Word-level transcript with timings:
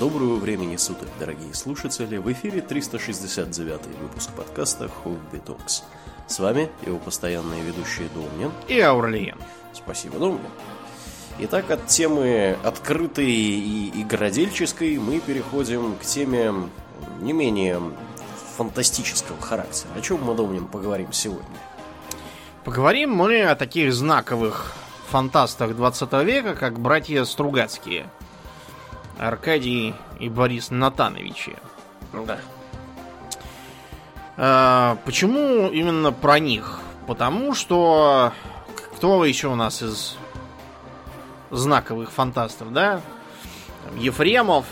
Доброго 0.00 0.36
времени 0.36 0.76
суток, 0.76 1.10
дорогие 1.18 1.52
слушатели! 1.52 2.16
В 2.16 2.32
эфире 2.32 2.62
369 2.62 3.98
выпуск 4.00 4.30
подкаста 4.34 4.88
Хобби 4.88 5.36
Токс. 5.44 5.82
С 6.26 6.38
вами 6.38 6.70
его 6.86 6.96
постоянные 6.96 7.60
ведущие 7.60 8.08
Домнин 8.14 8.50
и 8.66 8.80
Аурлиен. 8.80 9.36
Спасибо, 9.74 10.18
Домнин. 10.18 10.40
Итак, 11.40 11.70
от 11.70 11.86
темы 11.86 12.56
открытой 12.64 13.30
и 13.30 14.00
игродельческой 14.00 14.96
мы 14.96 15.20
переходим 15.20 15.94
к 15.96 16.00
теме 16.00 16.54
не 17.20 17.34
менее 17.34 17.78
фантастического 18.56 19.38
характера. 19.38 19.90
О 19.94 20.00
чем 20.00 20.24
мы, 20.24 20.34
Домнин, 20.34 20.66
поговорим 20.66 21.12
сегодня? 21.12 21.44
Поговорим 22.64 23.12
мы 23.12 23.42
о 23.42 23.54
таких 23.54 23.92
знаковых 23.92 24.72
фантастах 25.10 25.76
20 25.76 26.10
века, 26.24 26.54
как 26.54 26.80
братья 26.80 27.22
Стругацкие– 27.24 28.06
Аркадий 29.20 29.94
и 30.18 30.30
Борис 30.30 30.70
Натановичи. 30.70 31.54
Да. 32.26 32.38
А, 34.38 34.96
почему 35.04 35.68
именно 35.68 36.10
про 36.10 36.38
них? 36.38 36.80
Потому 37.06 37.54
что 37.54 38.32
кто 38.96 39.22
еще 39.26 39.48
у 39.48 39.56
нас 39.56 39.82
из 39.82 40.16
знаковых 41.50 42.10
фантастов, 42.12 42.72
да? 42.72 43.02
Ефремов. 43.96 44.64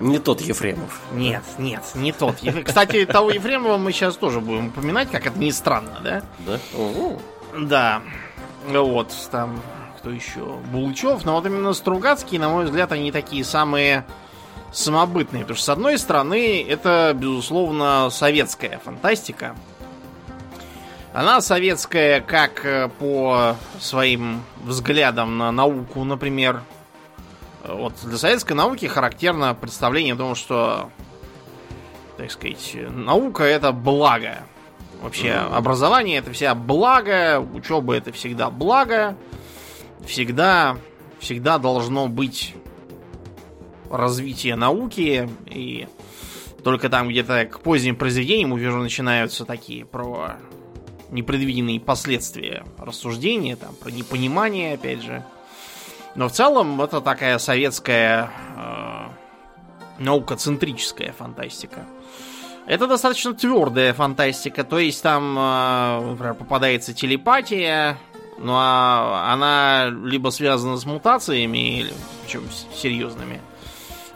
Не 0.00 0.20
тот 0.20 0.40
Ефремов. 0.40 1.00
Нет, 1.12 1.42
нет, 1.58 1.82
не 1.96 2.12
тот. 2.12 2.36
Кстати, 2.64 3.06
того 3.06 3.30
Ефремова 3.30 3.76
мы 3.76 3.90
сейчас 3.90 4.16
тоже 4.16 4.40
будем 4.40 4.68
упоминать, 4.68 5.10
как 5.10 5.26
это 5.26 5.38
ни 5.38 5.50
странно, 5.50 5.98
да? 6.02 6.22
Да. 6.38 6.60
Да. 7.58 8.02
Вот, 8.68 9.12
там 9.32 9.60
кто 10.06 10.14
еще? 10.14 10.44
Булычев. 10.70 11.24
Но 11.24 11.34
вот 11.34 11.46
именно 11.46 11.72
Стругацкие, 11.72 12.40
на 12.40 12.48
мой 12.48 12.66
взгляд, 12.66 12.92
они 12.92 13.10
такие 13.10 13.44
самые 13.44 14.04
самобытные. 14.70 15.42
Потому 15.42 15.56
что, 15.56 15.64
с 15.64 15.68
одной 15.68 15.98
стороны, 15.98 16.62
это, 16.62 17.12
безусловно, 17.12 18.08
советская 18.10 18.78
фантастика. 18.78 19.56
Она 21.12 21.40
советская 21.40 22.20
как 22.20 22.64
э, 22.64 22.88
по 23.00 23.56
своим 23.80 24.42
взглядам 24.62 25.38
на 25.38 25.50
науку, 25.50 26.04
например. 26.04 26.62
Вот 27.66 27.94
для 28.04 28.16
советской 28.16 28.52
науки 28.52 28.86
характерно 28.86 29.54
представление 29.54 30.14
о 30.14 30.18
том, 30.18 30.34
что, 30.36 30.88
так 32.16 32.30
сказать, 32.30 32.76
наука 32.90 33.42
это 33.42 33.72
благо. 33.72 34.36
Вообще, 35.02 35.32
образование 35.32 36.18
это 36.18 36.30
вся 36.32 36.54
благо, 36.54 37.40
учеба 37.40 37.96
это 37.96 38.12
всегда 38.12 38.50
благо 38.50 39.16
всегда, 40.04 40.78
всегда 41.18 41.58
должно 41.58 42.08
быть 42.08 42.54
развитие 43.90 44.56
науки, 44.56 45.28
и 45.46 45.88
только 46.64 46.88
там 46.88 47.08
где-то 47.08 47.46
к 47.46 47.60
поздним 47.60 47.96
произведениям 47.96 48.52
уже 48.52 48.72
начинаются 48.72 49.44
такие 49.44 49.84
про 49.84 50.36
непредвиденные 51.10 51.80
последствия 51.80 52.64
рассуждения, 52.78 53.56
там, 53.56 53.74
про 53.74 53.90
непонимание, 53.90 54.74
опять 54.74 55.02
же. 55.02 55.24
Но 56.14 56.28
в 56.28 56.32
целом 56.32 56.80
это 56.80 57.00
такая 57.00 57.38
советская 57.38 58.30
э, 58.56 59.08
наукоцентрическая 59.98 61.12
фантастика. 61.12 61.84
Это 62.66 62.88
достаточно 62.88 63.32
твердая 63.32 63.94
фантастика, 63.94 64.64
то 64.64 64.78
есть 64.78 65.02
там, 65.02 65.38
э, 65.38 66.00
например, 66.10 66.34
попадается 66.34 66.92
телепатия, 66.92 67.98
ну 68.38 68.52
а 68.54 69.32
она 69.32 69.88
либо 69.88 70.30
связана 70.30 70.76
с 70.76 70.84
мутациями, 70.84 71.86
причем 72.24 72.44
серьезными, 72.74 73.40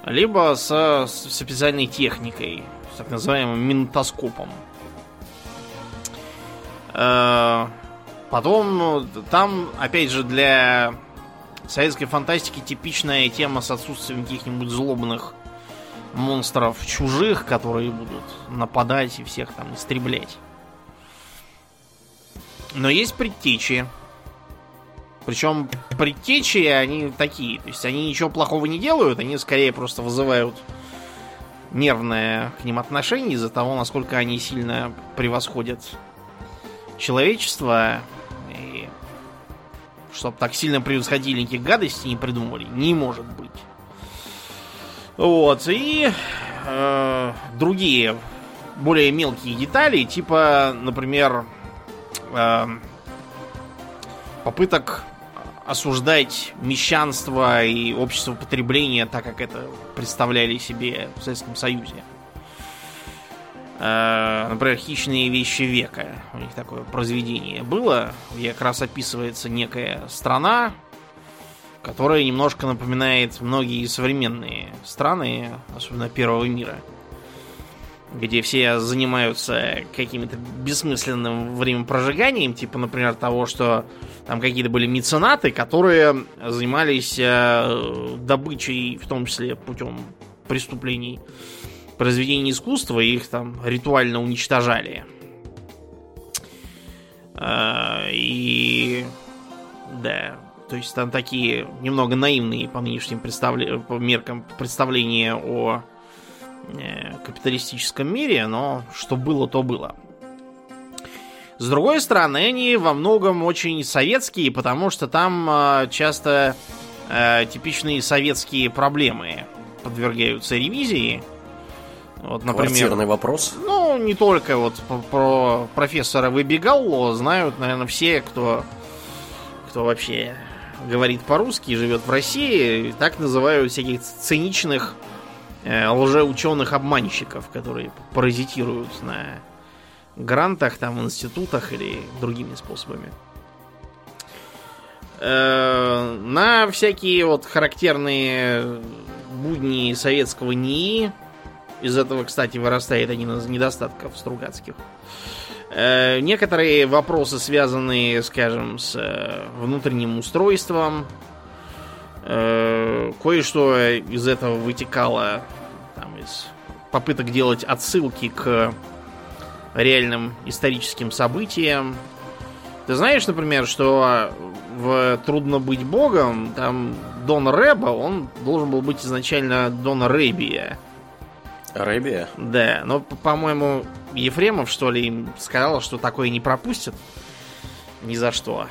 либо 0.05 0.55
с, 0.55 0.71
с 0.71 1.31
специальной 1.31 1.87
техникой, 1.87 2.65
с 2.95 2.99
так 2.99 3.11
называемым 3.11 3.59
минтоскопом. 3.59 4.51
Э, 6.95 7.67
потом 8.31 9.09
там, 9.31 9.71
опять 9.79 10.11
же, 10.11 10.23
для 10.23 10.95
советской 11.69 12.07
фантастики 12.07 12.61
типичная 12.61 13.29
тема 13.29 13.61
с 13.61 13.71
отсутствием 13.71 14.25
каких-нибудь 14.25 14.69
злобных 14.69 15.35
монстров 16.15 16.85
чужих, 16.85 17.47
которые 17.47 17.91
будут 17.91 18.25
нападать 18.49 19.21
и 19.21 19.25
всех 19.25 19.53
там 19.53 19.75
истреблять. 19.75 20.37
Но 22.75 22.89
есть 22.89 23.15
предтечи, 23.15 23.87
причем 25.27 25.69
предтечи, 25.99 26.59
они 26.67 27.13
такие. 27.17 27.61
То 27.61 27.69
есть 27.69 27.85
они 27.85 28.09
ничего 28.09 28.31
плохого 28.31 28.67
не 28.67 28.79
делают, 28.79 29.19
они 29.19 29.37
скорее 29.39 29.73
просто 29.73 30.03
вызывают 30.03 30.55
нервное 31.73 32.53
к 32.61 32.65
ним 32.65 32.79
отношение 32.79 33.35
из-за 33.35 33.49
того, 33.49 33.77
насколько 33.77 34.17
они 34.17 34.39
сильно 34.39 34.93
превосходят 35.17 35.81
человечество. 36.99 38.01
И 38.51 38.89
чтобы 40.13 40.37
так 40.39 40.55
сильно 40.55 40.81
превосходили 40.81 41.43
никаких 41.43 41.63
гадостей 41.63 42.11
не 42.11 42.17
придумали, 42.17 42.65
не 42.65 42.95
может 42.95 43.25
быть. 43.25 43.51
Вот, 45.17 45.69
и 45.69 46.11
э, 46.67 47.33
другие 47.59 48.17
более 48.77 49.13
мелкие 49.13 49.55
детали, 49.55 50.05
типа, 50.05 50.75
например, 50.75 51.45
э, 52.33 52.67
попыток 54.45 55.05
осуждать 55.67 56.53
мещанство 56.61 57.65
и 57.65 57.93
общество 57.93 58.35
потребления, 58.35 59.07
так 59.07 59.25
как 59.25 59.41
это 59.41 59.69
представляли 59.95 60.59
себе 60.59 61.11
в 61.17 61.23
Советском 61.23 61.57
Союзе. 61.57 62.03
Э, 63.79 64.47
например, 64.51 64.77
«Хищные 64.77 65.29
вещи 65.29 65.63
века». 65.63 66.23
У 66.35 66.39
них 66.39 66.53
такое 66.55 66.83
произведение 66.83 67.63
было, 67.63 68.13
где 68.35 68.53
как 68.53 68.63
раз 68.63 68.83
описывается 68.83 69.49
некая 69.49 70.07
страна, 70.09 70.73
которая 71.83 72.23
немножко 72.25 72.67
напоминает 72.67 73.41
многие 73.41 73.87
современные 73.87 74.75
страны, 74.85 75.51
особенно 75.77 76.09
первого 76.09 76.45
мира– 76.45 76.77
где 78.15 78.43
все 78.43 78.81
занимаются 78.81 79.85
каким-то 79.95 80.37
бессмысленным 80.37 81.57
времяпрожиганием, 81.57 82.55
типа, 82.55 82.79
например, 82.79 83.15
того, 83.15 83.47
что 83.47 83.85
там 84.27 84.41
какие-то 84.41 84.71
были 84.71 84.87
меценаты, 84.87 85.51
которые 85.51 86.25
занимались 86.45 87.17
э, 87.19 88.17
добычей, 88.19 88.97
в 88.97 89.07
том 89.07 89.27
числе 89.27 89.55
путем 89.55 89.99
преступлений, 90.49 91.21
произведений 91.99 92.51
искусства, 92.51 93.01
и 93.01 93.15
их 93.15 93.29
там 93.29 93.61
ритуально 93.65 94.21
уничтожали. 94.21 95.05
Э, 97.35 98.11
и 98.13 99.05
да, 100.03 100.39
то 100.69 100.77
есть 100.77 100.95
там 100.95 101.11
такие 101.11 101.67
немного 101.81 102.17
наивные 102.17 102.69
по 102.69 102.81
нынешним 102.81 103.19
представле... 103.19 103.79
по 103.79 103.95
меркам 103.95 104.45
представления 104.59 105.35
о 105.35 105.83
капиталистическом 107.25 108.13
мире, 108.13 108.47
но 108.47 108.83
что 108.95 109.17
было, 109.17 109.49
то 109.49 109.63
было. 109.63 109.95
С 111.59 111.69
другой 111.69 112.01
стороны, 112.01 112.39
они 112.39 112.77
во 112.77 112.95
многом 112.95 113.43
очень 113.43 113.85
советские, 113.85 114.51
потому 114.51 114.89
что 114.89 115.07
там 115.09 115.47
э, 115.51 115.89
часто 115.91 116.57
э, 117.11 117.45
типичные 117.53 118.01
советские 118.01 118.71
проблемы 118.71 119.45
подвергаются 119.83 120.57
ревизии. 120.57 121.23
Вот, 122.17 122.45
например, 122.45 122.69
Квартирный 122.69 123.05
вопрос. 123.05 123.55
Ну, 123.63 123.99
не 123.99 124.15
только 124.15 124.57
вот 124.57 124.75
про 125.11 125.69
профессора 125.75 126.31
Выбегалло 126.31 127.15
знают, 127.15 127.59
наверное, 127.59 127.87
все, 127.87 128.23
кто, 128.23 128.65
кто 129.69 129.85
вообще 129.85 130.35
говорит 130.89 131.21
по-русски 131.21 131.73
и 131.73 131.77
живет 131.77 132.07
в 132.07 132.11
России, 132.11 132.95
так 132.99 133.19
называют 133.19 133.71
всяких 133.71 134.01
циничных 134.01 134.95
лжеученых-обманщиков, 135.65 137.49
которые 137.51 137.93
паразитируют 138.15 139.03
на 139.03 139.41
грантах, 140.17 140.79
там, 140.79 140.99
в 140.99 141.05
институтах 141.05 141.73
или 141.73 142.01
другими 142.21 142.55
способами. 142.55 143.11
Э, 145.19 146.19
на 146.21 146.71
всякие 146.71 147.27
вот 147.27 147.45
характерные 147.45 148.81
будни 149.31 149.93
советского 149.95 150.53
НИИ, 150.53 151.13
из 151.83 151.97
этого, 151.97 152.25
кстати, 152.25 152.59
вырастает 152.59 153.11
один 153.11 153.39
из 153.39 153.47
недостатков 153.47 154.17
Стругацких, 154.17 154.75
э, 155.71 156.21
некоторые 156.21 156.87
вопросы, 156.87 157.39
связанные, 157.39 158.23
скажем, 158.23 158.79
с 158.79 158.97
э, 158.97 159.47
внутренним 159.59 160.19
устройством, 160.19 161.07
Э, 161.07 161.30
кое-что 162.23 163.79
из 163.79 164.29
этого 164.29 164.57
вытекало 164.57 165.43
там, 165.97 166.17
из 166.19 166.47
попыток 166.91 167.31
делать 167.31 167.65
отсылки 167.65 168.29
к 168.29 168.75
реальным 169.75 170.35
историческим 170.47 171.11
событиям. 171.11 171.97
Ты 172.87 172.95
знаешь, 172.95 173.27
например, 173.27 173.67
что 173.67 174.33
в 174.77 175.21
«Трудно 175.25 175.61
быть 175.61 175.85
богом» 175.85 176.53
там 176.55 176.95
Дон 177.27 177.49
Рэба, 177.49 177.87
он 177.87 178.29
должен 178.41 178.71
был 178.71 178.83
быть 178.83 179.05
изначально 179.05 179.71
Дон 179.71 180.03
Рэбия. 180.03 180.79
Рэбия? 181.75 182.29
Да, 182.37 182.83
но, 182.85 183.01
по-моему, 183.01 183.85
Ефремов, 184.13 184.69
что 184.71 184.91
ли, 184.91 185.07
им 185.07 185.33
сказал, 185.39 185.81
что 185.81 185.99
такое 185.99 186.31
не 186.31 186.41
пропустят. 186.41 186.95
Ни 188.03 188.17
за 188.17 188.33
что. 188.33 188.67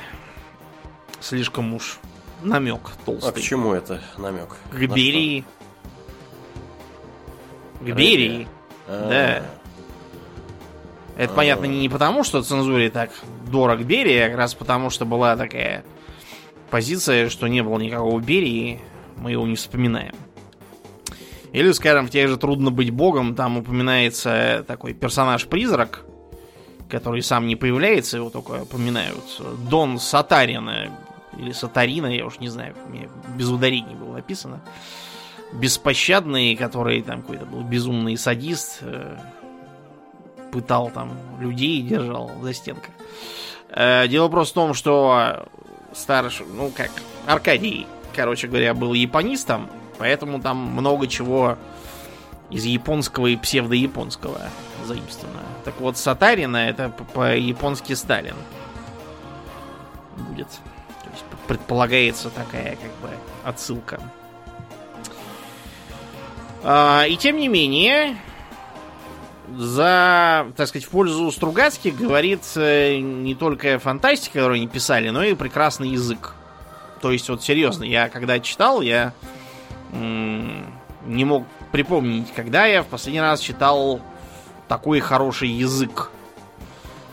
Слишком 1.20 1.72
уж 1.72 1.98
намек 2.42 2.80
толстый. 3.04 3.28
А 3.28 3.32
к 3.32 3.40
чему 3.40 3.72
это 3.72 4.00
намек? 4.18 4.48
К 4.70 4.86
Берии. 4.86 5.44
К 7.80 7.84
Берии. 7.84 8.48
А, 8.86 9.08
Да. 9.08 9.60
Это, 11.16 11.34
понятно, 11.34 11.66
не 11.66 11.88
потому, 11.90 12.24
что 12.24 12.42
цензуре 12.42 12.88
так 12.88 13.10
дорог 13.50 13.82
Берия, 13.82 14.24
а 14.24 14.28
как 14.28 14.38
раз 14.38 14.54
потому, 14.54 14.88
что 14.88 15.04
была 15.04 15.36
такая 15.36 15.84
позиция, 16.70 17.28
что 17.28 17.46
не 17.46 17.62
было 17.62 17.78
никакого 17.78 18.18
Берии, 18.20 18.80
мы 19.18 19.32
его 19.32 19.46
не 19.46 19.56
вспоминаем. 19.56 20.14
Или, 21.52 21.72
скажем, 21.72 22.06
в 22.06 22.10
тех 22.10 22.28
же 22.28 22.38
«Трудно 22.38 22.70
быть 22.70 22.90
богом» 22.90 23.34
там 23.34 23.58
упоминается 23.58 24.64
такой 24.66 24.94
персонаж-призрак, 24.94 26.04
который 26.88 27.22
сам 27.22 27.46
не 27.46 27.56
появляется, 27.56 28.16
его 28.16 28.30
только 28.30 28.62
упоминают. 28.62 29.42
Дон 29.68 29.98
Сатарина, 29.98 30.90
или 31.36 31.52
Сатарина, 31.52 32.06
я 32.06 32.26
уж 32.26 32.38
не 32.40 32.48
знаю, 32.48 32.74
меня 32.88 33.08
без 33.36 33.48
ударений 33.48 33.94
было 33.94 34.14
написано. 34.14 34.60
Беспощадный, 35.52 36.54
который 36.56 37.02
там 37.02 37.22
какой-то 37.22 37.44
был 37.44 37.62
безумный 37.62 38.16
садист, 38.16 38.78
э, 38.82 39.16
пытал 40.52 40.90
там 40.90 41.12
людей 41.40 41.78
и 41.78 41.82
держал 41.82 42.30
за 42.40 42.54
стенкой. 42.54 42.92
Э, 43.70 44.06
Дело 44.08 44.28
просто 44.28 44.52
в 44.52 44.54
том, 44.54 44.74
что 44.74 45.46
старший, 45.92 46.46
ну 46.46 46.70
как, 46.70 46.90
Аркадий, 47.26 47.86
короче 48.14 48.46
говоря, 48.46 48.74
был 48.74 48.92
японистом, 48.92 49.68
поэтому 49.98 50.40
там 50.40 50.56
много 50.56 51.06
чего 51.06 51.56
из 52.50 52.64
японского 52.64 53.28
и 53.28 53.36
псевдояпонского 53.36 54.40
заимствовано. 54.84 55.40
Так 55.64 55.80
вот, 55.80 55.96
Сатарина 55.96 56.56
это 56.56 56.88
по-японски 57.14 57.92
Сталин 57.92 58.34
будет. 60.16 60.48
Предполагается 61.50 62.30
такая 62.30 62.76
как 62.76 62.92
бы 63.02 63.10
отсылка. 63.42 64.00
А, 66.62 67.06
и 67.08 67.16
тем 67.16 67.38
не 67.38 67.48
менее, 67.48 68.16
за, 69.56 70.46
так 70.56 70.68
сказать, 70.68 70.86
в 70.86 70.90
пользу 70.90 71.28
Стругацких 71.32 71.96
говорит 71.96 72.42
э, 72.54 72.98
не 72.98 73.34
только 73.34 73.80
фантастика, 73.80 74.34
которую 74.34 74.58
они 74.58 74.68
писали, 74.68 75.08
но 75.08 75.24
и 75.24 75.34
прекрасный 75.34 75.88
язык. 75.88 76.36
То 77.00 77.10
есть, 77.10 77.28
вот 77.28 77.42
серьезно, 77.42 77.82
я 77.82 78.08
когда 78.08 78.38
читал, 78.38 78.80
я 78.80 79.12
не 79.90 81.24
мог 81.24 81.48
припомнить, 81.72 82.32
когда 82.32 82.66
я 82.66 82.84
в 82.84 82.86
последний 82.86 83.20
раз 83.20 83.40
читал 83.40 84.00
такой 84.68 85.00
хороший 85.00 85.48
язык, 85.48 86.12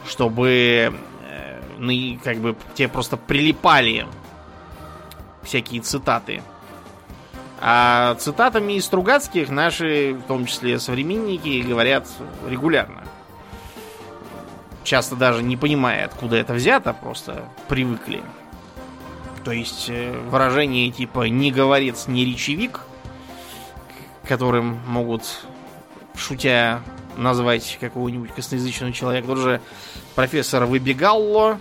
чтобы 0.08 0.94
э, 1.28 1.62
ну, 1.80 2.20
как 2.24 2.38
бы 2.38 2.56
тебе 2.76 2.88
просто 2.88 3.18
прилипали 3.18 4.06
всякие 5.44 5.82
цитаты. 5.82 6.42
А 7.60 8.16
цитатами 8.16 8.74
из 8.74 8.86
Стругацких 8.86 9.50
наши, 9.50 10.14
в 10.14 10.22
том 10.24 10.46
числе 10.46 10.80
современники, 10.80 11.62
говорят 11.62 12.08
регулярно. 12.48 13.04
Часто 14.84 15.16
даже 15.16 15.44
не 15.44 15.58
понимая, 15.58 16.06
откуда 16.06 16.38
это 16.38 16.54
взято, 16.54 16.94
просто 16.94 17.46
привыкли. 17.68 18.22
То 19.44 19.52
есть 19.52 19.90
э, 19.90 20.18
выражение 20.30 20.92
типа 20.92 21.28
«не 21.30 21.52
говорец, 21.52 22.08
не 22.08 22.26
речевик», 22.26 22.82
которым 24.28 24.80
могут, 24.88 25.46
шутя, 26.16 26.82
назвать 27.18 27.78
какого-нибудь 27.82 28.32
косноязычного 28.34 28.94
человека. 28.94 29.28
Тот 29.28 29.38
же 29.40 29.62
профессор 30.16 30.66
Выбегалло, 30.66 31.60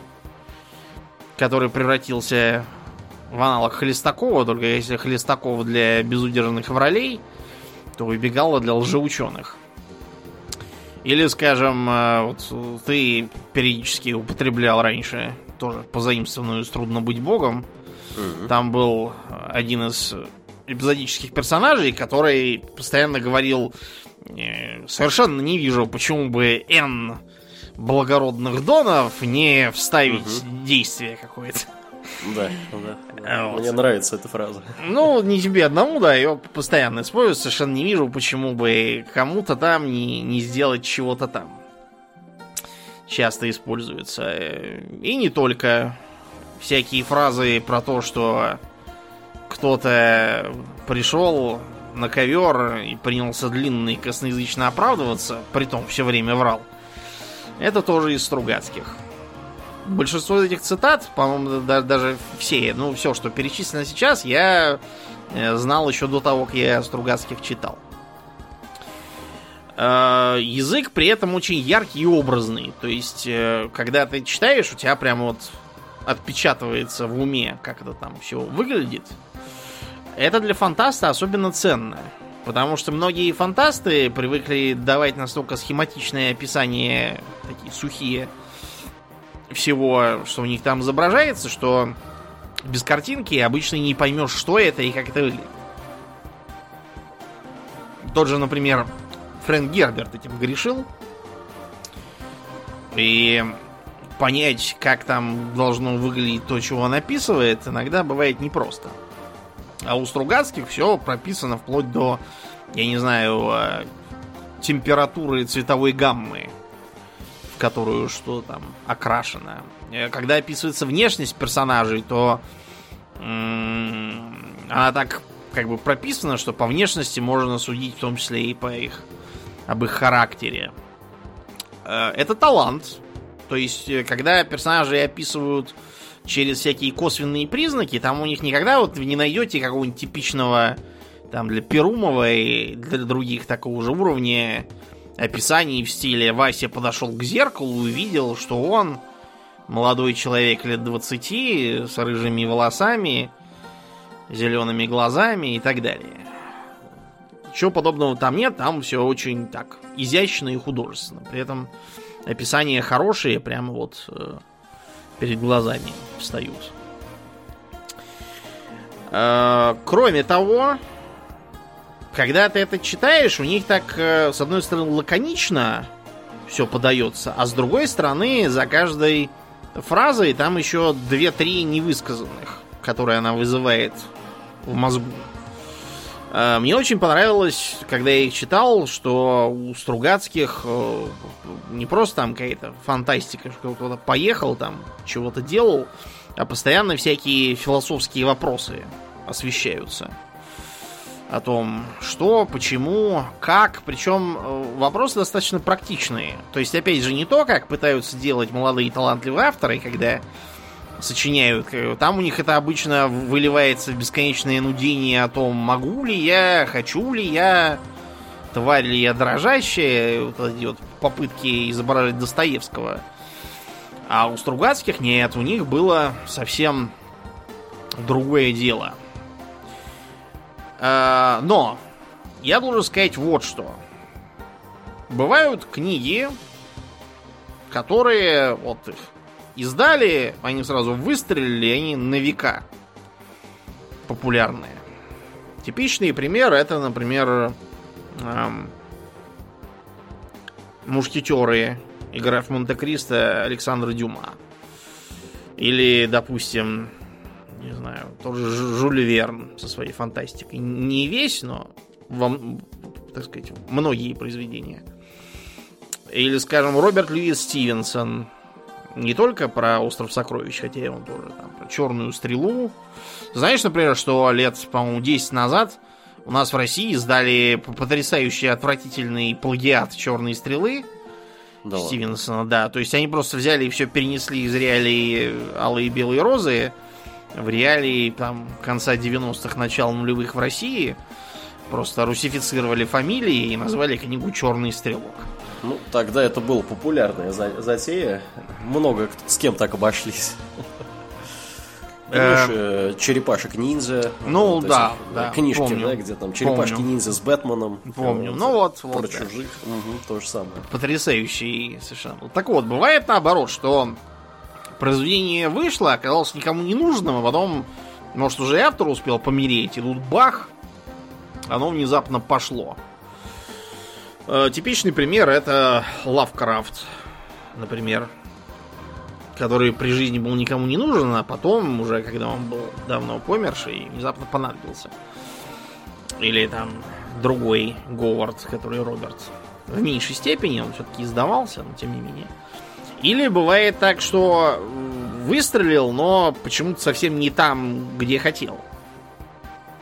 который 1.36 1.70
превратился 1.70 2.64
в 3.36 3.42
аналог 3.42 3.74
Хлестакова, 3.74 4.44
только 4.44 4.66
если 4.66 4.96
Хлестаков 4.96 5.64
для 5.64 6.02
безудержных 6.02 6.68
вралей, 6.68 7.20
то 7.96 8.04
Выбегалло 8.04 8.60
для 8.60 8.74
лжеученых. 8.74 9.56
Или, 11.04 11.26
скажем, 11.28 11.88
э, 11.88 12.22
вот 12.22 12.82
ты 12.84 13.28
периодически 13.52 14.12
употреблял 14.12 14.82
раньше 14.82 15.34
тоже 15.58 15.80
позаимствованную 15.92 16.64
с 16.64 16.68
«Трудно 16.68 17.00
быть 17.00 17.20
богом». 17.20 17.64
Там 18.48 18.72
был 18.72 19.12
один 19.28 19.88
из 19.88 20.14
эпизодических 20.66 21.32
персонажей, 21.32 21.92
который 21.92 22.64
постоянно 22.76 23.20
говорил 23.20 23.72
«Э, 24.28 24.86
совершенно 24.88 25.40
не 25.40 25.58
вижу, 25.58 25.86
почему 25.86 26.28
бы 26.28 26.64
N 26.68 27.18
благородных 27.76 28.64
донов 28.64 29.20
не 29.22 29.70
вставить 29.72 30.42
действие 30.64 31.16
какое-то. 31.16 31.60
Да, 32.34 32.50
да. 32.72 32.98
да. 33.22 33.46
Вот. 33.48 33.60
Мне 33.60 33.72
нравится 33.72 34.16
эта 34.16 34.28
фраза. 34.28 34.62
Ну, 34.84 35.22
не 35.22 35.40
тебе 35.40 35.66
одному, 35.66 36.00
да, 36.00 36.14
ее 36.14 36.40
постоянно 36.52 37.00
используют. 37.00 37.38
Совершенно 37.38 37.74
не 37.74 37.84
вижу, 37.84 38.08
почему 38.08 38.54
бы 38.54 39.04
кому-то 39.14 39.56
там 39.56 39.90
не, 39.90 40.22
не 40.22 40.40
сделать 40.40 40.84
чего-то 40.84 41.28
там. 41.28 41.60
Часто 43.06 43.48
используется. 43.48 44.34
И 45.02 45.16
не 45.16 45.30
только 45.30 45.96
всякие 46.60 47.04
фразы 47.04 47.60
про 47.60 47.80
то, 47.80 48.00
что 48.00 48.58
кто-то 49.48 50.52
пришел 50.86 51.60
на 51.94 52.08
ковер 52.08 52.76
и 52.78 52.96
принялся 52.96 53.48
длинно 53.48 53.90
и 53.90 53.96
косноязычно 53.96 54.68
оправдываться, 54.68 55.40
притом 55.52 55.86
все 55.86 56.04
время 56.04 56.34
врал. 56.34 56.60
Это 57.58 57.80
тоже 57.82 58.14
из 58.14 58.24
Стругацких. 58.24 58.96
Большинство 59.88 60.42
этих 60.42 60.60
цитат, 60.62 61.08
по-моему, 61.14 61.60
да- 61.60 61.82
даже 61.82 62.16
все, 62.38 62.74
ну, 62.74 62.92
все, 62.94 63.14
что 63.14 63.30
перечислено 63.30 63.84
сейчас, 63.84 64.24
я 64.24 64.80
э, 65.30 65.56
знал 65.56 65.88
еще 65.88 66.06
до 66.06 66.20
того, 66.20 66.46
как 66.46 66.54
я 66.54 66.82
Стругацких 66.82 67.40
читал. 67.40 67.78
Э, 69.76 70.38
Язык 70.40 70.90
при 70.90 71.06
этом 71.06 71.34
очень 71.34 71.56
яркий 71.56 72.00
и 72.00 72.06
образный. 72.06 72.72
То 72.80 72.88
есть, 72.88 73.24
э, 73.26 73.68
когда 73.72 74.06
ты 74.06 74.22
читаешь, 74.22 74.72
у 74.72 74.76
тебя 74.76 74.96
прям 74.96 75.22
вот 75.22 75.38
отпечатывается 76.04 77.06
в 77.06 77.20
уме, 77.20 77.58
как 77.62 77.82
это 77.82 77.92
там 77.92 78.16
все 78.20 78.40
выглядит. 78.40 79.02
Это 80.16 80.40
для 80.40 80.54
фантаста 80.54 81.10
особенно 81.10 81.52
ценно. 81.52 81.98
Потому 82.44 82.76
что 82.76 82.92
многие 82.92 83.32
фантасты 83.32 84.08
привыкли 84.08 84.74
давать 84.74 85.16
настолько 85.16 85.56
схематичное 85.56 86.30
описание, 86.30 87.20
такие 87.42 87.72
сухие, 87.72 88.28
всего, 89.50 90.24
что 90.24 90.42
у 90.42 90.44
них 90.44 90.62
там 90.62 90.80
изображается, 90.80 91.48
что 91.48 91.94
без 92.64 92.82
картинки 92.82 93.36
обычно 93.36 93.76
не 93.76 93.94
поймешь, 93.94 94.32
что 94.32 94.58
это 94.58 94.82
и 94.82 94.90
как 94.92 95.08
это 95.08 95.20
выглядит. 95.20 95.46
Тот 98.14 98.28
же, 98.28 98.38
например, 98.38 98.86
Фрэнк 99.46 99.70
Герберт 99.70 100.14
этим 100.14 100.36
грешил. 100.38 100.84
И 102.96 103.44
понять, 104.18 104.76
как 104.80 105.04
там 105.04 105.54
должно 105.54 105.96
выглядеть 105.96 106.46
то, 106.46 106.58
чего 106.60 106.80
он 106.80 106.94
описывает, 106.94 107.66
иногда 107.66 108.02
бывает 108.02 108.40
непросто. 108.40 108.88
А 109.86 109.96
у 109.96 110.06
Стругацких 110.06 110.66
все 110.68 110.96
прописано 110.96 111.58
вплоть 111.58 111.92
до, 111.92 112.18
я 112.74 112.86
не 112.86 112.96
знаю, 112.96 113.50
э, 113.52 113.84
температуры 114.62 115.44
цветовой 115.44 115.92
гаммы, 115.92 116.48
которую 117.58 118.08
что 118.08 118.42
там 118.42 118.62
окрашено. 118.86 119.62
Э, 119.92 120.08
Когда 120.08 120.36
описывается 120.36 120.86
внешность 120.86 121.34
персонажей, 121.34 122.02
то 122.02 122.40
она 123.18 124.92
так 124.92 125.22
как 125.52 125.68
бы 125.68 125.78
прописана, 125.78 126.36
что 126.36 126.52
по 126.52 126.66
внешности 126.66 127.18
можно 127.18 127.58
судить 127.58 127.96
в 127.96 128.00
том 128.00 128.16
числе 128.16 128.42
и 128.44 128.54
по 128.54 128.74
их 128.74 129.00
об 129.66 129.82
их 129.84 129.90
характере. 129.90 130.70
Э, 131.84 132.10
Это 132.10 132.34
талант. 132.34 132.98
То 133.48 133.56
есть, 133.56 133.88
э, 133.88 134.04
когда 134.04 134.44
персонажи 134.44 134.98
описывают 134.98 135.74
через 136.24 136.58
всякие 136.58 136.92
косвенные 136.92 137.46
признаки, 137.46 137.98
там 138.00 138.20
у 138.20 138.26
них 138.26 138.42
никогда 138.42 138.80
вот 138.80 138.98
вы 138.98 139.04
не 139.04 139.16
найдете 139.16 139.60
какого-нибудь 139.60 139.98
типичного 139.98 140.76
там 141.30 141.48
для 141.48 141.62
Перумова 141.62 142.30
и 142.30 142.74
для 142.74 142.98
других 142.98 143.46
такого 143.46 143.82
же 143.82 143.92
уровня 143.92 144.66
описаний 145.16 145.82
в 145.82 145.90
стиле 145.90 146.32
Вася 146.32 146.68
подошел 146.68 147.10
к 147.12 147.22
зеркалу 147.22 147.86
и 147.86 147.90
увидел, 147.90 148.36
что 148.36 148.62
он 148.62 148.98
молодой 149.68 150.14
человек 150.14 150.64
лет 150.64 150.84
20 150.84 151.90
с 151.90 151.98
рыжими 151.98 152.44
волосами, 152.44 153.30
зелеными 154.30 154.86
глазами 154.86 155.56
и 155.56 155.60
так 155.60 155.82
далее. 155.82 156.26
Чего 157.54 157.70
подобного 157.70 158.16
там 158.16 158.36
нет, 158.36 158.56
там 158.56 158.82
все 158.82 159.02
очень 159.02 159.46
так 159.46 159.78
изящно 159.96 160.50
и 160.50 160.58
художественно. 160.58 161.22
При 161.30 161.40
этом 161.40 161.68
описания 162.26 162.82
хорошие, 162.82 163.40
прямо 163.40 163.72
вот 163.72 164.04
э, 164.08 164.34
перед 165.20 165.40
глазами 165.40 165.92
встают. 166.18 166.72
Э, 169.10 169.74
кроме 169.86 170.22
того, 170.22 170.76
когда 172.16 172.48
ты 172.48 172.60
это 172.60 172.78
читаешь, 172.78 173.38
у 173.38 173.44
них 173.44 173.66
так, 173.66 173.94
э, 173.98 174.32
с 174.32 174.40
одной 174.40 174.62
стороны, 174.62 174.90
лаконично 174.90 175.86
все 176.48 176.66
подается, 176.66 177.34
а 177.36 177.44
с 177.44 177.52
другой 177.52 177.86
стороны, 177.86 178.48
за 178.48 178.66
каждой 178.66 179.28
фразой 179.74 180.32
там 180.32 180.56
еще 180.56 180.94
две-три 180.94 181.62
невысказанных, 181.64 182.62
которые 182.80 183.18
она 183.18 183.34
вызывает 183.34 183.92
в 184.64 184.72
мозгу. 184.72 185.04
Э, 186.32 186.58
мне 186.58 186.74
очень 186.74 186.98
понравилось, 186.98 187.76
когда 187.88 188.10
я 188.10 188.20
их 188.20 188.32
читал, 188.32 188.86
что 188.86 189.50
у 189.50 189.74
Стругацких 189.74 190.62
э, 190.64 191.06
не 191.72 191.84
просто 191.84 192.16
там 192.16 192.32
какая-то 192.32 192.74
фантастика, 192.86 193.52
что 193.52 193.74
кто-то 193.74 193.98
поехал 193.98 194.56
там, 194.56 194.82
чего-то 195.04 195.42
делал, 195.42 195.86
а 196.34 196.46
постоянно 196.46 196.96
всякие 196.96 197.54
философские 197.56 198.24
вопросы 198.24 198.84
освещаются. 199.26 200.10
О 201.30 201.40
том, 201.40 201.84
что, 202.00 202.46
почему, 202.46 203.24
как. 203.40 203.82
Причем 203.84 204.36
э, 204.38 204.64
вопросы 204.78 205.16
достаточно 205.16 205.58
практичные. 205.58 206.34
То 206.52 206.60
есть, 206.60 206.74
опять 206.74 207.02
же, 207.02 207.12
не 207.12 207.24
то, 207.24 207.44
как 207.44 207.66
пытаются 207.66 208.16
делать 208.16 208.52
молодые 208.52 208.92
талантливые 208.92 209.48
авторы, 209.48 209.80
когда 209.80 210.20
сочиняют. 211.00 211.68
Там 211.98 212.18
у 212.18 212.20
них 212.20 212.38
это 212.38 212.56
обычно 212.56 213.08
выливается 213.08 213.92
в 213.92 213.98
бесконечное 213.98 214.60
нудение 214.60 215.24
о 215.24 215.28
том, 215.28 215.54
могу 215.54 216.04
ли 216.04 216.14
я, 216.14 216.66
хочу 216.70 217.12
ли 217.12 217.26
я, 217.26 217.78
тварь 218.54 218.84
ли 218.84 219.00
я 219.00 219.12
дрожащая. 219.12 220.22
Вот 220.22 220.40
эти 220.40 220.64
вот 220.64 220.78
попытки 221.00 221.70
изображать 221.70 222.18
Достоевского. 222.18 223.00
А 224.08 224.28
у 224.28 224.36
Стругацких 224.36 225.00
нет, 225.00 225.36
у 225.36 225.42
них 225.42 225.66
было 225.66 226.14
совсем 226.26 226.90
другое 228.06 228.52
дело. 228.52 228.94
А, 230.78 231.40
но 231.42 231.78
я 232.42 232.60
должен 232.60 232.82
сказать 232.82 233.16
вот 233.16 233.44
что. 233.44 233.74
Бывают 235.08 235.66
книги, 235.70 236.28
которые 237.70 238.54
вот 238.54 238.88
их 238.88 238.96
издали, 239.54 240.34
они 240.42 240.62
сразу 240.64 240.94
выстрелили, 240.94 241.70
они 241.70 241.96
на 241.96 242.16
века 242.16 242.64
популярные. 244.08 244.76
Типичный 245.64 246.12
пример 246.12 246.52
это, 246.52 246.78
например, 246.78 247.52
эм, 248.20 248.70
мушкетеры 250.86 251.78
игра 252.12 252.40
в 252.40 252.50
Монте-Кристо 252.50 253.42
Александра 253.42 253.92
Дюма. 253.92 254.34
Или, 255.56 256.06
допустим, 256.06 256.90
не 257.66 257.74
знаю, 257.74 258.08
тоже 258.22 258.48
Жюль 258.50 259.02
Верн 259.02 259.58
со 259.58 259.68
своей 259.68 259.92
фантастикой. 259.92 260.58
Не 260.58 261.08
весь, 261.08 261.42
но 261.42 261.70
вам, 262.08 262.60
так 263.14 263.24
сказать, 263.24 263.52
многие 263.68 264.14
произведения. 264.14 264.82
Или, 266.12 266.38
скажем, 266.38 266.78
Роберт 266.78 267.10
Льюис 267.10 267.40
Стивенсон 267.40 268.28
не 268.94 269.12
только 269.12 269.48
про 269.48 269.80
остров 269.80 270.12
сокровищ, 270.12 270.60
хотя 270.60 270.80
и 270.80 270.88
он 270.88 271.04
тоже 271.04 271.28
там 271.30 271.50
про 271.58 271.66
черную 271.66 272.12
стрелу. 272.12 272.70
Знаешь, 273.34 273.62
например, 273.62 273.96
что 273.96 274.30
лет, 274.32 274.56
по-моему, 274.70 275.00
10 275.00 275.32
назад 275.32 275.78
у 276.24 276.30
нас 276.30 276.52
в 276.52 276.56
России 276.56 276.92
издали 276.92 277.62
потрясающий 277.76 278.46
отвратительный 278.46 279.34
плагиат 279.34 279.94
черной 279.94 280.34
стрелы 280.34 280.84
да 281.66 281.78
Стивенсона, 281.78 282.38
ладно. 282.38 282.50
да. 282.50 282.68
То 282.68 282.78
есть 282.78 282.94
они 282.94 283.08
просто 283.08 283.36
взяли 283.36 283.64
и 283.64 283.70
все 283.70 283.86
перенесли 283.86 284.42
из 284.42 284.54
реалий 284.54 285.34
алые 285.56 285.88
и 285.88 285.90
белые 285.90 286.22
розы 286.22 286.72
в 287.36 287.48
реалии 287.48 288.10
там 288.10 288.48
конца 288.62 288.96
90-х, 288.96 289.58
начала 289.58 289.92
нулевых 289.92 290.34
в 290.34 290.38
России. 290.38 290.96
Просто 291.70 292.06
русифицировали 292.06 292.84
фамилии 292.84 293.52
и 293.52 293.56
назвали 293.56 293.96
книгу 293.96 294.30
Черный 294.30 294.72
стрелок. 294.72 295.14
Ну, 295.62 295.78
тогда 295.90 296.22
это 296.22 296.40
была 296.40 296.62
популярная 296.62 297.32
затея. 297.32 298.22
Много 298.64 299.08
с 299.26 299.36
кем 299.36 299.54
так 299.54 299.74
обошлись. 299.74 300.34
Помнишь, 302.06 302.46
э, 302.50 302.94
черепашек 303.00 303.56
ниндзя? 303.56 304.12
Ну 304.24 304.46
вот 304.46 304.66
да, 304.66 304.92
этих, 304.92 305.14
да. 305.14 305.30
Книжки, 305.30 305.58
помню, 305.58 305.88
да, 305.88 305.96
где 305.96 306.14
там 306.14 306.32
черепашки 306.32 306.80
ниндзя 306.80 307.12
с 307.12 307.18
Бэтменом. 307.18 307.80
Помню. 307.96 308.30
Вот, 308.30 308.38
ну 308.38 308.52
вот, 308.52 308.80
про 308.80 308.88
вот, 308.88 309.10
чужих. 309.10 309.48
Да. 309.64 309.72
Угу, 309.72 309.98
то 310.06 310.20
же 310.20 310.28
самое. 310.28 310.52
Потрясающий 310.70 311.80
совершенно. 311.82 312.28
Так 312.32 312.48
вот, 312.48 312.64
бывает 312.64 313.08
наоборот, 313.08 313.50
что 313.50 313.96
произведение 314.78 315.48
вышло, 315.48 315.92
оказалось 315.92 316.34
никому 316.34 316.62
не 316.62 316.74
нужным, 316.74 317.16
а 317.16 317.22
потом, 317.22 317.64
может, 318.14 318.40
уже 318.40 318.60
автор 318.60 318.88
успел 318.88 319.18
помереть, 319.18 319.78
и 319.78 319.80
тут 319.80 319.98
бах, 319.98 320.48
оно 321.48 321.70
внезапно 321.70 322.20
пошло. 322.20 322.76
Э, 324.26 324.50
типичный 324.52 324.92
пример 324.92 325.28
это 325.28 325.84
Лавкрафт, 326.04 326.84
например, 327.56 328.08
который 329.36 329.72
при 329.72 329.90
жизни 329.92 330.18
был 330.18 330.34
никому 330.34 330.66
не 330.66 330.76
нужен, 330.76 331.14
а 331.14 331.22
потом, 331.22 331.80
уже 331.80 332.02
когда 332.02 332.28
он 332.28 332.48
был 332.48 332.70
давно 332.88 333.20
померший, 333.20 333.88
внезапно 333.92 334.26
понадобился. 334.26 334.90
Или 336.20 336.46
там 336.46 336.70
другой 337.22 337.76
Говард, 337.88 338.46
который 338.50 338.82
Роберт. 338.82 339.30
В 339.66 339.80
меньшей 339.80 340.14
степени 340.14 340.60
он 340.60 340.72
все-таки 340.72 341.02
издавался, 341.02 341.62
но 341.62 341.74
тем 341.74 341.92
не 341.92 342.00
менее. 342.00 342.26
Или 343.02 343.28
бывает 343.28 343.78
так, 343.78 344.00
что 344.00 344.58
выстрелил, 345.24 345.92
но 345.92 346.34
почему-то 346.44 346.80
совсем 346.80 347.18
не 347.18 347.30
там, 347.30 347.98
где 347.98 348.18
хотел. 348.18 348.60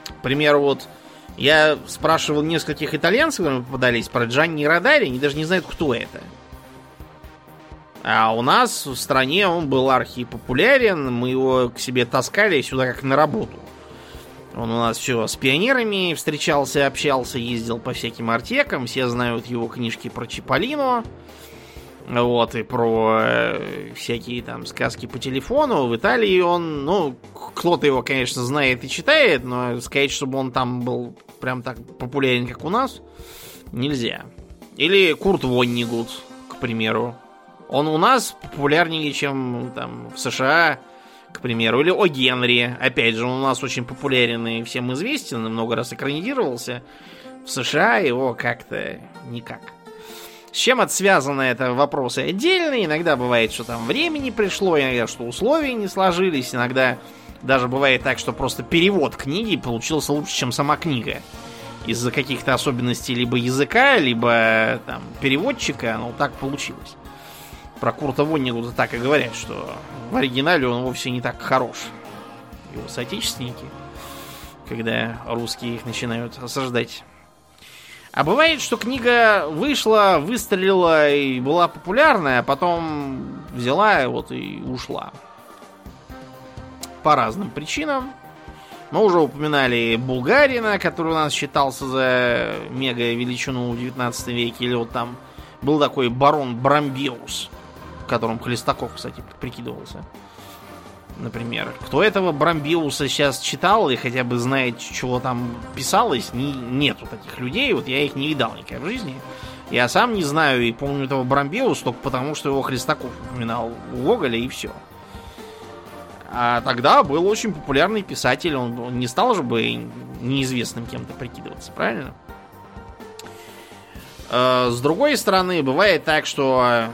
К 0.09 0.23
примеру, 0.23 0.61
вот 0.61 0.89
я 1.37 1.79
спрашивал 1.87 2.43
нескольких 2.43 2.95
итальянцев, 2.95 3.39
которые 3.39 3.63
попадались 3.63 4.09
про 4.09 4.25
Джанни 4.25 4.65
Радари, 4.65 5.07
они 5.07 5.19
даже 5.19 5.37
не 5.37 5.45
знают, 5.45 5.67
кто 5.69 5.95
это. 5.95 6.21
А 8.03 8.35
у 8.35 8.43
нас 8.43 8.87
в 8.87 8.97
стране 8.97 9.49
он 9.49 9.69
был 9.69 9.91
архипопулярен, 9.91 11.13
мы 11.13 11.31
его 11.31 11.71
к 11.71 11.79
себе 11.79 12.05
таскали 12.05 12.61
сюда 12.61 12.93
как 12.93 13.03
на 13.03 13.17
работу. 13.17 13.59
Он 14.55 14.71
у 14.71 14.79
нас 14.79 14.99
все 14.99 15.27
с 15.27 15.35
пионерами 15.37 16.15
встречался, 16.15 16.87
общался, 16.87 17.39
ездил 17.39 17.79
по 17.79 17.93
всяким 17.93 18.31
артекам, 18.31 18.87
все 18.87 19.09
знают 19.09 19.47
его 19.47 19.67
книжки 19.67 20.09
про 20.09 20.27
Чиполлино. 20.27 21.03
Вот, 22.07 22.55
и 22.55 22.63
про 22.63 23.19
э, 23.23 23.93
всякие 23.95 24.43
там 24.43 24.67
сказки 24.67 25.07
по 25.07 25.19
телефону. 25.19 25.87
В 25.87 25.97
Италии 25.97 26.41
он, 26.41 26.85
ну, 26.85 27.17
кто-то 27.55 27.87
его, 27.87 28.03
конечно, 28.03 28.43
знает 28.43 28.85
и 28.85 28.91
читает, 28.91 29.45
но 29.45 29.81
сказать, 29.81 30.11
чтобы 30.11 30.39
он 30.39 30.53
там 30.53 30.83
был 30.83 31.17
прям 31.41 31.63
так 31.63 31.79
популярен, 31.99 32.47
как 32.47 32.65
у 32.65 32.69
нас, 32.69 33.01
нельзя. 33.73 34.25
Или 34.77 35.13
Курт 35.13 35.45
Воннигут, 35.45 36.09
к 36.49 36.57
примеру. 36.57 37.15
Он 37.69 37.89
у 37.89 37.97
нас 37.97 38.37
популярнее, 38.43 39.13
чем 39.13 39.73
там 39.75 40.11
в 40.15 40.19
США, 40.19 40.81
к 41.33 41.41
примеру. 41.41 41.81
Или 41.81 41.91
О 41.91 42.07
Генри. 42.07 42.77
Опять 42.81 43.15
же, 43.15 43.25
он 43.25 43.41
у 43.41 43.43
нас 43.43 43.63
очень 43.63 43.85
популярен 43.85 44.47
и 44.47 44.63
всем 44.63 44.93
известен, 44.93 45.41
много 45.41 45.75
раз 45.77 45.93
экранизировался. 45.93 46.83
В 47.45 47.51
США 47.51 47.99
его 47.99 48.35
как-то 48.35 49.01
никак. 49.29 49.74
С 50.55 50.57
чем 50.57 50.81
это 50.81 50.93
связано, 50.93 51.43
это 51.43 51.73
вопросы 51.75 52.21
отдельные. 52.21 52.85
Иногда 52.85 53.17
бывает, 53.17 53.53
что 53.53 53.65
там 53.65 53.87
времени 53.87 54.31
пришло, 54.31 54.79
иногда, 54.79 55.09
что 55.09 55.25
условия 55.25 55.75
не 55.75 55.89
сложились, 55.89 56.55
иногда 56.55 56.97
даже 57.43 57.67
бывает 57.67 58.05
так, 58.05 58.21
что 58.21 58.33
просто 58.33 58.63
перевод 58.63 59.17
книги 59.17 59.57
получился 59.57 60.13
лучше, 60.13 60.33
чем 60.33 60.53
сама 60.53 60.77
книга. 60.77 61.23
Из-за 61.89 62.13
каких-то 62.13 62.55
особенностей 62.55 63.17
либо 63.17 63.37
языка, 63.37 63.99
либо 63.99 64.81
там 64.87 65.03
переводчика, 65.21 65.97
ну 65.99 66.15
так 66.17 66.33
получилось. 66.35 66.95
Про 67.81 67.91
Курта 67.91 68.23
Воннигута 68.23 68.71
так 68.71 68.95
и 68.95 68.99
говорят, 68.99 69.35
что 69.35 69.75
в 70.13 70.17
оригинале 70.17 70.69
он 70.69 70.85
вовсе 70.85 71.11
не 71.11 71.21
так 71.21 71.43
хорош. 71.43 71.79
Его 72.73 72.87
соотечественники, 72.87 73.65
когда 74.69 75.21
русские 75.27 75.75
их 75.75 75.85
начинают 75.85 76.39
осаждать. 76.41 77.03
А 78.15 78.23
бывает, 78.23 78.61
что 78.61 78.77
книга 78.77 79.49
вышла, 79.49 80.19
выстрелила 80.21 81.11
и 81.11 81.41
была 81.41 81.67
популярная, 81.67 82.39
а 82.39 82.43
потом 82.45 83.43
взяла 83.53 84.07
вот 84.07 84.31
и 84.31 84.63
ушла. 84.65 85.13
По 87.03 87.17
разным 87.17 87.51
причинам. 87.51 88.13
Мы 88.93 89.03
уже 89.05 89.19
упоминали 89.19 89.97
Булгарина, 89.97 90.79
который 90.79 91.11
у 91.11 91.17
нас 91.17 91.33
считался 91.33 91.87
за 91.89 92.55
мега 92.71 93.03
величину 93.03 93.73
в 93.73 93.79
19 93.79 94.29
веке. 94.29 94.67
Или 94.67 94.75
вот 94.75 94.91
там 94.91 95.17
был 95.61 95.81
такой 95.81 96.09
барон 96.09 96.55
Брамбиус, 96.55 97.51
которым 98.07 98.39
Хлестаков, 98.39 98.93
кстати, 98.95 99.25
прикидывался 99.41 100.05
например. 101.19 101.73
Кто 101.81 102.03
этого 102.03 102.33
Брамбиуса 102.33 103.09
сейчас 103.09 103.41
читал 103.41 103.91
и 103.91 103.97
хотя 103.97 104.25
бы 104.25 104.39
знает, 104.39 104.79
чего 104.79 105.21
там 105.21 105.55
писалось, 105.75 106.33
не, 106.33 106.53
нету 106.53 107.07
таких 107.07 107.39
людей. 107.39 107.73
Вот 107.73 107.89
я 107.89 108.03
их 108.03 108.17
не 108.17 108.29
видал 108.29 108.55
никогда 108.57 108.85
в 108.85 108.89
жизни. 108.89 109.15
Я 109.71 109.89
сам 109.89 110.15
не 110.15 110.23
знаю 110.23 110.63
и 110.63 110.73
помню 110.73 111.07
этого 111.07 111.25
Брамбиуса 111.25 111.85
только 111.85 112.01
потому, 112.01 112.35
что 112.35 112.51
его 112.51 112.63
Хлестаков 112.63 113.11
упоминал 113.31 113.73
у 113.93 113.97
Гоголя 113.97 114.39
и 114.39 114.49
все. 114.49 114.71
А 116.31 116.61
тогда 116.63 117.05
был 117.05 117.27
очень 117.27 117.55
популярный 117.55 118.03
писатель, 118.03 118.57
он, 118.57 118.79
он 118.79 118.99
не 118.99 119.07
стал 119.07 119.37
же 119.37 119.43
бы 119.45 119.63
неизвестным 120.21 120.85
кем-то 120.85 121.13
прикидываться, 121.15 121.71
правильно? 121.71 122.13
Э, 124.31 124.69
с 124.71 124.81
другой 124.81 125.17
стороны, 125.17 125.63
бывает 125.63 126.03
так, 126.05 126.27
что 126.27 126.89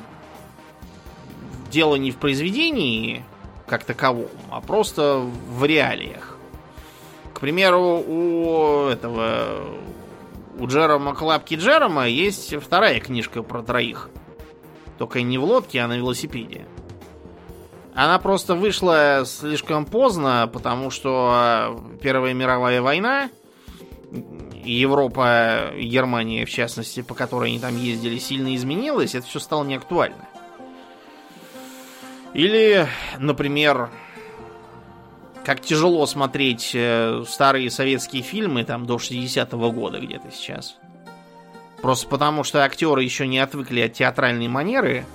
дело 1.70 1.96
не 1.96 2.10
в 2.10 2.16
произведении 2.16 3.24
как 3.70 3.84
таковом, 3.84 4.28
а 4.50 4.60
просто 4.60 5.20
в 5.48 5.64
реалиях. 5.64 6.36
К 7.32 7.38
примеру, 7.38 8.02
у 8.04 8.88
этого 8.88 9.64
у 10.58 10.66
Джерома 10.66 11.14
Клапки 11.14 11.54
Джерома 11.54 12.08
есть 12.08 12.52
вторая 12.60 12.98
книжка 12.98 13.44
про 13.44 13.62
троих. 13.62 14.10
Только 14.98 15.22
не 15.22 15.38
в 15.38 15.44
лодке, 15.44 15.80
а 15.80 15.86
на 15.86 15.96
велосипеде. 15.96 16.66
Она 17.94 18.18
просто 18.18 18.56
вышла 18.56 19.22
слишком 19.24 19.86
поздно, 19.86 20.50
потому 20.52 20.90
что 20.90 21.80
Первая 22.02 22.34
мировая 22.34 22.82
война, 22.82 23.30
Европа, 24.64 25.70
Германия 25.78 26.44
в 26.44 26.50
частности, 26.50 27.02
по 27.02 27.14
которой 27.14 27.50
они 27.50 27.60
там 27.60 27.76
ездили, 27.76 28.18
сильно 28.18 28.54
изменилась, 28.56 29.14
это 29.14 29.26
все 29.26 29.38
стало 29.38 29.62
неактуально. 29.62 30.26
Или, 32.32 32.86
например, 33.18 33.90
как 35.44 35.60
тяжело 35.60 36.06
смотреть 36.06 36.72
э, 36.74 37.24
старые 37.26 37.70
советские 37.70 38.22
фильмы 38.22 38.64
там 38.64 38.86
до 38.86 38.96
60-го 38.96 39.72
года 39.72 39.98
где-то 39.98 40.30
сейчас. 40.30 40.76
Просто 41.82 42.06
потому, 42.08 42.44
что 42.44 42.62
актеры 42.62 43.02
еще 43.02 43.26
не 43.26 43.38
отвыкли 43.38 43.80
от 43.80 43.94
театральной 43.94 44.48
манеры. 44.48 45.06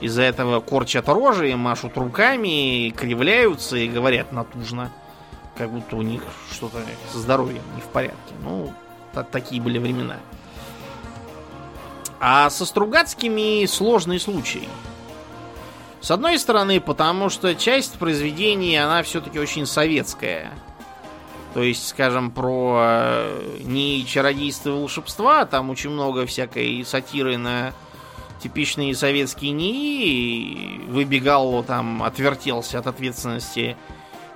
Из-за 0.00 0.22
этого 0.22 0.60
корчат 0.60 1.08
рожи, 1.08 1.54
машут 1.56 1.96
руками, 1.96 2.90
кривляются 2.90 3.76
и 3.76 3.88
говорят 3.88 4.32
натужно. 4.32 4.90
Как 5.56 5.70
будто 5.70 5.96
у 5.96 6.02
них 6.02 6.22
что-то 6.50 6.78
со 7.12 7.18
здоровьем 7.18 7.62
не 7.76 7.82
в 7.82 7.86
порядке. 7.86 8.34
Ну, 8.42 8.72
такие 9.30 9.60
были 9.60 9.78
времена. 9.78 10.16
А 12.18 12.50
со 12.50 12.66
Стругацкими 12.66 13.66
сложный 13.66 14.18
случай. 14.18 14.68
С 16.00 16.10
одной 16.10 16.38
стороны, 16.38 16.80
потому 16.80 17.28
что 17.28 17.54
часть 17.54 17.98
произведений, 17.98 18.76
она 18.76 19.02
все-таки 19.02 19.38
очень 19.38 19.66
советская. 19.66 20.50
То 21.52 21.62
есть, 21.62 21.88
скажем, 21.88 22.30
про 22.30 22.78
э, 22.80 23.58
не 23.64 24.06
чародейство 24.06 24.70
и 24.70 24.72
волшебства, 24.72 25.44
там 25.44 25.68
очень 25.68 25.90
много 25.90 26.24
всякой 26.24 26.84
сатиры 26.84 27.36
на 27.36 27.72
типичные 28.40 28.94
советские 28.94 29.52
НИИ, 29.52 30.86
выбегал 30.88 31.62
там, 31.64 32.02
отвертелся 32.02 32.78
от 32.78 32.86
ответственности, 32.86 33.76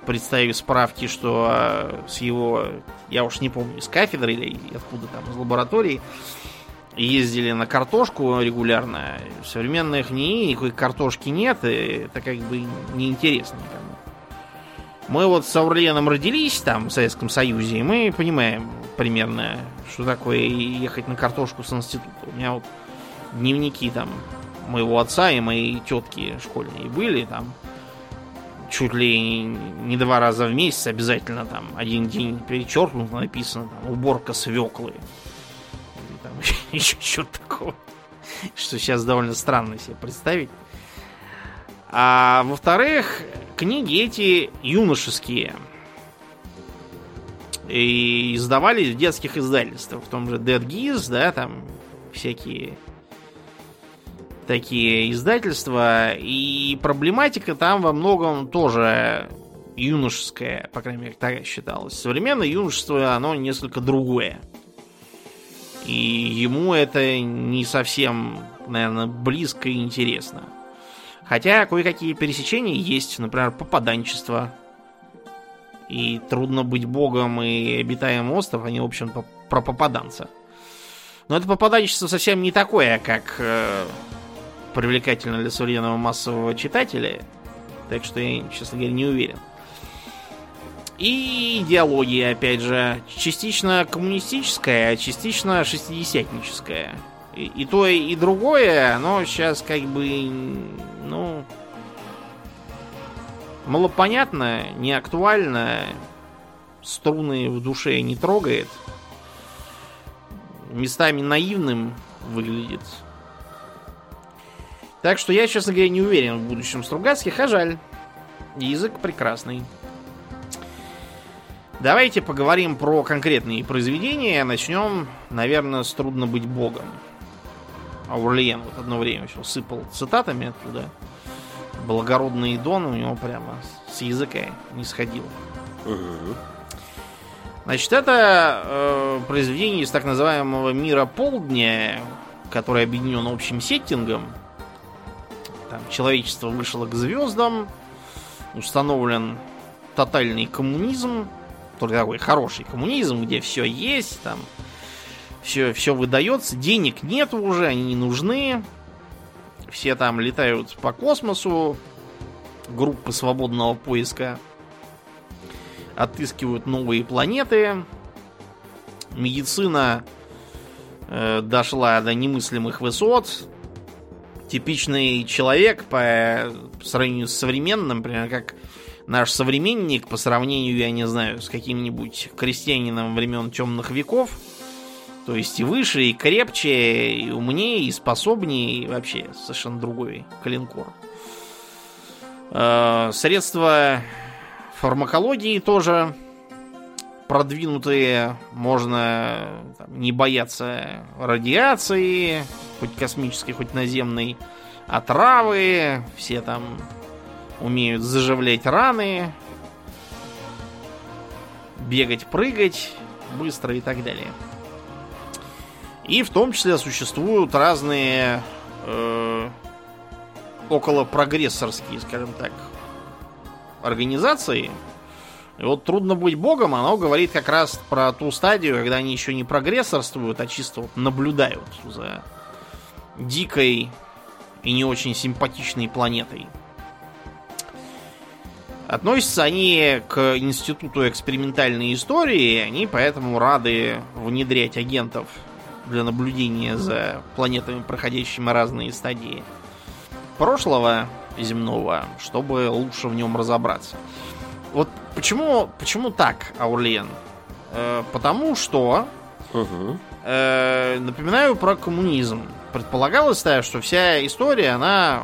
представив 0.05 0.55
справки, 0.57 1.07
что 1.07 1.47
э, 1.49 2.01
с 2.07 2.19
его, 2.19 2.67
я 3.09 3.23
уж 3.23 3.41
не 3.41 3.49
помню, 3.49 3.81
с 3.81 3.87
кафедры 3.87 4.33
или 4.33 4.59
откуда 4.75 5.07
там, 5.07 5.23
из 5.31 5.35
лаборатории, 5.35 6.01
ездили 6.95 7.51
на 7.51 7.65
картошку 7.65 8.39
регулярно. 8.41 9.17
В 9.43 9.47
современных 9.47 10.09
НИИ 10.11 10.47
никакой 10.47 10.71
картошки 10.71 11.29
нет, 11.29 11.59
и 11.63 12.05
это 12.05 12.21
как 12.21 12.37
бы 12.37 12.65
неинтересно 12.93 13.55
никому. 13.55 13.85
Мы 15.07 15.27
вот 15.27 15.45
с 15.45 15.55
Аурленом 15.55 16.09
родились 16.09 16.59
там 16.61 16.87
в 16.87 16.91
Советском 16.91 17.29
Союзе, 17.29 17.79
и 17.79 17.83
мы 17.83 18.13
понимаем 18.15 18.71
примерно, 18.97 19.57
что 19.91 20.03
такое 20.03 20.37
ехать 20.37 21.07
на 21.07 21.15
картошку 21.15 21.63
с 21.63 21.71
института. 21.71 22.09
У 22.33 22.35
меня 22.35 22.53
вот 22.53 22.63
дневники 23.33 23.89
там 23.89 24.09
моего 24.67 24.99
отца 24.99 25.29
и 25.29 25.39
моей 25.39 25.79
тетки 25.79 26.37
школьные 26.41 26.85
были 26.85 27.25
там 27.25 27.53
чуть 28.71 28.93
ли 28.93 29.43
не 29.43 29.95
два 29.95 30.19
раза 30.19 30.47
в 30.47 30.53
месяц 30.53 30.87
обязательно 30.87 31.45
там 31.45 31.65
один 31.75 32.07
день 32.07 32.39
перечеркнут 32.39 33.11
написано 33.11 33.67
там 33.67 33.91
уборка 33.91 34.33
свеклы 34.33 34.93
еще 36.71 36.97
что-то 36.99 37.39
такого. 37.39 37.75
Что 38.55 38.79
сейчас 38.79 39.03
довольно 39.05 39.33
странно 39.33 39.77
себе 39.77 39.95
представить. 39.95 40.49
А 41.89 42.43
во-вторых, 42.43 43.21
книги 43.55 44.01
эти 44.01 44.49
юношеские. 44.63 45.55
И 47.67 48.35
издавались 48.35 48.93
в 48.93 48.97
детских 48.97 49.37
издательствах. 49.37 50.03
В 50.03 50.07
том 50.07 50.29
же 50.29 50.37
Dead 50.37 50.63
Geese, 50.65 51.09
да, 51.09 51.31
там 51.31 51.63
всякие 52.11 52.77
такие 54.45 55.11
издательства. 55.11 56.13
И 56.13 56.77
проблематика 56.81 57.55
там 57.55 57.81
во 57.81 57.93
многом 57.93 58.47
тоже 58.47 59.29
юношеская, 59.75 60.69
по 60.73 60.81
крайней 60.81 61.01
мере, 61.01 61.15
так 61.19 61.45
считалось. 61.45 61.93
Современное 61.93 62.47
юношество, 62.47 63.13
оно 63.13 63.35
несколько 63.35 63.81
другое. 63.81 64.39
И 65.85 65.93
ему 65.93 66.73
это 66.73 67.19
не 67.19 67.63
совсем, 67.63 68.39
наверное, 68.67 69.07
близко 69.07 69.69
и 69.69 69.81
интересно. 69.81 70.43
Хотя 71.25 71.65
кое-какие 71.65 72.13
пересечения 72.13 72.75
есть, 72.75 73.19
например, 73.19 73.51
попаданчество. 73.51 74.53
И 75.89 76.19
трудно 76.29 76.63
быть 76.63 76.85
богом 76.85 77.41
и 77.41 77.79
обитаем 77.79 78.31
остров, 78.31 78.65
они, 78.65 78.79
в 78.79 78.85
общем, 78.85 79.11
про 79.49 79.61
попаданца. 79.61 80.29
Но 81.27 81.37
это 81.37 81.47
попаданчество 81.47 82.07
совсем 82.07 82.41
не 82.41 82.51
такое, 82.51 82.99
как 82.99 83.35
э, 83.39 83.85
привлекательно 84.73 85.39
для 85.39 85.51
современного 85.51 85.97
массового 85.97 86.55
читателя. 86.55 87.21
Так 87.89 88.03
что 88.03 88.19
я, 88.19 88.43
честно 88.49 88.77
говоря, 88.77 88.93
не 88.93 89.05
уверен. 89.05 89.37
И 90.97 91.61
идеология, 91.61 92.31
опять 92.31 92.61
же, 92.61 93.01
частично 93.15 93.85
коммунистическая, 93.89 94.93
а 94.93 94.97
частично 94.97 95.63
шестидесятническая. 95.65 96.95
И, 97.35 97.51
и 97.55 97.65
то, 97.65 97.85
и 97.85 98.15
другое, 98.15 98.95
оно 98.95 99.25
сейчас 99.25 99.61
как 99.61 99.81
бы, 99.81 100.31
ну, 101.03 101.43
малопонятно, 103.65 104.63
не 104.77 104.93
актуально, 104.93 105.81
струны 106.81 107.49
в 107.49 107.61
душе 107.61 107.99
не 108.01 108.15
трогает, 108.15 108.69
местами 110.71 111.21
наивным 111.21 111.93
выглядит. 112.29 112.81
Так 115.01 115.19
что 115.19 115.33
я, 115.33 115.45
честно 115.47 115.73
говоря, 115.73 115.89
не 115.89 116.01
уверен 116.01 116.37
в 116.39 116.47
будущем 116.47 116.83
Стругацких, 116.83 117.39
а 117.39 117.47
жаль. 117.47 117.77
Язык 118.57 118.97
прекрасный. 118.99 119.61
Давайте 121.81 122.21
поговорим 122.21 122.75
про 122.77 123.03
конкретные 123.03 123.63
произведения. 123.63 124.43
Начнем, 124.43 125.07
наверное, 125.29 125.83
с 125.83 125.93
«Трудно 125.93 126.25
быть 126.25 126.45
богом». 126.45 126.85
Аурлиен 128.09 128.61
вот 128.61 128.77
одно 128.77 128.97
время 128.97 129.25
еще 129.25 129.43
сыпал 129.43 129.83
цитатами 129.91 130.47
оттуда. 130.47 130.85
Благородный 131.85 132.57
Дон 132.57 132.85
у 132.85 132.93
него 132.93 133.15
прямо 133.15 133.57
с 133.91 134.01
языка 134.01 134.39
не 134.73 134.83
сходил. 134.83 135.23
Значит, 137.65 137.93
это 137.93 138.61
э, 138.63 139.19
произведение 139.27 139.83
из 139.83 139.91
так 139.91 140.05
называемого 140.05 140.69
мира 140.69 141.05
полдня, 141.05 141.99
который 142.51 142.83
объединен 142.83 143.27
общим 143.27 143.59
сеттингом. 143.59 144.27
Там 145.69 145.81
человечество 145.89 146.49
вышло 146.49 146.85
к 146.85 146.93
звездам, 146.93 147.67
установлен 148.53 149.37
тотальный 149.95 150.45
коммунизм, 150.45 151.27
только 151.79 151.95
такой 151.95 152.17
хороший 152.17 152.65
коммунизм, 152.65 153.23
где 153.23 153.39
все 153.41 153.63
есть, 153.63 154.21
там 154.21 154.39
все, 155.41 155.73
все 155.73 155.93
выдается, 155.93 156.55
денег 156.55 157.03
нет 157.03 157.33
уже, 157.33 157.67
они 157.67 157.83
не 157.83 157.95
нужны. 157.95 158.63
Все 159.69 159.95
там 159.95 160.19
летают 160.19 160.75
по 160.77 160.93
космосу, 160.93 161.77
группы 162.69 163.11
свободного 163.11 163.73
поиска 163.73 164.39
отыскивают 165.95 166.65
новые 166.65 167.03
планеты. 167.03 167.83
Медицина 169.15 170.03
э, 171.07 171.41
дошла 171.41 172.01
до 172.01 172.13
немыслимых 172.13 172.81
высот. 172.81 173.47
Типичный 174.49 175.23
человек 175.23 175.85
по, 175.85 176.51
по 176.79 176.85
сравнению 176.85 177.27
с 177.27 177.33
современным, 177.33 177.97
например, 177.97 178.29
как 178.29 178.55
наш 179.07 179.31
современник 179.31 180.07
по 180.07 180.17
сравнению, 180.17 180.77
я 180.77 180.91
не 180.91 181.07
знаю, 181.07 181.41
с 181.41 181.49
каким-нибудь 181.49 182.29
крестьянином 182.35 183.15
времен 183.15 183.51
темных 183.51 183.91
веков, 183.91 184.31
то 185.25 185.35
есть 185.35 185.59
и 185.59 185.63
выше, 185.63 186.03
и 186.03 186.13
крепче, 186.13 187.13
и 187.13 187.31
умнее, 187.31 187.83
и 187.83 187.91
способнее, 187.91 188.83
и 188.83 188.87
вообще 188.87 189.27
совершенно 189.33 189.79
другой 189.79 190.25
калинкор. 190.43 190.87
Э, 192.51 193.11
средства 193.11 194.01
фармакологии 194.79 195.59
тоже 195.59 196.15
продвинутые, 197.27 198.37
можно 198.51 199.63
там, 199.77 199.99
не 199.99 200.11
бояться 200.11 201.05
радиации, 201.19 202.43
хоть 202.79 202.95
космической, 202.95 203.53
хоть 203.53 203.73
наземной, 203.73 204.37
отравы, 204.87 206.03
все 206.15 206.41
там 206.41 206.77
умеют 207.59 208.01
заживлять 208.01 208.65
раны, 208.65 209.31
бегать, 211.79 212.25
прыгать 212.27 212.91
быстро 213.37 213.75
и 213.75 213.81
так 213.81 214.03
далее. 214.03 214.31
И 216.05 216.23
в 216.23 216.29
том 216.29 216.51
числе 216.51 216.77
существуют 216.77 217.55
разные 217.55 218.43
э, 218.85 219.49
около 220.69 221.03
прогрессорские, 221.03 221.99
скажем 221.99 222.31
так, 222.33 222.51
организации. 223.81 224.69
И 225.57 225.63
вот 225.63 225.83
трудно 225.83 226.15
быть 226.15 226.35
богом, 226.35 226.75
оно 226.75 226.97
говорит 226.97 227.31
как 227.31 227.47
раз 227.49 227.79
про 227.89 228.11
ту 228.11 228.29
стадию, 228.31 228.75
когда 228.75 228.97
они 228.97 229.13
еще 229.13 229.33
не 229.33 229.43
прогрессорствуют, 229.43 230.39
а 230.41 230.47
чисто 230.47 230.81
вот 230.81 230.95
наблюдают 230.95 231.63
за 231.85 232.23
дикой 233.17 233.89
и 234.63 234.71
не 234.73 234.83
очень 234.83 235.15
симпатичной 235.15 235.87
планетой. 235.87 236.47
Относятся 238.87 239.43
они 239.43 240.01
к 240.07 240.37
Институту 240.37 241.07
экспериментальной 241.07 241.93
истории, 241.93 242.59
они 242.59 242.85
поэтому 242.85 243.39
рады 243.39 244.01
внедрять 244.15 244.77
агентов 244.77 245.27
для 245.87 246.03
наблюдения 246.03 246.77
за 246.77 247.21
планетами, 247.35 247.81
проходящими 247.81 248.49
разные 248.51 248.93
стадии 248.93 249.43
прошлого 250.37 251.07
земного, 251.37 252.05
чтобы 252.19 252.69
лучше 252.69 253.07
в 253.07 253.15
нем 253.15 253.35
разобраться. 253.35 253.95
Вот 254.73 254.89
почему, 255.15 255.69
почему 255.79 256.11
так, 256.11 256.53
Аурлиен? 256.59 257.07
Э, 257.71 258.03
потому 258.13 258.55
что, 258.55 259.07
Угу. 259.53 259.97
э, 260.25 260.99
напоминаю 260.99 261.55
про 261.55 261.75
коммунизм. 261.75 262.41
Предполагалось, 262.73 263.41
да, 263.43 263.63
что 263.63 263.79
вся 263.81 264.25
история, 264.25 264.71
она 264.71 265.23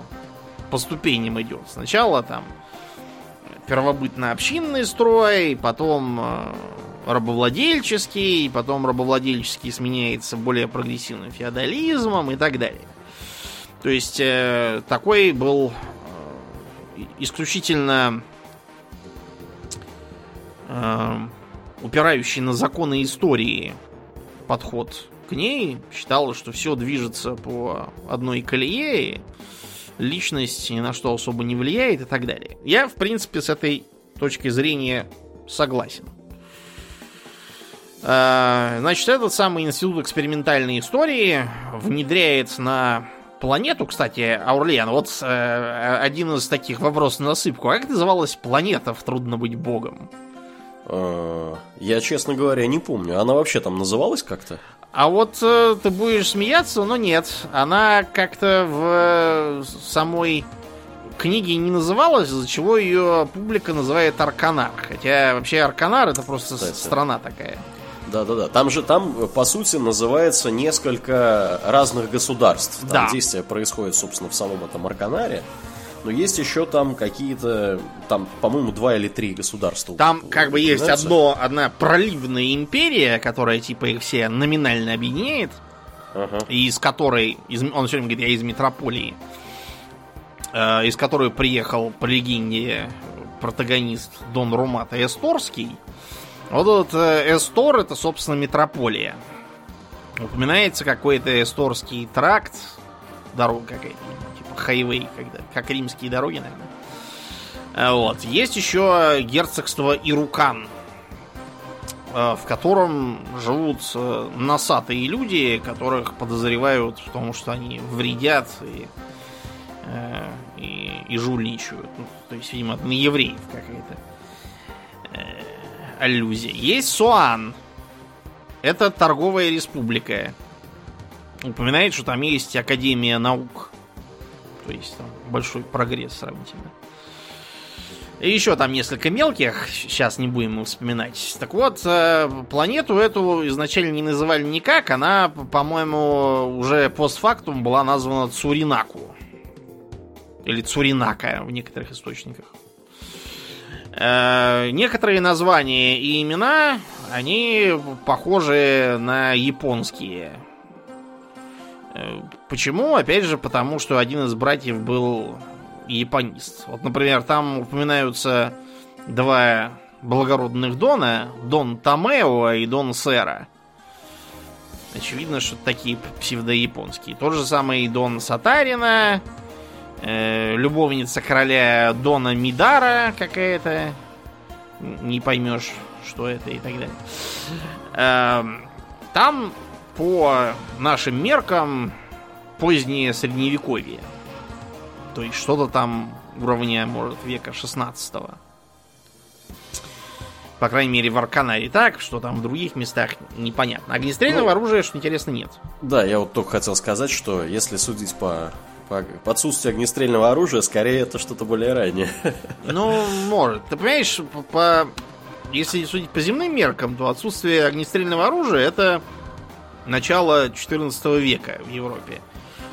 по 0.70 0.78
ступеням 0.78 1.42
идет. 1.42 1.62
Сначала 1.68 2.24
там 2.24 2.44
первобытно-общинный 3.72 4.86
строй, 4.86 5.56
потом 5.56 6.20
э, 6.20 6.56
рабовладельческий, 7.06 8.50
потом 8.50 8.86
рабовладельческий 8.86 9.72
сменяется 9.72 10.36
более 10.36 10.68
прогрессивным 10.68 11.32
феодализмом 11.32 12.32
и 12.32 12.36
так 12.36 12.60
далее. 12.60 12.82
То 13.82 13.88
есть 13.88 14.20
э, 14.20 14.82
такой 14.90 15.32
был 15.32 15.72
э, 16.98 17.04
исключительно 17.20 18.22
э, 20.68 21.18
упирающий 21.82 22.42
на 22.42 22.52
законы 22.52 23.02
истории 23.04 23.74
подход 24.48 25.08
к 25.30 25.32
ней. 25.32 25.78
Считалось, 25.94 26.38
что 26.38 26.52
все 26.52 26.76
движется 26.76 27.36
по 27.36 27.88
одной 28.10 28.42
колее, 28.42 29.16
и 29.16 29.22
личность 30.02 30.70
ни 30.70 30.80
на 30.80 30.94
что 30.94 31.14
особо 31.14 31.44
не 31.44 31.56
влияет 31.56 32.02
и 32.02 32.06
так 32.06 32.26
далее. 32.26 32.58
Я, 32.66 32.88
в 32.88 32.96
принципе, 32.96 33.42
с 33.42 33.50
этой 33.50 33.84
точки 34.20 34.50
зрения 34.50 35.08
согласен. 35.48 36.06
Э, 38.04 38.78
Значит, 38.80 39.08
этот 39.10 39.32
самый 39.32 39.64
институт 39.64 40.00
экспериментальной 40.00 40.80
истории 40.80 41.48
внедряет 41.74 42.58
на 42.58 43.10
планету, 43.40 43.86
кстати, 43.86 44.40
Аурлиан, 44.44 44.90
вот 44.90 45.10
э, 45.22 45.98
один 46.02 46.34
из 46.36 46.48
таких 46.48 46.80
вопросов 46.80 47.22
на 47.22 47.26
насыпку. 47.28 47.70
А 47.70 47.78
как 47.80 47.90
называлась 47.90 48.36
планета 48.36 48.94
в 48.94 49.04
«Трудно 49.04 49.38
быть 49.38 49.56
богом»? 49.56 50.10
А, 50.86 51.58
Я, 51.80 52.02
честно 52.02 52.34
говоря, 52.34 52.66
не 52.68 52.80
помню. 52.80 53.20
Она 53.20 53.34
вообще 53.34 53.60
там 53.60 53.78
называлась 53.78 54.24
как-то? 54.24 54.60
А 54.94 55.08
вот 55.08 55.38
э, 55.42 55.76
ты 55.82 55.90
будешь 55.90 56.30
смеяться, 56.32 56.84
но 56.84 56.98
нет. 56.98 57.32
Она 57.54 58.04
как-то 58.04 58.66
в 58.70 58.82
э, 58.84 59.64
самой 59.86 60.44
книге 61.18 61.56
не 61.56 61.72
называлась, 61.72 62.28
из-за 62.30 62.46
чего 62.48 62.76
ее 62.78 63.28
публика 63.34 63.74
называет 63.74 64.20
Арканар. 64.20 64.72
Хотя 64.76 65.34
вообще 65.36 65.62
Арканар 65.62 66.10
это 66.10 66.22
просто 66.24 66.56
Кстати. 66.56 66.76
страна 66.76 67.20
такая. 67.20 67.58
Да-да-да. 68.08 68.50
Там 68.50 68.70
же, 68.70 68.82
там, 68.84 69.30
по 69.34 69.46
сути, 69.46 69.78
называется 69.78 70.52
несколько 70.52 71.62
разных 71.66 72.10
государств. 72.12 72.80
Там 72.82 72.90
Да. 73.06 73.10
действие 73.12 73.44
происходит, 73.44 73.96
собственно, 73.96 74.30
в 74.30 74.36
самом 74.36 74.62
этом 74.66 74.86
Арканаре. 74.86 75.44
Но 76.04 76.10
есть 76.12 76.38
еще 76.40 76.66
там 76.66 76.96
какие-то, 76.96 77.80
там, 78.10 78.28
по-моему, 78.42 78.72
два 78.72 78.96
или 78.96 79.08
три 79.08 79.34
государства. 79.34 79.96
Там 79.96 80.22
как 80.30 80.50
бы 80.52 80.60
есть 80.60 80.88
одно, 80.90 81.38
одна 81.40 81.70
проливная 81.70 82.54
империя, 82.56 83.20
которая 83.20 83.60
типа 83.60 83.86
их 83.86 84.02
все 84.02 84.28
номинально 84.30 84.94
объединяет, 84.94 85.52
Ага. 86.16 86.40
и 86.50 86.68
из 86.68 86.80
которой, 86.80 87.38
из- 87.48 87.62
он 87.62 87.86
время 87.86 88.02
говорит, 88.08 88.20
я 88.20 88.28
из 88.30 88.42
метрополии, 88.42 89.14
э, 90.54 90.86
из 90.88 90.96
которой 90.98 91.30
приехал 91.30 91.92
по 91.92 92.06
легенде 92.06 92.90
протагонист 93.40 94.12
Дон 94.34 94.54
Румата 94.54 95.04
Эсторский. 95.04 95.76
Вот 96.50 96.88
этот 96.88 96.94
э, 96.96 97.36
Эстор 97.36 97.78
это, 97.78 97.96
собственно, 97.96 98.36
метрополия. 98.36 99.16
Упоминается 100.20 100.84
какой-то 100.84 101.42
эсторский 101.42 102.08
тракт, 102.14 102.54
дорога 103.34 103.66
какая-то, 103.68 103.98
хайвей, 104.56 105.08
когда, 105.16 105.40
как 105.54 105.70
римские 105.70 106.10
дороги, 106.12 106.40
наверное. 106.40 106.68
А, 107.74 107.94
Вот. 107.94 108.24
Есть 108.24 108.56
еще 108.56 109.22
герцогство 109.22 109.94
Ирукан, 109.94 110.68
э, 112.14 112.36
в 112.36 112.46
котором 112.46 113.20
живут 113.40 113.80
э, 113.96 114.30
носатые 114.36 115.08
люди, 115.08 115.62
которых 115.64 116.16
подозревают 116.16 117.00
в 117.00 117.12
том, 117.12 117.34
что 117.34 117.52
они 117.52 117.80
вредят 117.80 118.50
и, 118.62 118.88
э, 119.86 120.30
и, 120.58 120.92
и 121.08 121.18
жульничают. 121.18 121.90
Ну, 121.98 122.06
то 122.30 122.36
есть, 122.36 122.52
видимо, 122.54 122.76
на 122.76 122.92
евреев 122.92 123.40
какая-то 123.52 123.98
э, 125.14 125.44
аллюзия. 126.00 126.52
Есть 126.52 126.90
Суан. 126.90 127.54
Это 128.62 128.92
торговая 128.92 129.50
республика. 129.50 130.34
Упоминает, 131.44 131.94
что 131.94 132.04
там 132.04 132.22
есть 132.22 132.56
Академия 132.56 133.18
наук. 133.18 133.71
То 134.66 134.74
есть 134.74 134.98
там 134.98 135.08
большой 135.30 135.64
прогресс 135.64 136.14
сравнительно. 136.14 136.72
И 138.22 138.30
еще 138.30 138.56
там 138.56 138.72
несколько 138.72 139.10
мелких, 139.10 139.68
сейчас 139.68 140.20
не 140.20 140.28
будем 140.28 140.64
вспоминать. 140.64 141.36
Так 141.40 141.56
вот, 141.56 141.82
э, 141.86 142.30
планету 142.52 142.98
эту 142.98 143.48
изначально 143.48 143.92
не 143.92 144.04
называли 144.04 144.44
никак, 144.44 144.92
она, 144.92 145.30
по-моему, 145.30 146.60
уже 146.60 146.92
постфактум 146.92 147.64
была 147.64 147.84
названа 147.84 148.30
Цуринаку. 148.30 149.16
Или 150.46 150.62
Цуринака 150.62 151.42
в 151.44 151.52
некоторых 151.52 151.92
источниках. 151.92 152.46
Э, 153.94 154.70
Некоторые 154.70 155.20
названия 155.20 156.00
и 156.00 156.22
имена, 156.22 156.80
они 157.12 157.74
похожи 158.06 158.98
на 159.00 159.34
японские. 159.34 160.32
Э, 161.94 162.22
Почему? 162.50 162.96
Опять 162.96 163.24
же, 163.24 163.38
потому 163.38 163.80
что 163.80 163.98
один 163.98 164.26
из 164.26 164.34
братьев 164.34 164.80
был 164.82 165.38
японист. 165.88 166.68
Вот, 166.68 166.84
например, 166.84 167.24
там 167.24 167.60
упоминаются 167.60 168.54
два 169.08 169.72
благородных 170.02 170.78
Дона, 170.78 171.30
Дон 171.44 171.78
Томео 171.78 172.52
и 172.54 172.66
Дон 172.66 172.94
Сера. 172.94 173.48
Очевидно, 174.96 175.40
что 175.40 175.56
такие 175.56 175.98
псевдояпонские. 176.20 177.16
Тот 177.16 177.34
же 177.34 177.46
самый 177.46 177.88
Дон 177.88 178.20
Сатарина, 178.20 179.22
э, 180.02 180.56
любовница 180.58 181.22
короля 181.22 181.94
Дона 181.94 182.36
Мидара 182.36 183.14
какая-то. 183.18 183.94
Не 184.80 185.22
поймешь, 185.22 185.72
что 186.06 186.28
это 186.28 186.50
и 186.50 186.58
так 186.60 186.74
далее. 186.74 186.90
Эм, 187.94 188.68
Там 189.14 189.54
по 190.02 190.54
нашим 190.80 191.22
меркам 191.22 191.92
позднее 192.58 193.14
средневековье. 193.14 194.00
То 195.14 195.22
есть 195.22 195.36
что-то 195.36 195.68
там 195.68 196.12
уровня, 196.42 196.88
может, 196.88 197.20
века 197.24 197.54
16 197.54 198.14
По 200.60 200.70
крайней 200.70 200.92
мере, 200.92 201.12
в 201.12 201.18
Арканаре 201.20 201.70
так, 201.70 202.02
что 202.02 202.20
там 202.20 202.38
в 202.38 202.42
других 202.42 202.76
местах 202.76 203.12
непонятно. 203.38 203.94
Огнестрельного 203.94 204.46
Ну, 204.46 204.50
оружия, 204.50 204.82
что 204.82 204.98
интересно, 204.98 205.30
нет. 205.30 205.52
Да, 205.84 206.04
я 206.04 206.18
вот 206.18 206.34
только 206.34 206.50
хотел 206.50 206.76
сказать, 206.76 207.12
что 207.12 207.44
если 207.44 207.78
судить 207.78 208.16
по, 208.16 208.52
по, 208.90 209.04
по 209.24 209.32
отсутствию 209.34 209.76
огнестрельного 209.76 210.32
оружия, 210.32 210.62
скорее 210.62 211.02
это 211.02 211.20
что-то 211.20 211.46
более 211.46 211.74
раннее. 211.74 212.10
Ну, 212.66 213.06
может. 213.30 213.64
Ты 213.66 213.78
понимаешь, 213.78 214.20
по, 214.34 214.42
по- 214.42 214.88
если 215.54 215.84
судить 215.86 216.10
по 216.10 216.22
земным 216.22 216.56
меркам, 216.56 216.96
то 216.96 217.08
отсутствие 217.08 217.66
огнестрельного 217.66 218.26
оружия 218.26 218.62
это 218.68 219.00
начало 219.86 220.50
14 220.50 221.06
века 221.20 221.60
в 221.66 221.70
Европе. 221.70 222.22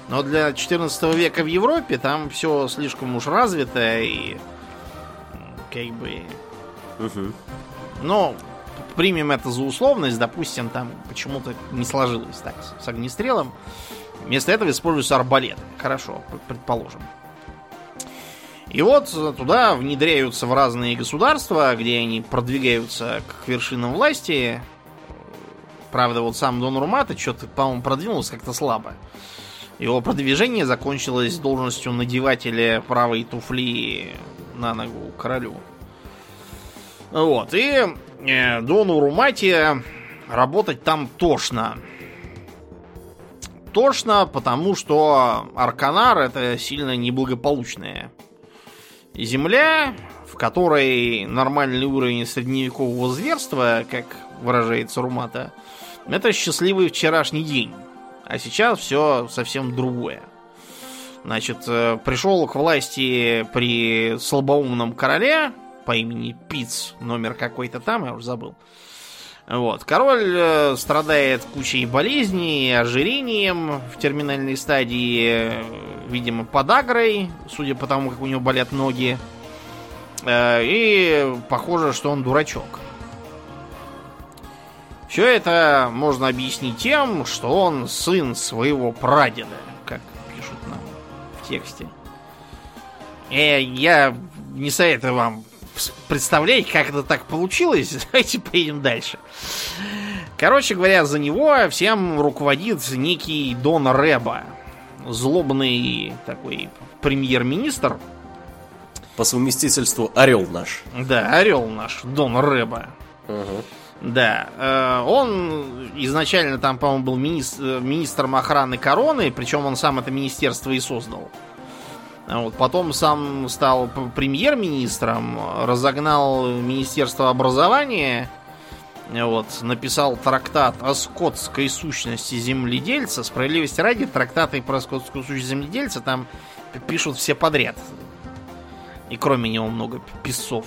Но 0.09 0.23
для 0.23 0.53
14 0.53 1.14
века 1.14 1.42
в 1.42 1.47
Европе 1.47 1.99
там 1.99 2.31
все 2.31 2.66
слишком 2.68 3.14
уж 3.16 3.27
развито 3.27 4.01
и 4.01 4.37
как 5.71 5.87
бы... 5.92 6.23
Мгм. 6.99 7.35
Но 8.03 8.35
примем 8.97 9.31
это 9.31 9.51
за 9.51 9.62
условность, 9.62 10.18
допустим, 10.18 10.68
там 10.71 10.90
почему-то 11.09 11.55
не 11.73 11.85
сложилось 11.85 12.38
так 12.38 12.55
с- 12.81 12.88
огнестрелом. 12.88 13.53
Вместо 14.25 14.51
этого 14.51 14.71
используются 14.71 15.16
арбалеты. 15.16 15.61
Хорошо, 15.79 16.23
предположим. 16.49 17.01
И 18.71 18.83
вот 18.83 19.09
туда 19.37 19.75
внедряются 19.75 20.47
в 20.47 20.53
разные 20.53 20.97
государства, 20.97 21.75
где 21.75 21.99
они 21.99 22.21
продвигаются 22.21 23.23
к 23.27 23.49
вершинам 23.49 23.94
власти. 23.94 24.61
Правда, 25.90 26.20
вот 26.20 26.37
сам 26.37 26.61
Дон 26.61 26.77
Румата 26.77 27.16
что-то, 27.16 27.46
по-моему, 27.46 27.83
продвинулся 27.83 28.33
как-то 28.33 28.53
слабо. 28.53 28.94
Его 29.79 30.01
продвижение 30.01 30.66
закончилось 30.66 31.38
должностью 31.38 31.92
надевателя 31.92 32.83
правой 32.87 33.24
туфли 33.24 34.12
на 34.57 34.74
ногу 34.74 35.12
королю. 35.16 35.55
Вот, 37.11 37.55
и 37.55 37.87
э, 38.27 38.61
Дону 38.61 39.01
Румате 39.01 39.83
работать 40.29 40.83
там 40.83 41.09
тошно. 41.16 41.79
Тошно, 43.72 44.27
потому 44.27 44.74
что 44.74 45.48
Арканар 45.55 46.18
это 46.18 46.59
сильно 46.59 46.96
неблагополучная 46.96 48.11
земля, 49.14 49.94
в 50.27 50.35
которой 50.35 51.27
нормальный 51.27 51.87
уровень 51.87 52.27
средневекового 52.27 53.12
зверства, 53.12 53.85
как 53.90 54.07
выражается 54.42 55.01
Румата, 55.01 55.53
это 56.16 56.33
счастливый 56.33 56.88
вчерашний 56.88 57.44
день. 57.44 57.73
А 58.25 58.38
сейчас 58.38 58.79
все 58.79 59.29
совсем 59.31 59.75
другое. 59.75 60.23
Значит, 61.25 61.64
э, 61.66 61.99
пришел 62.05 62.47
к 62.47 62.55
власти 62.55 63.47
при 63.53 64.18
слабоумном 64.18 64.92
короле 64.92 65.53
по 65.85 65.97
имени 65.97 66.37
Пиц, 66.49 66.94
номер 67.01 67.35
какой-то 67.35 67.81
там, 67.81 68.05
я 68.05 68.14
уже 68.14 68.25
забыл. 68.25 68.55
Вот. 69.47 69.85
Король 69.85 70.35
э, 70.37 70.77
страдает 70.77 71.42
кучей 71.55 71.87
болезней, 71.87 72.73
ожирением 72.79 73.81
в 73.92 73.99
терминальной 73.99 74.57
стадии, 74.57 75.51
э, 75.51 75.62
видимо, 76.09 76.44
подагрой, 76.44 77.31
судя 77.49 77.75
по 77.75 77.87
тому, 77.87 78.11
как 78.11 78.21
у 78.21 78.27
него 78.27 78.40
болят 78.40 78.73
ноги. 78.73 79.18
И 80.27 81.35
похоже, 81.49 81.92
что 81.92 82.11
он 82.11 82.23
дурачок. 82.23 82.81
Все 85.09 85.27
это 85.27 85.88
можно 85.90 86.29
объяснить 86.29 86.77
тем, 86.77 87.25
что 87.25 87.49
он 87.49 87.88
сын 87.88 88.35
своего 88.35 88.92
прадеда, 88.92 89.57
как 89.87 90.01
пишут 90.37 90.59
нам 90.68 90.81
в 91.40 91.49
тексте. 91.49 91.88
Э, 93.31 93.61
я 93.61 94.14
не 94.55 94.71
советую 94.71 95.14
вам 95.14 95.44
представлять, 96.09 96.68
как 96.68 96.90
это 96.90 97.03
так 97.03 97.25
получилось. 97.25 98.07
Давайте 98.12 98.38
поедем 98.38 98.83
дальше. 98.83 99.18
Короче 100.37 100.75
говоря, 100.75 101.05
за 101.07 101.18
него 101.18 101.57
всем 101.71 102.21
руководит 102.21 102.87
некий 102.90 103.55
Дон 103.55 103.88
Рэба. 103.88 104.44
Злобный 105.07 106.12
такой 106.27 106.68
премьер-министр. 107.01 107.99
По 109.16 109.25
совместительству 109.25 110.12
Орел 110.14 110.47
наш. 110.47 110.83
Да, 110.97 111.31
Орел 111.31 111.66
наш, 111.66 112.03
Дон 112.05 112.37
Рэба. 112.37 112.90
Угу. 113.27 113.64
Да, 114.01 114.49
э, 114.57 115.05
он 115.07 115.91
изначально 115.97 116.59
там, 116.59 116.79
по-моему, 116.79 117.05
был 117.05 117.17
министр, 117.17 117.63
э, 117.63 117.81
министром 117.81 118.37
охраны 118.37 118.79
короны, 118.79 119.33
причем 119.33 119.67
он 119.67 119.75
сам 119.75 119.99
это 119.99 120.11
министерство 120.11 120.71
и 120.71 120.79
создал. 120.79 121.29
Вот, 122.29 122.55
потом 122.55 122.93
сам 122.93 123.49
стал 123.49 123.89
премьер-министром, 124.15 125.39
разогнал 125.65 126.47
Министерство 126.47 127.31
образования, 127.31 128.29
вот, 129.11 129.47
написал 129.63 130.17
трактат 130.17 130.77
о 130.83 130.95
скотской 130.95 131.69
сущности 131.71 132.35
земледельца. 132.35 133.25
Справедливости 133.25 133.81
ради, 133.81 134.05
трактаты 134.07 134.61
про 134.61 134.81
скотскую 134.81 135.25
сущность 135.25 135.49
земледельца 135.49 136.01
там 136.01 136.27
пишут 136.87 137.17
все 137.17 137.35
подряд. 137.35 137.77
И 139.09 139.17
кроме 139.17 139.49
него 139.49 139.69
много 139.69 140.03
писцов. 140.23 140.67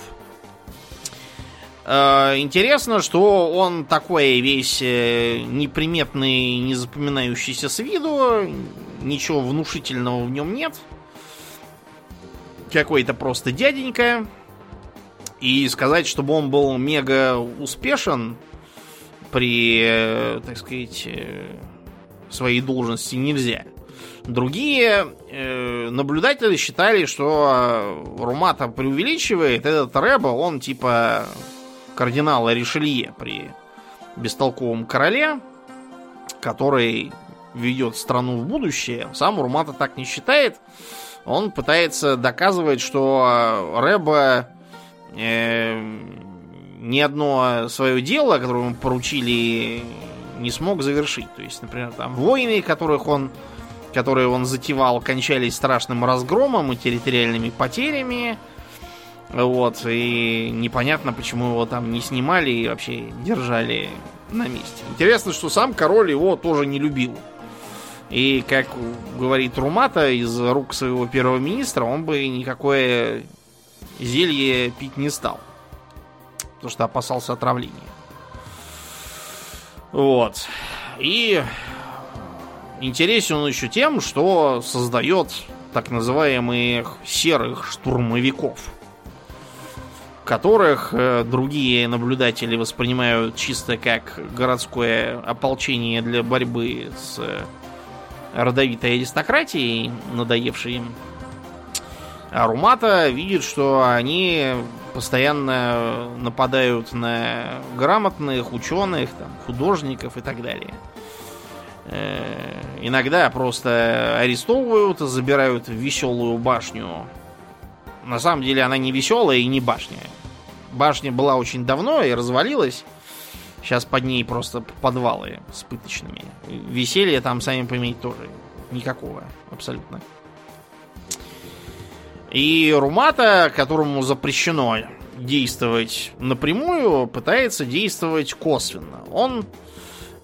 Э, 1.84 2.38
интересно, 2.38 3.00
что 3.02 3.50
он 3.52 3.84
такой 3.84 4.40
весь 4.40 4.80
э, 4.82 5.40
неприметный, 5.40 6.58
не 6.58 6.74
запоминающийся 6.74 7.68
с 7.68 7.78
виду, 7.80 8.48
ничего 9.02 9.40
внушительного 9.40 10.24
в 10.24 10.30
нем 10.30 10.54
нет. 10.54 10.78
Какой-то 12.72 13.14
просто 13.14 13.52
дяденька. 13.52 14.26
И 15.40 15.68
сказать, 15.68 16.06
чтобы 16.06 16.34
он 16.34 16.50
был 16.50 16.78
мега 16.78 17.36
успешен 17.36 18.36
при, 19.32 19.80
э, 19.82 20.40
так 20.46 20.56
сказать, 20.56 21.08
своей 22.30 22.60
должности 22.60 23.16
нельзя. 23.16 23.64
Другие 24.24 25.06
э, 25.30 25.90
наблюдатели 25.90 26.56
считали, 26.56 27.06
что 27.06 28.04
Румата 28.18 28.68
преувеличивает. 28.68 29.66
Этот 29.66 29.96
Рэба, 29.96 30.28
он 30.28 30.60
типа 30.60 31.26
кардинала 31.94 32.52
Ришелье 32.52 33.14
при 33.18 33.50
бестолковом 34.16 34.86
короле, 34.86 35.40
который 36.40 37.12
ведет 37.54 37.96
страну 37.96 38.38
в 38.38 38.46
будущее. 38.46 39.08
Сам 39.14 39.38
Урмата 39.38 39.72
так 39.72 39.96
не 39.96 40.04
считает. 40.04 40.58
Он 41.24 41.50
пытается 41.50 42.16
доказывать, 42.16 42.80
что 42.80 43.76
Рэба 43.80 44.48
э, 45.16 45.80
ни 46.80 47.00
одно 47.00 47.68
свое 47.68 48.02
дело, 48.02 48.38
которое 48.38 48.64
ему 48.64 48.74
поручили, 48.74 49.82
не 50.40 50.50
смог 50.50 50.82
завершить. 50.82 51.32
То 51.36 51.42
есть, 51.42 51.62
например, 51.62 51.92
там 51.92 52.14
войны, 52.14 52.60
которых 52.60 53.06
он, 53.06 53.30
которые 53.94 54.26
он 54.28 54.46
затевал, 54.46 55.00
кончались 55.00 55.54
страшным 55.54 56.04
разгромом 56.04 56.72
и 56.72 56.76
территориальными 56.76 57.50
потерями. 57.50 58.36
Вот, 59.32 59.86
и 59.86 60.50
непонятно, 60.52 61.12
почему 61.12 61.50
его 61.50 61.64
там 61.64 61.90
не 61.90 62.00
снимали 62.00 62.50
и 62.50 62.68
вообще 62.68 63.12
держали 63.24 63.88
на 64.30 64.46
месте. 64.46 64.84
Интересно, 64.90 65.32
что 65.32 65.48
сам 65.48 65.72
король 65.72 66.10
его 66.10 66.36
тоже 66.36 66.66
не 66.66 66.78
любил. 66.78 67.16
И, 68.10 68.44
как 68.46 68.66
говорит 69.18 69.56
Румата, 69.56 70.10
из 70.10 70.38
рук 70.38 70.74
своего 70.74 71.06
первого 71.06 71.38
министра 71.38 71.84
он 71.84 72.04
бы 72.04 72.28
никакое 72.28 73.22
зелье 73.98 74.70
пить 74.70 74.98
не 74.98 75.08
стал. 75.08 75.40
Потому 76.56 76.70
что 76.70 76.84
опасался 76.84 77.32
отравления. 77.32 77.72
Вот. 79.92 80.46
И 80.98 81.42
интересен 82.82 83.36
он 83.36 83.48
еще 83.48 83.68
тем, 83.68 84.02
что 84.02 84.60
создает 84.60 85.32
так 85.72 85.90
называемых 85.90 86.98
серых 87.04 87.66
штурмовиков 87.70 88.58
которых 90.24 90.90
э, 90.92 91.24
другие 91.24 91.88
наблюдатели 91.88 92.56
воспринимают 92.56 93.36
чисто 93.36 93.76
как 93.76 94.20
городское 94.36 95.18
ополчение 95.20 96.00
для 96.00 96.22
борьбы 96.22 96.92
с 96.96 97.18
э, 97.18 97.40
родовитой 98.34 98.94
аристократией, 98.94 99.90
надоевшей 100.14 100.74
им. 100.74 100.94
А 102.30 102.46
Румата 102.46 103.08
видит, 103.08 103.42
что 103.42 103.84
они 103.86 104.54
постоянно 104.94 106.08
нападают 106.18 106.92
на 106.92 107.60
грамотных, 107.76 108.52
ученых, 108.52 109.10
там, 109.10 109.30
художников 109.46 110.16
и 110.16 110.20
так 110.20 110.40
далее. 110.40 110.72
Э, 111.86 112.62
иногда 112.80 113.28
просто 113.28 114.18
арестовывают, 114.18 115.00
забирают 115.00 115.66
в 115.66 115.72
веселую 115.72 116.38
башню 116.38 117.06
на 118.04 118.18
самом 118.18 118.42
деле 118.42 118.62
она 118.62 118.78
не 118.78 118.92
веселая 118.92 119.38
и 119.38 119.46
не 119.46 119.60
башня. 119.60 119.98
Башня 120.72 121.12
была 121.12 121.36
очень 121.36 121.64
давно 121.66 122.02
и 122.02 122.12
развалилась. 122.12 122.84
Сейчас 123.62 123.84
под 123.84 124.04
ней 124.04 124.24
просто 124.24 124.60
подвалы 124.60 125.40
с 125.52 125.62
пыточными. 125.62 126.24
Веселья 126.48 127.20
там, 127.20 127.40
сами 127.40 127.66
пометь, 127.66 128.00
тоже 128.00 128.28
никакого. 128.70 129.24
Абсолютно. 129.50 130.00
И 132.32 132.74
Румата, 132.76 133.52
которому 133.54 134.02
запрещено 134.02 134.78
действовать 135.16 136.12
напрямую, 136.18 137.06
пытается 137.06 137.64
действовать 137.64 138.32
косвенно. 138.32 139.04
Он 139.12 139.44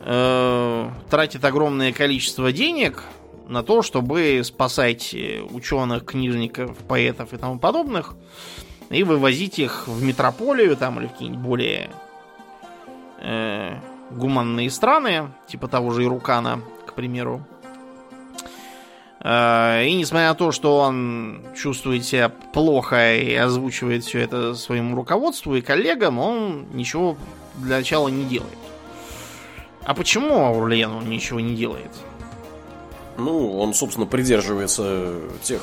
э, 0.01 0.91
тратит 1.11 1.45
огромное 1.45 1.93
количество 1.93 2.51
денег 2.51 3.05
на 3.49 3.63
то, 3.63 3.83
чтобы 3.83 4.43
спасать 4.45 5.15
э, 5.15 5.41
ученых, 5.41 6.05
книжников, 6.05 6.77
поэтов 6.79 7.33
и 7.33 7.39
тому 7.39 7.59
подобных, 7.59 8.15
и 8.91 9.03
вывозить 9.03 9.59
их 9.59 9.89
в 9.89 10.03
метрополию 10.03 10.77
там 10.77 11.01
или 11.01 11.07
в 11.07 11.13
какие-нибудь 11.13 11.43
более 11.43 11.91
э, 13.21 13.77
гуманные 14.11 14.71
страны, 14.71 15.31
типа 15.47 15.67
того 15.69 15.91
же 15.91 16.05
Ирукана, 16.05 16.61
к 16.87 16.93
примеру. 16.93 17.47
Э, 19.21 19.85
и 19.85 19.95
несмотря 19.95 20.29
на 20.29 20.35
то, 20.35 20.53
что 20.53 20.79
он 20.79 21.43
чувствует 21.57 22.05
себя 22.05 22.29
плохо 22.29 23.17
и 23.17 23.35
озвучивает 23.35 24.05
все 24.05 24.21
это 24.21 24.55
своему 24.55 24.95
руководству 24.95 25.55
и 25.57 25.63
коллегам, 25.63 26.19
он 26.19 26.67
ничего 26.73 27.17
для 27.57 27.79
начала 27.79 28.09
не 28.09 28.25
делает. 28.25 28.59
А 29.85 29.95
почему 29.95 30.45
Аурлиен 30.45 30.91
он 30.91 31.09
ничего 31.09 31.41
не 31.41 31.57
делает? 31.57 31.91
Ну, 33.19 33.59
он, 33.59 33.75
собственно, 33.75 34.07
придерживается 34.07 35.13
тех 35.43 35.61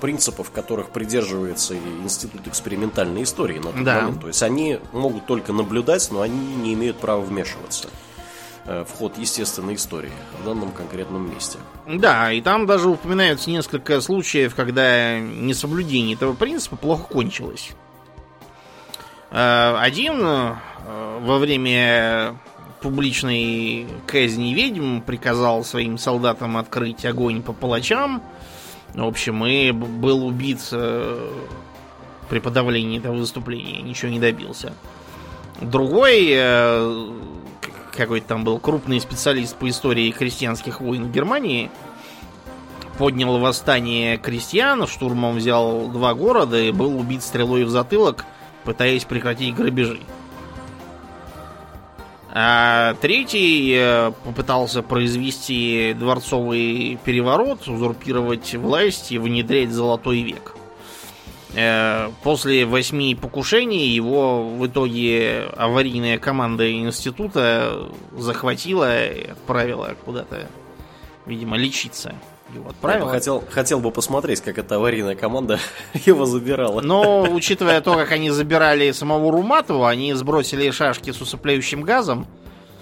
принципов, 0.00 0.50
которых 0.50 0.90
придерживается 0.90 1.74
и 1.74 1.78
Институт 2.02 2.46
экспериментальной 2.46 3.24
истории 3.24 3.58
на 3.58 3.72
тот 3.72 3.84
Да. 3.84 4.00
момент. 4.02 4.20
То 4.22 4.28
есть 4.28 4.42
они 4.42 4.78
могут 4.92 5.26
только 5.26 5.52
наблюдать, 5.52 6.08
но 6.10 6.22
они 6.22 6.38
не 6.56 6.72
имеют 6.72 6.96
права 6.98 7.20
вмешиваться 7.20 7.88
э, 8.64 8.84
в 8.88 8.96
ход 8.96 9.18
естественной 9.18 9.74
истории 9.74 10.12
в 10.40 10.44
данном 10.46 10.70
конкретном 10.72 11.30
месте. 11.34 11.58
Да, 11.86 12.32
и 12.32 12.40
там 12.40 12.66
даже 12.66 12.88
упоминаются 12.88 13.50
несколько 13.50 14.00
случаев, 14.00 14.54
когда 14.54 15.18
несоблюдение 15.18 16.14
этого 16.14 16.32
принципа 16.34 16.76
плохо 16.76 17.02
кончилось. 17.04 17.70
Э, 19.30 19.76
Один 19.78 20.20
э, 20.24 20.54
во 21.20 21.38
время 21.38 22.38
публичной 22.80 23.86
казни 24.06 24.54
ведьм 24.54 25.00
приказал 25.00 25.64
своим 25.64 25.98
солдатам 25.98 26.56
открыть 26.56 27.04
огонь 27.04 27.42
по 27.42 27.52
палачам. 27.52 28.22
В 28.94 29.04
общем, 29.04 29.44
и 29.46 29.70
был 29.70 30.26
убит 30.26 30.60
э, 30.72 31.30
при 32.28 32.38
подавлении 32.40 32.98
этого 32.98 33.16
выступления, 33.16 33.82
ничего 33.82 34.10
не 34.10 34.18
добился. 34.18 34.72
Другой, 35.60 36.28
э, 36.30 37.08
какой-то 37.96 38.26
там 38.26 38.44
был 38.44 38.58
крупный 38.58 39.00
специалист 39.00 39.56
по 39.56 39.68
истории 39.68 40.10
крестьянских 40.10 40.80
войн 40.80 41.04
в 41.04 41.12
Германии, 41.12 41.70
поднял 42.98 43.38
восстание 43.38 44.16
крестьян, 44.16 44.86
штурмом 44.86 45.36
взял 45.36 45.88
два 45.88 46.14
города 46.14 46.58
и 46.60 46.72
был 46.72 46.98
убит 46.98 47.22
стрелой 47.22 47.64
в 47.64 47.70
затылок, 47.70 48.24
пытаясь 48.64 49.04
прекратить 49.04 49.54
грабежи. 49.54 50.00
А 52.32 52.94
третий 53.00 53.74
э, 53.76 54.12
попытался 54.24 54.82
произвести 54.82 55.94
дворцовый 55.98 56.98
переворот, 57.04 57.66
узурпировать 57.66 58.54
власть 58.54 59.10
и 59.10 59.18
внедрять 59.18 59.70
золотой 59.70 60.22
век. 60.22 60.54
Э, 61.54 62.10
После 62.22 62.66
восьми 62.66 63.16
покушений 63.16 63.88
его 63.88 64.48
в 64.48 64.64
итоге 64.64 65.50
аварийная 65.56 66.18
команда 66.18 66.70
института 66.70 67.90
захватила 68.16 69.08
и 69.10 69.30
отправила 69.30 69.96
куда-то, 70.04 70.48
видимо, 71.26 71.56
лечиться. 71.56 72.14
Его 72.54 72.56
Я 72.56 72.60
бы 72.62 72.70
отправила. 72.70 73.10
хотел, 73.10 73.44
хотел 73.50 73.80
бы 73.80 73.90
посмотреть, 73.90 74.40
как 74.40 74.58
эта 74.58 74.76
аварийная 74.76 75.14
команда 75.14 75.58
его 76.06 76.24
забирала. 76.26 76.80
Но, 76.80 77.22
учитывая 77.22 77.80
то, 77.80 77.94
как 77.94 78.12
они 78.12 78.30
забирали 78.30 78.90
самого 78.92 79.30
Руматова, 79.32 79.88
они 79.88 80.12
сбросили 80.14 80.70
шашки 80.70 81.10
с 81.12 81.20
усыпляющим 81.20 81.82
газом, 81.82 82.26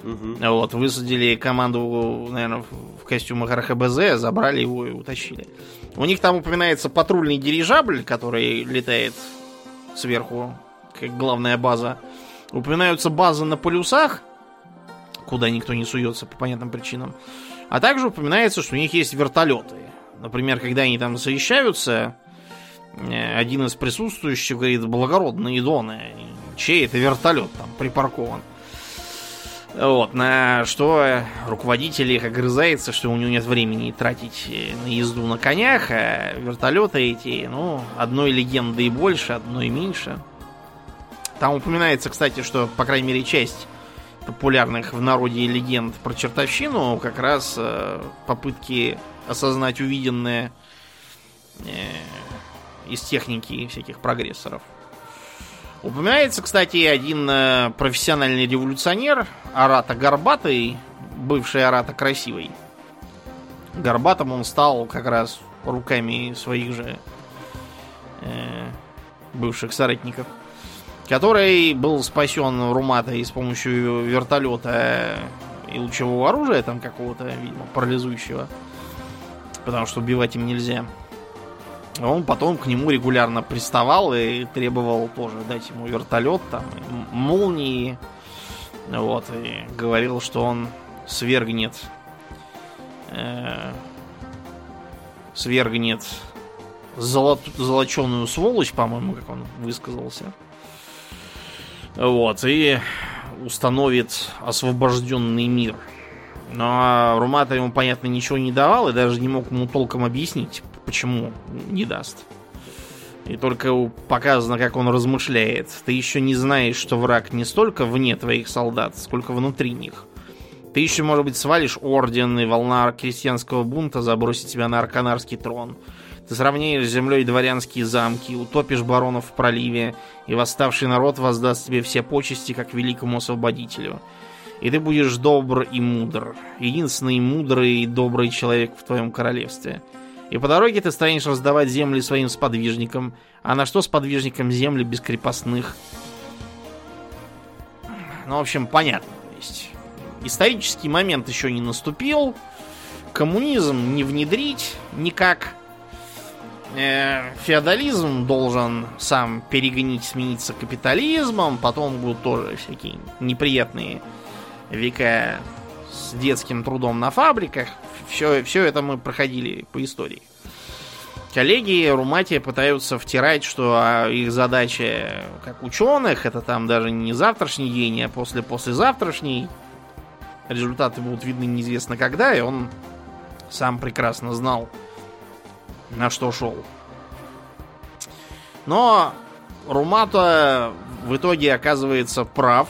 Мгм. 0.02 0.36
вот, 0.40 0.74
высадили 0.74 1.34
команду, 1.34 2.28
наверное, 2.30 2.64
в 3.00 3.04
костюмах 3.04 3.50
РХБЗ, 3.50 4.18
забрали 4.18 4.60
его 4.60 4.86
и 4.86 4.92
утащили. 4.92 5.46
У 5.96 6.04
них 6.04 6.20
там 6.20 6.36
упоминается 6.36 6.88
патрульный 6.88 7.36
дирижабль, 7.38 8.04
который 8.04 8.62
летает 8.62 9.12
сверху, 9.96 10.54
как 10.98 11.16
главная 11.18 11.56
база. 11.58 11.98
Упоминаются 12.52 13.10
базы 13.10 13.44
на 13.44 13.56
полюсах, 13.56 14.22
куда 15.26 15.50
никто 15.50 15.74
не 15.74 15.84
суется 15.84 16.24
по 16.24 16.36
понятным 16.36 16.70
причинам. 16.70 17.14
А 17.68 17.80
также 17.80 18.08
упоминается, 18.08 18.62
что 18.62 18.74
у 18.74 18.78
них 18.78 18.94
есть 18.94 19.14
вертолеты. 19.14 19.76
Например, 20.20 20.58
когда 20.58 20.82
они 20.82 20.98
там 20.98 21.16
совещаются, 21.18 22.16
э, 22.96 23.36
один 23.36 23.66
из 23.66 23.74
присутствующих 23.74 24.56
говорит, 24.56 24.86
благородные 24.86 25.62
доны, 25.62 26.12
чей 26.56 26.84
это 26.86 26.98
вертолет 26.98 27.50
там 27.52 27.68
припаркован. 27.78 28.40
Вот, 29.74 30.14
на 30.14 30.64
что 30.64 31.22
руководитель 31.46 32.10
их 32.10 32.24
огрызается, 32.24 32.90
что 32.90 33.10
у 33.10 33.16
него 33.16 33.30
нет 33.30 33.44
времени 33.44 33.92
тратить 33.92 34.46
э, 34.48 34.74
на 34.84 34.88
езду 34.88 35.26
на 35.26 35.36
конях, 35.36 35.90
а 35.90 36.32
вертолеты 36.38 37.10
эти, 37.10 37.46
ну, 37.48 37.82
одной 37.96 38.32
легенды 38.32 38.86
и 38.86 38.90
больше, 38.90 39.34
одной 39.34 39.68
меньше. 39.68 40.18
Там 41.38 41.54
упоминается, 41.54 42.08
кстати, 42.10 42.42
что, 42.42 42.68
по 42.76 42.84
крайней 42.84 43.08
мере, 43.08 43.22
часть 43.22 43.68
популярных 44.28 44.92
в 44.92 45.00
народе 45.00 45.46
легенд 45.46 45.94
про 45.94 46.12
чертовщину 46.12 46.98
как 46.98 47.18
раз 47.18 47.54
э, 47.56 48.02
попытки 48.26 48.98
осознать 49.26 49.80
увиденное 49.80 50.52
э, 51.60 51.72
из 52.86 53.00
техники 53.00 53.66
всяких 53.68 54.00
прогрессоров. 54.00 54.60
Упоминается, 55.82 56.42
кстати, 56.42 56.84
один 56.84 57.26
э, 57.30 57.72
профессиональный 57.78 58.46
революционер, 58.46 59.26
Арата 59.54 59.94
Горбатый, 59.94 60.76
бывший 61.16 61.66
Арата 61.66 61.94
Красивый. 61.94 62.50
Горбатым 63.72 64.32
он 64.32 64.44
стал 64.44 64.84
как 64.84 65.06
раз 65.06 65.40
руками 65.64 66.34
своих 66.34 66.74
же 66.74 66.98
э, 68.20 68.66
бывших 69.32 69.72
соратников, 69.72 70.26
который 71.08 71.74
был 71.74 72.02
спасен 72.02 72.72
Руматой 72.72 73.24
с 73.24 73.30
помощью 73.30 74.04
вертолета 74.04 75.18
и 75.72 75.78
лучевого 75.78 76.28
оружия, 76.28 76.62
там 76.62 76.80
какого-то, 76.80 77.24
видимо, 77.24 77.66
парализующего, 77.74 78.46
потому 79.64 79.86
что 79.86 80.00
убивать 80.00 80.36
им 80.36 80.46
нельзя. 80.46 80.84
Он 82.00 82.22
потом 82.22 82.56
к 82.56 82.66
нему 82.66 82.90
регулярно 82.90 83.42
приставал 83.42 84.14
и 84.14 84.44
требовал 84.44 85.08
тоже 85.08 85.36
дать 85.48 85.68
ему 85.70 85.86
вертолет, 85.86 86.40
там, 86.50 86.62
молнии. 87.10 87.98
Вот, 88.88 89.24
и 89.34 89.66
говорил, 89.76 90.20
что 90.20 90.42
он 90.44 90.68
свергнет 91.06 91.74
э, 93.10 93.72
свергнет 95.34 96.06
золот, 96.96 97.40
золоченую 97.56 98.26
сволочь, 98.26 98.72
по-моему, 98.72 99.14
как 99.14 99.28
он 99.28 99.44
высказался. 99.58 100.32
Вот, 101.98 102.44
и 102.44 102.78
установит 103.44 104.30
освобожденный 104.40 105.48
мир. 105.48 105.74
Но 106.52 107.16
Румата 107.18 107.56
ему, 107.56 107.72
понятно, 107.72 108.06
ничего 108.06 108.38
не 108.38 108.52
давал 108.52 108.88
и 108.88 108.92
даже 108.92 109.20
не 109.20 109.28
мог 109.28 109.50
ему 109.50 109.66
толком 109.66 110.04
объяснить, 110.04 110.62
почему 110.86 111.32
не 111.68 111.84
даст. 111.84 112.24
И 113.26 113.36
только 113.36 113.74
показано, 114.08 114.58
как 114.58 114.76
он 114.76 114.88
размышляет. 114.88 115.68
Ты 115.84 115.92
еще 115.92 116.20
не 116.20 116.34
знаешь, 116.34 116.76
что 116.76 116.98
враг 116.98 117.32
не 117.32 117.44
столько 117.44 117.84
вне 117.84 118.16
твоих 118.16 118.48
солдат, 118.48 118.96
сколько 118.96 119.32
внутри 119.32 119.72
них. 119.72 120.04
Ты 120.72 120.80
еще, 120.80 121.02
может 121.02 121.24
быть, 121.24 121.36
свалишь 121.36 121.78
орден, 121.82 122.38
и 122.38 122.46
волна 122.46 122.92
крестьянского 122.92 123.64
бунта 123.64 124.02
забросит 124.02 124.46
тебя 124.46 124.68
на 124.68 124.78
арканарский 124.78 125.36
трон. 125.36 125.76
Ты 126.28 126.34
сравняешь 126.34 126.86
с 126.86 126.92
землей 126.92 127.24
дворянские 127.24 127.86
замки, 127.86 128.36
утопишь 128.36 128.82
баронов 128.82 129.26
в 129.26 129.32
проливе, 129.32 129.94
и 130.26 130.34
восставший 130.34 130.86
народ 130.86 131.18
воздаст 131.18 131.66
тебе 131.66 131.80
все 131.80 132.02
почести, 132.02 132.52
как 132.52 132.74
великому 132.74 133.16
освободителю. 133.16 134.00
И 134.60 134.70
ты 134.70 134.78
будешь 134.78 135.16
добр 135.16 135.62
и 135.62 135.80
мудр. 135.80 136.36
Единственный 136.58 137.18
мудрый 137.18 137.82
и 137.82 137.86
добрый 137.86 138.28
человек 138.28 138.76
в 138.76 138.82
твоем 138.82 139.10
королевстве. 139.10 139.82
И 140.30 140.36
по 140.36 140.48
дороге 140.48 140.82
ты 140.82 140.90
станешь 140.90 141.26
раздавать 141.26 141.70
земли 141.70 142.02
своим 142.02 142.28
сподвижникам. 142.28 143.14
А 143.42 143.54
на 143.54 143.64
что 143.64 143.80
сподвижникам 143.80 144.52
земли 144.52 144.84
без 144.84 145.00
крепостных? 145.00 145.76
Ну, 148.26 148.36
в 148.36 148.40
общем, 148.40 148.66
понятно. 148.66 149.08
То 149.08 149.36
есть, 149.38 149.70
исторический 150.24 150.90
момент 150.90 151.28
еще 151.28 151.50
не 151.50 151.62
наступил. 151.62 152.34
Коммунизм 153.14 153.94
не 153.94 154.04
внедрить 154.04 154.74
никак. 154.94 155.54
Э, 156.76 157.34
Феодализм 157.44 158.26
должен 158.26 158.86
сам 158.98 159.42
перегонить, 159.50 160.04
смениться 160.04 160.52
капитализмом. 160.52 161.58
Потом 161.58 161.98
будут 161.98 162.22
тоже 162.22 162.56
всякие 162.56 162.96
неприятные 163.20 164.02
века 164.70 165.40
с 165.90 166.12
детским 166.14 166.64
трудом 166.64 167.00
на 167.00 167.10
фабриках. 167.10 167.68
Все, 168.08 168.42
все 168.42 168.64
это 168.64 168.82
мы 168.82 168.98
проходили 168.98 169.66
по 169.72 169.82
истории. 169.82 170.22
Коллеги 171.34 171.86
Руматия 171.88 172.40
пытаются 172.40 172.98
втирать, 172.98 173.44
что 173.44 173.74
а, 173.76 174.08
их 174.08 174.32
задача 174.32 175.24
как 175.44 175.62
ученых, 175.62 176.24
это 176.24 176.40
там 176.40 176.66
даже 176.66 176.90
не 176.90 177.12
завтрашний 177.12 177.70
день, 177.70 178.02
а 178.02 178.08
после-послезавтрашний. 178.08 179.48
Результаты 180.48 181.02
будут 181.02 181.24
видны 181.24 181.44
неизвестно 181.44 181.98
когда, 181.98 182.34
и 182.34 182.40
он 182.40 182.68
сам 183.50 183.78
прекрасно 183.78 184.32
знал, 184.32 184.70
на 185.90 186.10
что 186.10 186.32
шел. 186.32 186.56
Но 188.66 189.12
Румата 189.66 190.72
в 191.04 191.16
итоге 191.16 191.54
оказывается 191.54 192.24
прав. 192.24 192.68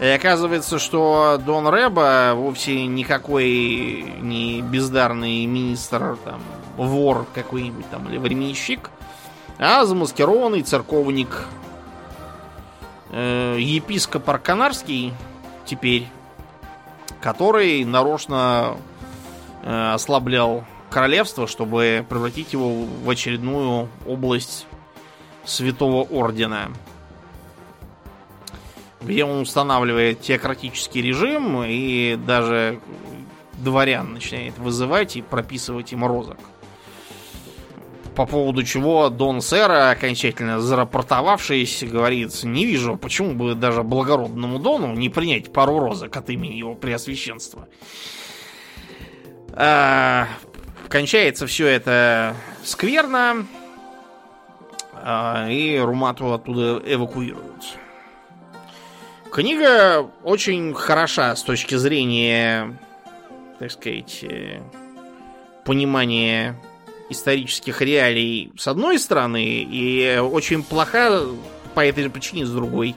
И 0.00 0.06
оказывается, 0.06 0.78
что 0.78 1.40
Дон 1.44 1.68
Рэба 1.68 2.32
вовсе 2.34 2.86
никакой 2.86 4.14
не 4.20 4.60
бездарный 4.62 5.44
министр, 5.46 6.16
там, 6.24 6.40
вор 6.76 7.26
какой-нибудь 7.34 7.88
там, 7.90 8.08
или 8.08 8.18
временщик, 8.18 8.90
а 9.58 9.84
замаскированный 9.84 10.62
церковник. 10.62 11.46
Э, 13.10 13.56
епископ 13.60 14.28
Арканарский 14.30 15.12
теперь, 15.66 16.08
который 17.20 17.84
нарочно 17.84 18.76
э, 19.62 19.92
ослаблял 19.92 20.64
королевства, 20.92 21.46
чтобы 21.46 22.04
превратить 22.08 22.52
его 22.52 22.84
в 22.84 23.10
очередную 23.10 23.88
область 24.06 24.66
Святого 25.44 26.02
Ордена, 26.02 26.70
где 29.00 29.24
он 29.24 29.40
устанавливает 29.40 30.20
теократический 30.20 31.02
режим 31.02 31.62
и 31.64 32.16
даже 32.16 32.78
дворян 33.54 34.12
начинает 34.12 34.58
вызывать 34.58 35.16
и 35.16 35.22
прописывать 35.22 35.92
им 35.92 36.04
розок. 36.04 36.38
По 38.14 38.26
поводу 38.26 38.62
чего 38.62 39.08
Дон 39.08 39.40
Сера, 39.40 39.90
окончательно 39.90 40.60
зарапортовавшись, 40.60 41.82
говорит, 41.84 42.44
не 42.44 42.66
вижу, 42.66 42.96
почему 42.96 43.32
бы 43.32 43.54
даже 43.54 43.82
благородному 43.82 44.58
Дону 44.58 44.92
не 44.92 45.08
принять 45.08 45.50
пару 45.50 45.78
розок 45.78 46.14
от 46.14 46.28
имени 46.28 46.56
его 46.56 46.74
преосвященства. 46.74 47.68
А, 49.54 50.28
кончается 50.92 51.46
все 51.46 51.68
это 51.68 52.36
скверно, 52.62 53.46
а, 54.92 55.48
и 55.48 55.78
Румату 55.78 56.34
оттуда 56.34 56.82
эвакуируют. 56.84 57.78
Книга 59.32 60.10
очень 60.22 60.74
хороша 60.74 61.34
с 61.34 61.42
точки 61.42 61.76
зрения, 61.76 62.78
так 63.58 63.72
сказать, 63.72 64.22
э, 64.22 64.60
понимания 65.64 66.60
исторических 67.08 67.80
реалий 67.80 68.52
с 68.58 68.68
одной 68.68 68.98
стороны, 68.98 69.42
и 69.46 70.18
очень 70.18 70.62
плоха 70.62 71.22
по 71.72 71.86
этой 71.86 72.04
же 72.04 72.10
причине 72.10 72.44
с 72.44 72.50
другой. 72.50 72.94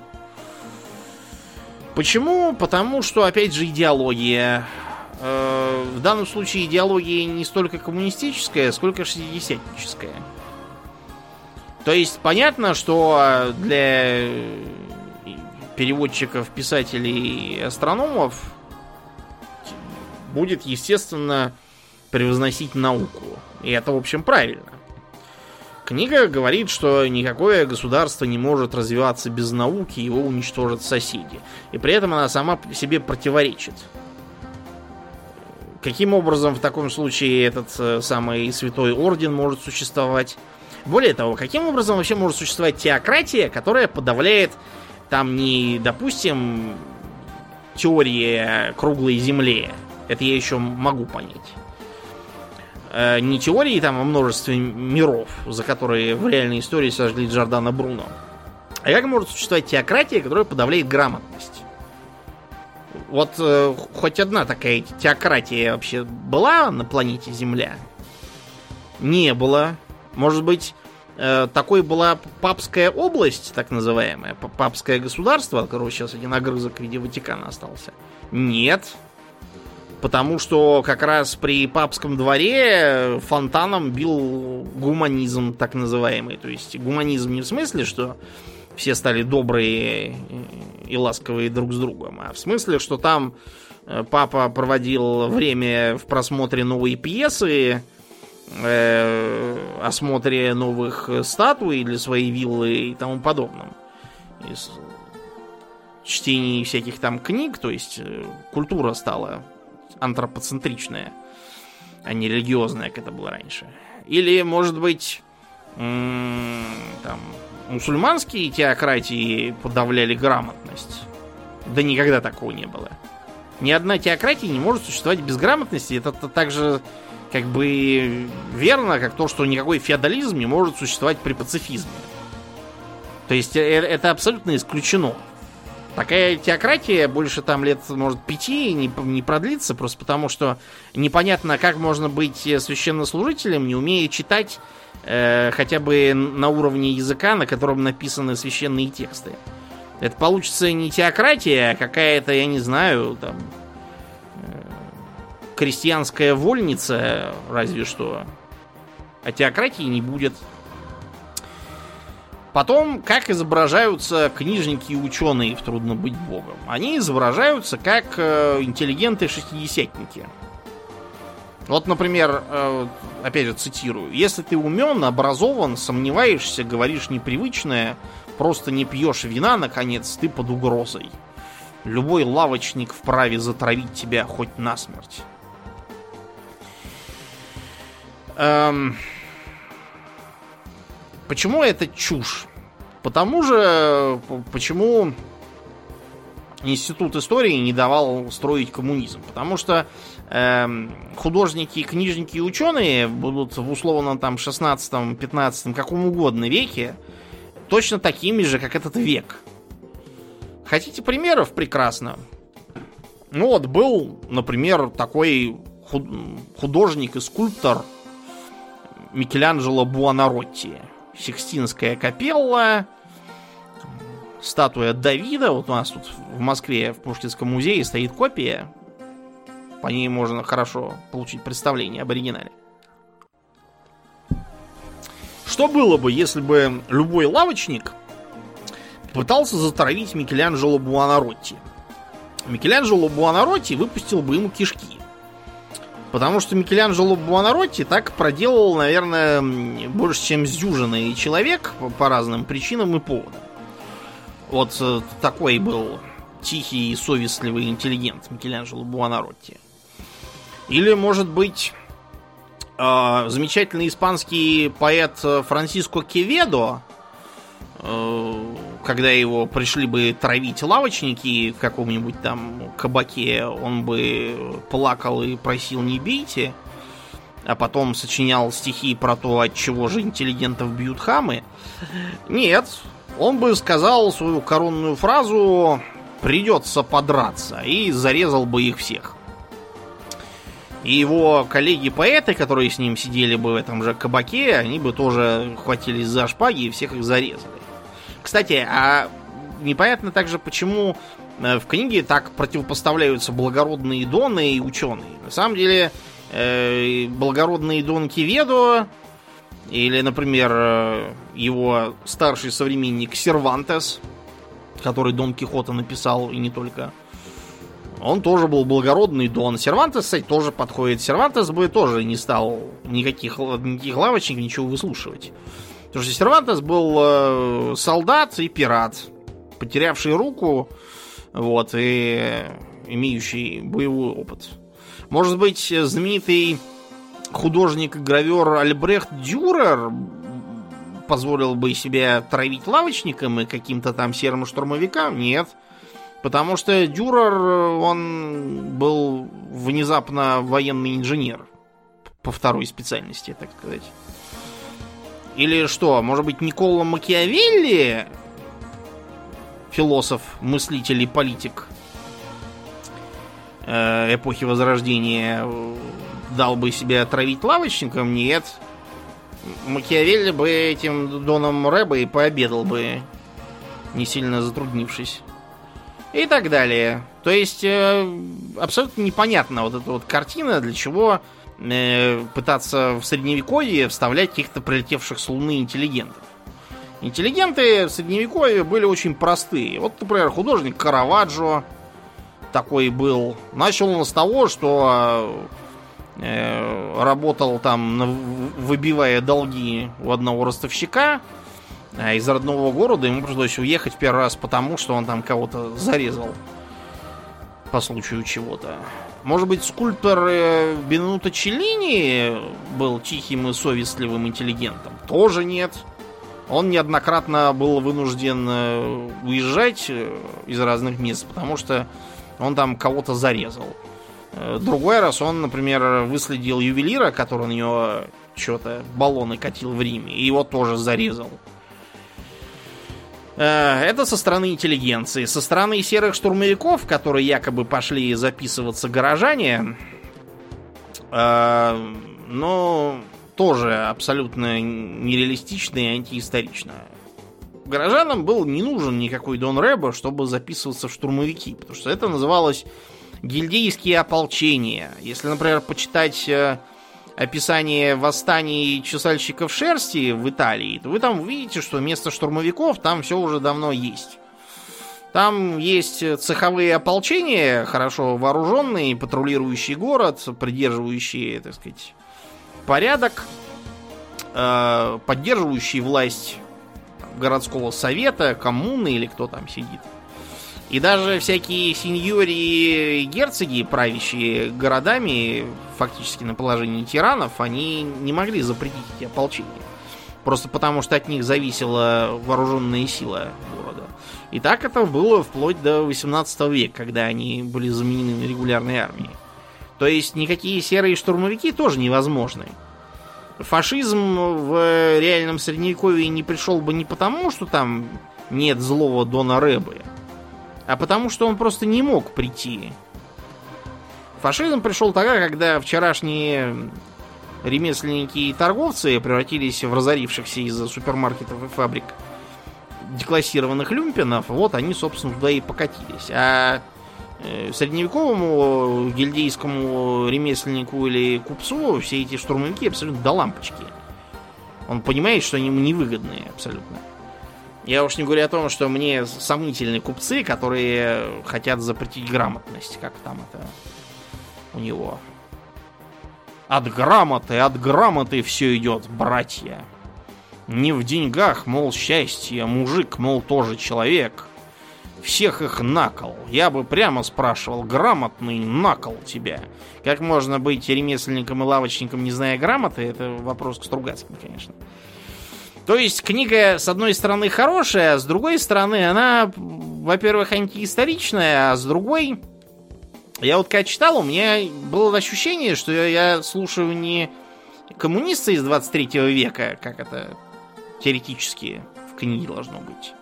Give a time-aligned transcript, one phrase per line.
[1.95, 2.53] Почему?
[2.53, 4.67] Потому что, опять же, идеология.
[5.21, 10.13] Э, в данном случае идеология не столько коммунистическая, сколько шестидесятническая.
[11.85, 14.27] То есть понятно, что для
[15.75, 18.41] переводчиков, писателей и астрономов
[20.33, 21.53] будет, естественно,
[22.11, 23.39] превозносить науку.
[23.61, 24.63] И это, в общем, правильно.
[25.85, 31.39] Книга говорит, что никакое государство не может развиваться без науки, его уничтожат соседи.
[31.71, 33.75] И при этом она сама себе противоречит.
[35.85, 40.35] Каким образом в таком случае этот э, самый святой орден может существовать?
[40.83, 44.49] Более того, каким образом вообще может существовать теократия, которая подавляет
[45.11, 46.73] там не, допустим,
[47.75, 49.69] теория круглой земли.
[50.07, 51.53] Это я еще могу понять.
[52.91, 58.07] Э, не теории там о множестве миров, за которые в реальной истории сожгли Джордана Бруно.
[58.81, 61.61] А как может существовать теократия, которая подавляет грамотность?
[63.09, 67.77] Вот э, хоть одна такая теократия вообще была на планете Земля?
[68.99, 69.75] Не было.
[70.13, 70.73] Может быть,
[71.17, 76.79] э, такой была папская область, так называемая, папское государство, от которого сейчас один огрызок в
[76.79, 77.93] виде Ватикана остался?
[78.31, 78.95] Нет.
[80.01, 86.37] Потому что как раз при папском дворе фонтаном бил гуманизм, так называемый.
[86.37, 88.17] То есть гуманизм не в смысле, что
[88.75, 90.15] все стали добрые
[90.87, 93.33] и ласковые друг с другом, а в смысле, что там
[93.85, 97.81] э, папа проводил время в просмотре новой пьесы,
[98.61, 103.73] э, осмотре новых статуй для своей виллы и тому подобном.
[104.51, 104.71] Из
[106.03, 109.43] чтений всяких там книг, то есть э, культура стала
[109.99, 111.11] антропоцентричная,
[112.03, 113.65] а не религиозная, как это было раньше.
[114.05, 115.23] Или, может быть,
[115.77, 117.19] там,
[117.69, 121.03] мусульманские теократии подавляли грамотность.
[121.65, 122.89] Да никогда такого не было.
[123.61, 125.95] Ни одна теократия не может существовать без грамотности.
[125.95, 126.81] Это также
[127.31, 131.91] как бы верно, как то, что никакой феодализм не может существовать при пацифизме.
[133.27, 135.15] То есть э, это абсолютно исключено.
[135.95, 140.57] Такая теократия больше там лет, может, пяти не, не продлится, просто потому что
[140.93, 144.59] непонятно, как можно быть священнослужителем, не умея читать
[145.05, 149.31] э, хотя бы на уровне языка, на котором написаны священные тексты.
[150.01, 153.35] Это получится не теократия, а какая-то, я не знаю, там,
[154.41, 154.61] э,
[155.55, 158.25] крестьянская вольница, разве что.
[159.23, 160.33] А теократии не будет.
[162.53, 166.55] Потом, как изображаются книжники и ученые в «Трудно быть богом».
[166.67, 170.25] Они изображаются как э, интеллигенты-шестидесятники.
[171.67, 172.87] Вот, например, э,
[173.23, 174.11] опять же цитирую.
[174.11, 177.97] «Если ты умен, образован, сомневаешься, говоришь непривычное,
[178.37, 181.09] просто не пьешь вина, наконец, ты под угрозой.
[181.83, 185.23] Любой лавочник вправе затравить тебя хоть насмерть».
[188.37, 188.95] Эм...
[191.27, 192.45] Почему это чушь?
[193.01, 194.19] Потому же,
[194.51, 195.13] почему
[196.65, 199.21] Институт истории не давал строить коммунизм.
[199.21, 199.85] Потому что э,
[200.27, 206.95] художники, книжники и ученые будут в условном там 16, 15, каком угодно веке
[207.69, 209.39] точно такими же, как этот век.
[210.65, 211.53] Хотите примеров?
[211.53, 212.17] Прекрасно.
[213.31, 215.57] Ну вот, был, например, такой
[216.57, 217.83] художник и скульптор
[219.13, 220.73] Микеланджело Буонаротти.
[221.17, 222.87] Сикстинская капелла,
[224.41, 225.51] статуя Давида.
[225.51, 228.71] Вот у нас тут в Москве в Пушкинском музее стоит копия.
[229.85, 232.51] По ней можно хорошо получить представление об оригинале.
[235.45, 237.93] Что было бы, если бы любой лавочник
[239.13, 241.55] пытался затравить Микеланджело Буонаротти?
[242.47, 244.97] Микеланджело Буонаротти выпустил бы ему кишки.
[246.11, 249.43] Потому что Микеланджело Буонаротти так проделал, наверное,
[249.89, 250.57] больше, чем с
[251.13, 253.33] человек по, по разным причинам и поводам.
[254.49, 255.99] Вот э, такой был
[256.41, 259.59] тихий и совестливый интеллигент Микеланджело Буонаротти.
[260.67, 261.73] Или, может быть,
[262.77, 266.81] э, замечательный испанский поэт Франциско Кеведо,
[267.79, 275.35] э, когда его пришли бы травить лавочники в каком-нибудь там кабаке, он бы плакал и
[275.35, 276.53] просил не бейте,
[277.45, 281.43] а потом сочинял стихи про то, от чего же интеллигентов бьют хамы.
[282.27, 282.65] Нет,
[283.19, 285.79] он бы сказал свою коронную фразу
[286.21, 289.15] «придется подраться» и зарезал бы их всех.
[290.85, 295.57] И его коллеги-поэты, которые с ним сидели бы в этом же кабаке, они бы тоже
[295.63, 297.51] хватились за шпаги и всех их зарезали.
[298.21, 299.09] Кстати, а
[299.61, 300.95] непонятно также, почему
[301.39, 305.17] э, в книге так противопоставляются благородные доны и ученые.
[305.23, 305.91] На самом деле,
[306.31, 308.87] э, благородный дон Киведо
[309.71, 313.99] или, например, э, его старший современник Сервантес,
[314.83, 316.93] который Дон Кихота написал и не только,
[318.05, 319.57] он тоже был благородный Дон.
[319.57, 321.01] Сервантес, кстати, тоже подходит.
[321.01, 325.33] Сервантес бы тоже не стал никаких, никаких лавочек, ничего выслушивать.
[325.87, 328.95] Потому что Сервантес был э, солдат и пират,
[329.57, 330.69] потерявший руку,
[331.33, 332.43] вот, и
[332.87, 334.49] имеющий боевой опыт.
[335.09, 336.59] Может быть, знаменитый
[337.31, 339.91] художник и гравер Альбрехт Дюрер
[341.07, 345.17] позволил бы себе травить лавочникам и каким-то там серым штурмовикам?
[345.17, 345.47] Нет.
[346.25, 351.45] Потому что Дюрер, он был внезапно военный инженер
[352.23, 353.83] по второй специальности, так сказать.
[355.35, 358.07] Или что, может быть, Никола Макиавелли,
[359.69, 361.67] философ, мыслитель и политик
[363.67, 365.47] э, эпохи Возрождения,
[366.35, 368.15] дал бы себя отравить лавочником?
[368.15, 368.45] Нет.
[369.67, 373.03] Макиавелли бы этим Доном Рэба и пообедал бы,
[373.93, 375.21] не сильно затруднившись.
[376.15, 377.03] И так далее.
[377.23, 378.07] То есть, э,
[378.57, 381.19] абсолютно непонятно вот эта вот картина, для чего
[381.59, 386.23] э, пытаться в средневековье вставлять каких-то прилетевших с Луны интеллигентов.
[387.01, 389.77] Интеллигенты в средневековье были очень простые.
[389.81, 391.65] Вот, например, художник Караваджо
[392.53, 393.35] такой был.
[393.51, 395.45] Начал он с того, что
[396.15, 401.19] э, работал там, выбивая долги у одного ростовщика
[401.97, 403.07] из родного города.
[403.07, 406.29] Ему пришлось уехать первый раз потому, что он там кого-то зарезал
[407.71, 408.77] по случаю чего-то.
[409.23, 412.37] Может быть, скульптор э, Бенуто Челлини
[412.77, 414.93] был тихим и совестливым интеллигентом?
[415.07, 415.73] Тоже нет.
[416.47, 420.15] Он неоднократно был вынужден э, уезжать э,
[420.45, 421.87] из разных мест, потому что
[422.37, 423.67] он там кого-то зарезал.
[424.59, 428.01] Другой раз он, например, выследил ювелира, который на него
[428.35, 431.29] что-то баллоны катил в Риме, и его тоже зарезал.
[433.37, 435.25] Э, это со стороны интеллигенции.
[435.25, 439.77] Со стороны серых штурмовиков, которые якобы пошли записываться горожане,
[441.11, 441.93] э,
[442.27, 443.01] ну,
[443.35, 446.73] тоже абсолютно нереалистично и антиисторично.
[447.65, 452.65] Горожанам был не нужен никакой Дон Рэбо, чтобы записываться в штурмовики, потому что это называлось
[453.23, 454.91] гильдейские ополчения.
[455.01, 456.59] Если, например, почитать э,
[457.15, 463.17] описание восстаний чесальщиков шерсти в Италии, то вы там увидите, что вместо штурмовиков там все
[463.17, 464.19] уже давно есть.
[465.13, 471.93] Там есть цеховые ополчения, хорошо вооруженные, патрулирующие город, придерживающие, так сказать,
[472.65, 473.25] порядок,
[474.33, 476.37] э, поддерживающие власть
[477.17, 479.79] городского совета, коммуны или кто там сидит.
[480.69, 485.45] И даже всякие сеньори и герцоги, правящие городами,
[485.77, 489.49] фактически на положении тиранов, они не могли запретить эти ополчения.
[490.23, 493.83] Просто потому, что от них зависела вооруженная сила города.
[494.31, 499.11] И так это было вплоть до 18 века, когда они были заменены на регулярной армией.
[499.77, 502.45] То есть никакие серые штурмовики тоже невозможны.
[503.37, 507.87] Фашизм в реальном средневековье не пришел бы не потому, что там
[508.31, 509.81] нет злого Дона Рэбы,
[510.67, 512.73] а потому что он просто не мог прийти.
[514.21, 516.71] Фашизм пришел тогда, когда вчерашние
[517.43, 521.83] ремесленники и торговцы превратились в разорившихся из-за супермаркетов и фабрик
[522.97, 526.09] деклассированных люмпинов, вот они, собственно, туда и покатились.
[526.09, 526.61] А
[527.19, 533.63] э, средневековому гильдейскому ремесленнику или купцу все эти штурмовики абсолютно до лампочки.
[534.67, 536.77] Он понимает, что они ему невыгодные абсолютно.
[537.65, 542.93] Я уж не говорю о том, что мне сомнительные купцы, которые хотят запретить грамотность, как
[543.03, 543.43] там это
[544.53, 544.99] у него.
[546.47, 549.65] От грамоты, от грамоты все идет, братья.
[550.47, 554.27] Не в деньгах, мол, счастье, мужик, мол, тоже человек.
[555.01, 556.15] Всех их накол.
[556.29, 559.41] Я бы прямо спрашивал, грамотный накол тебя.
[559.83, 564.53] Как можно быть ремесленником и лавочником, не зная грамоты, это вопрос к Стругацким, конечно.
[565.65, 571.55] То есть книга, с одной стороны, хорошая, а с другой стороны, она, во-первых, антиисторичная, а
[571.55, 572.21] с другой...
[573.21, 574.37] Я вот когда читал, у меня
[574.69, 577.09] было ощущение, что я слушаю не
[577.77, 580.15] коммуниста из 23 века, как это
[580.83, 581.61] теоретически
[581.91, 582.93] в книге должно быть.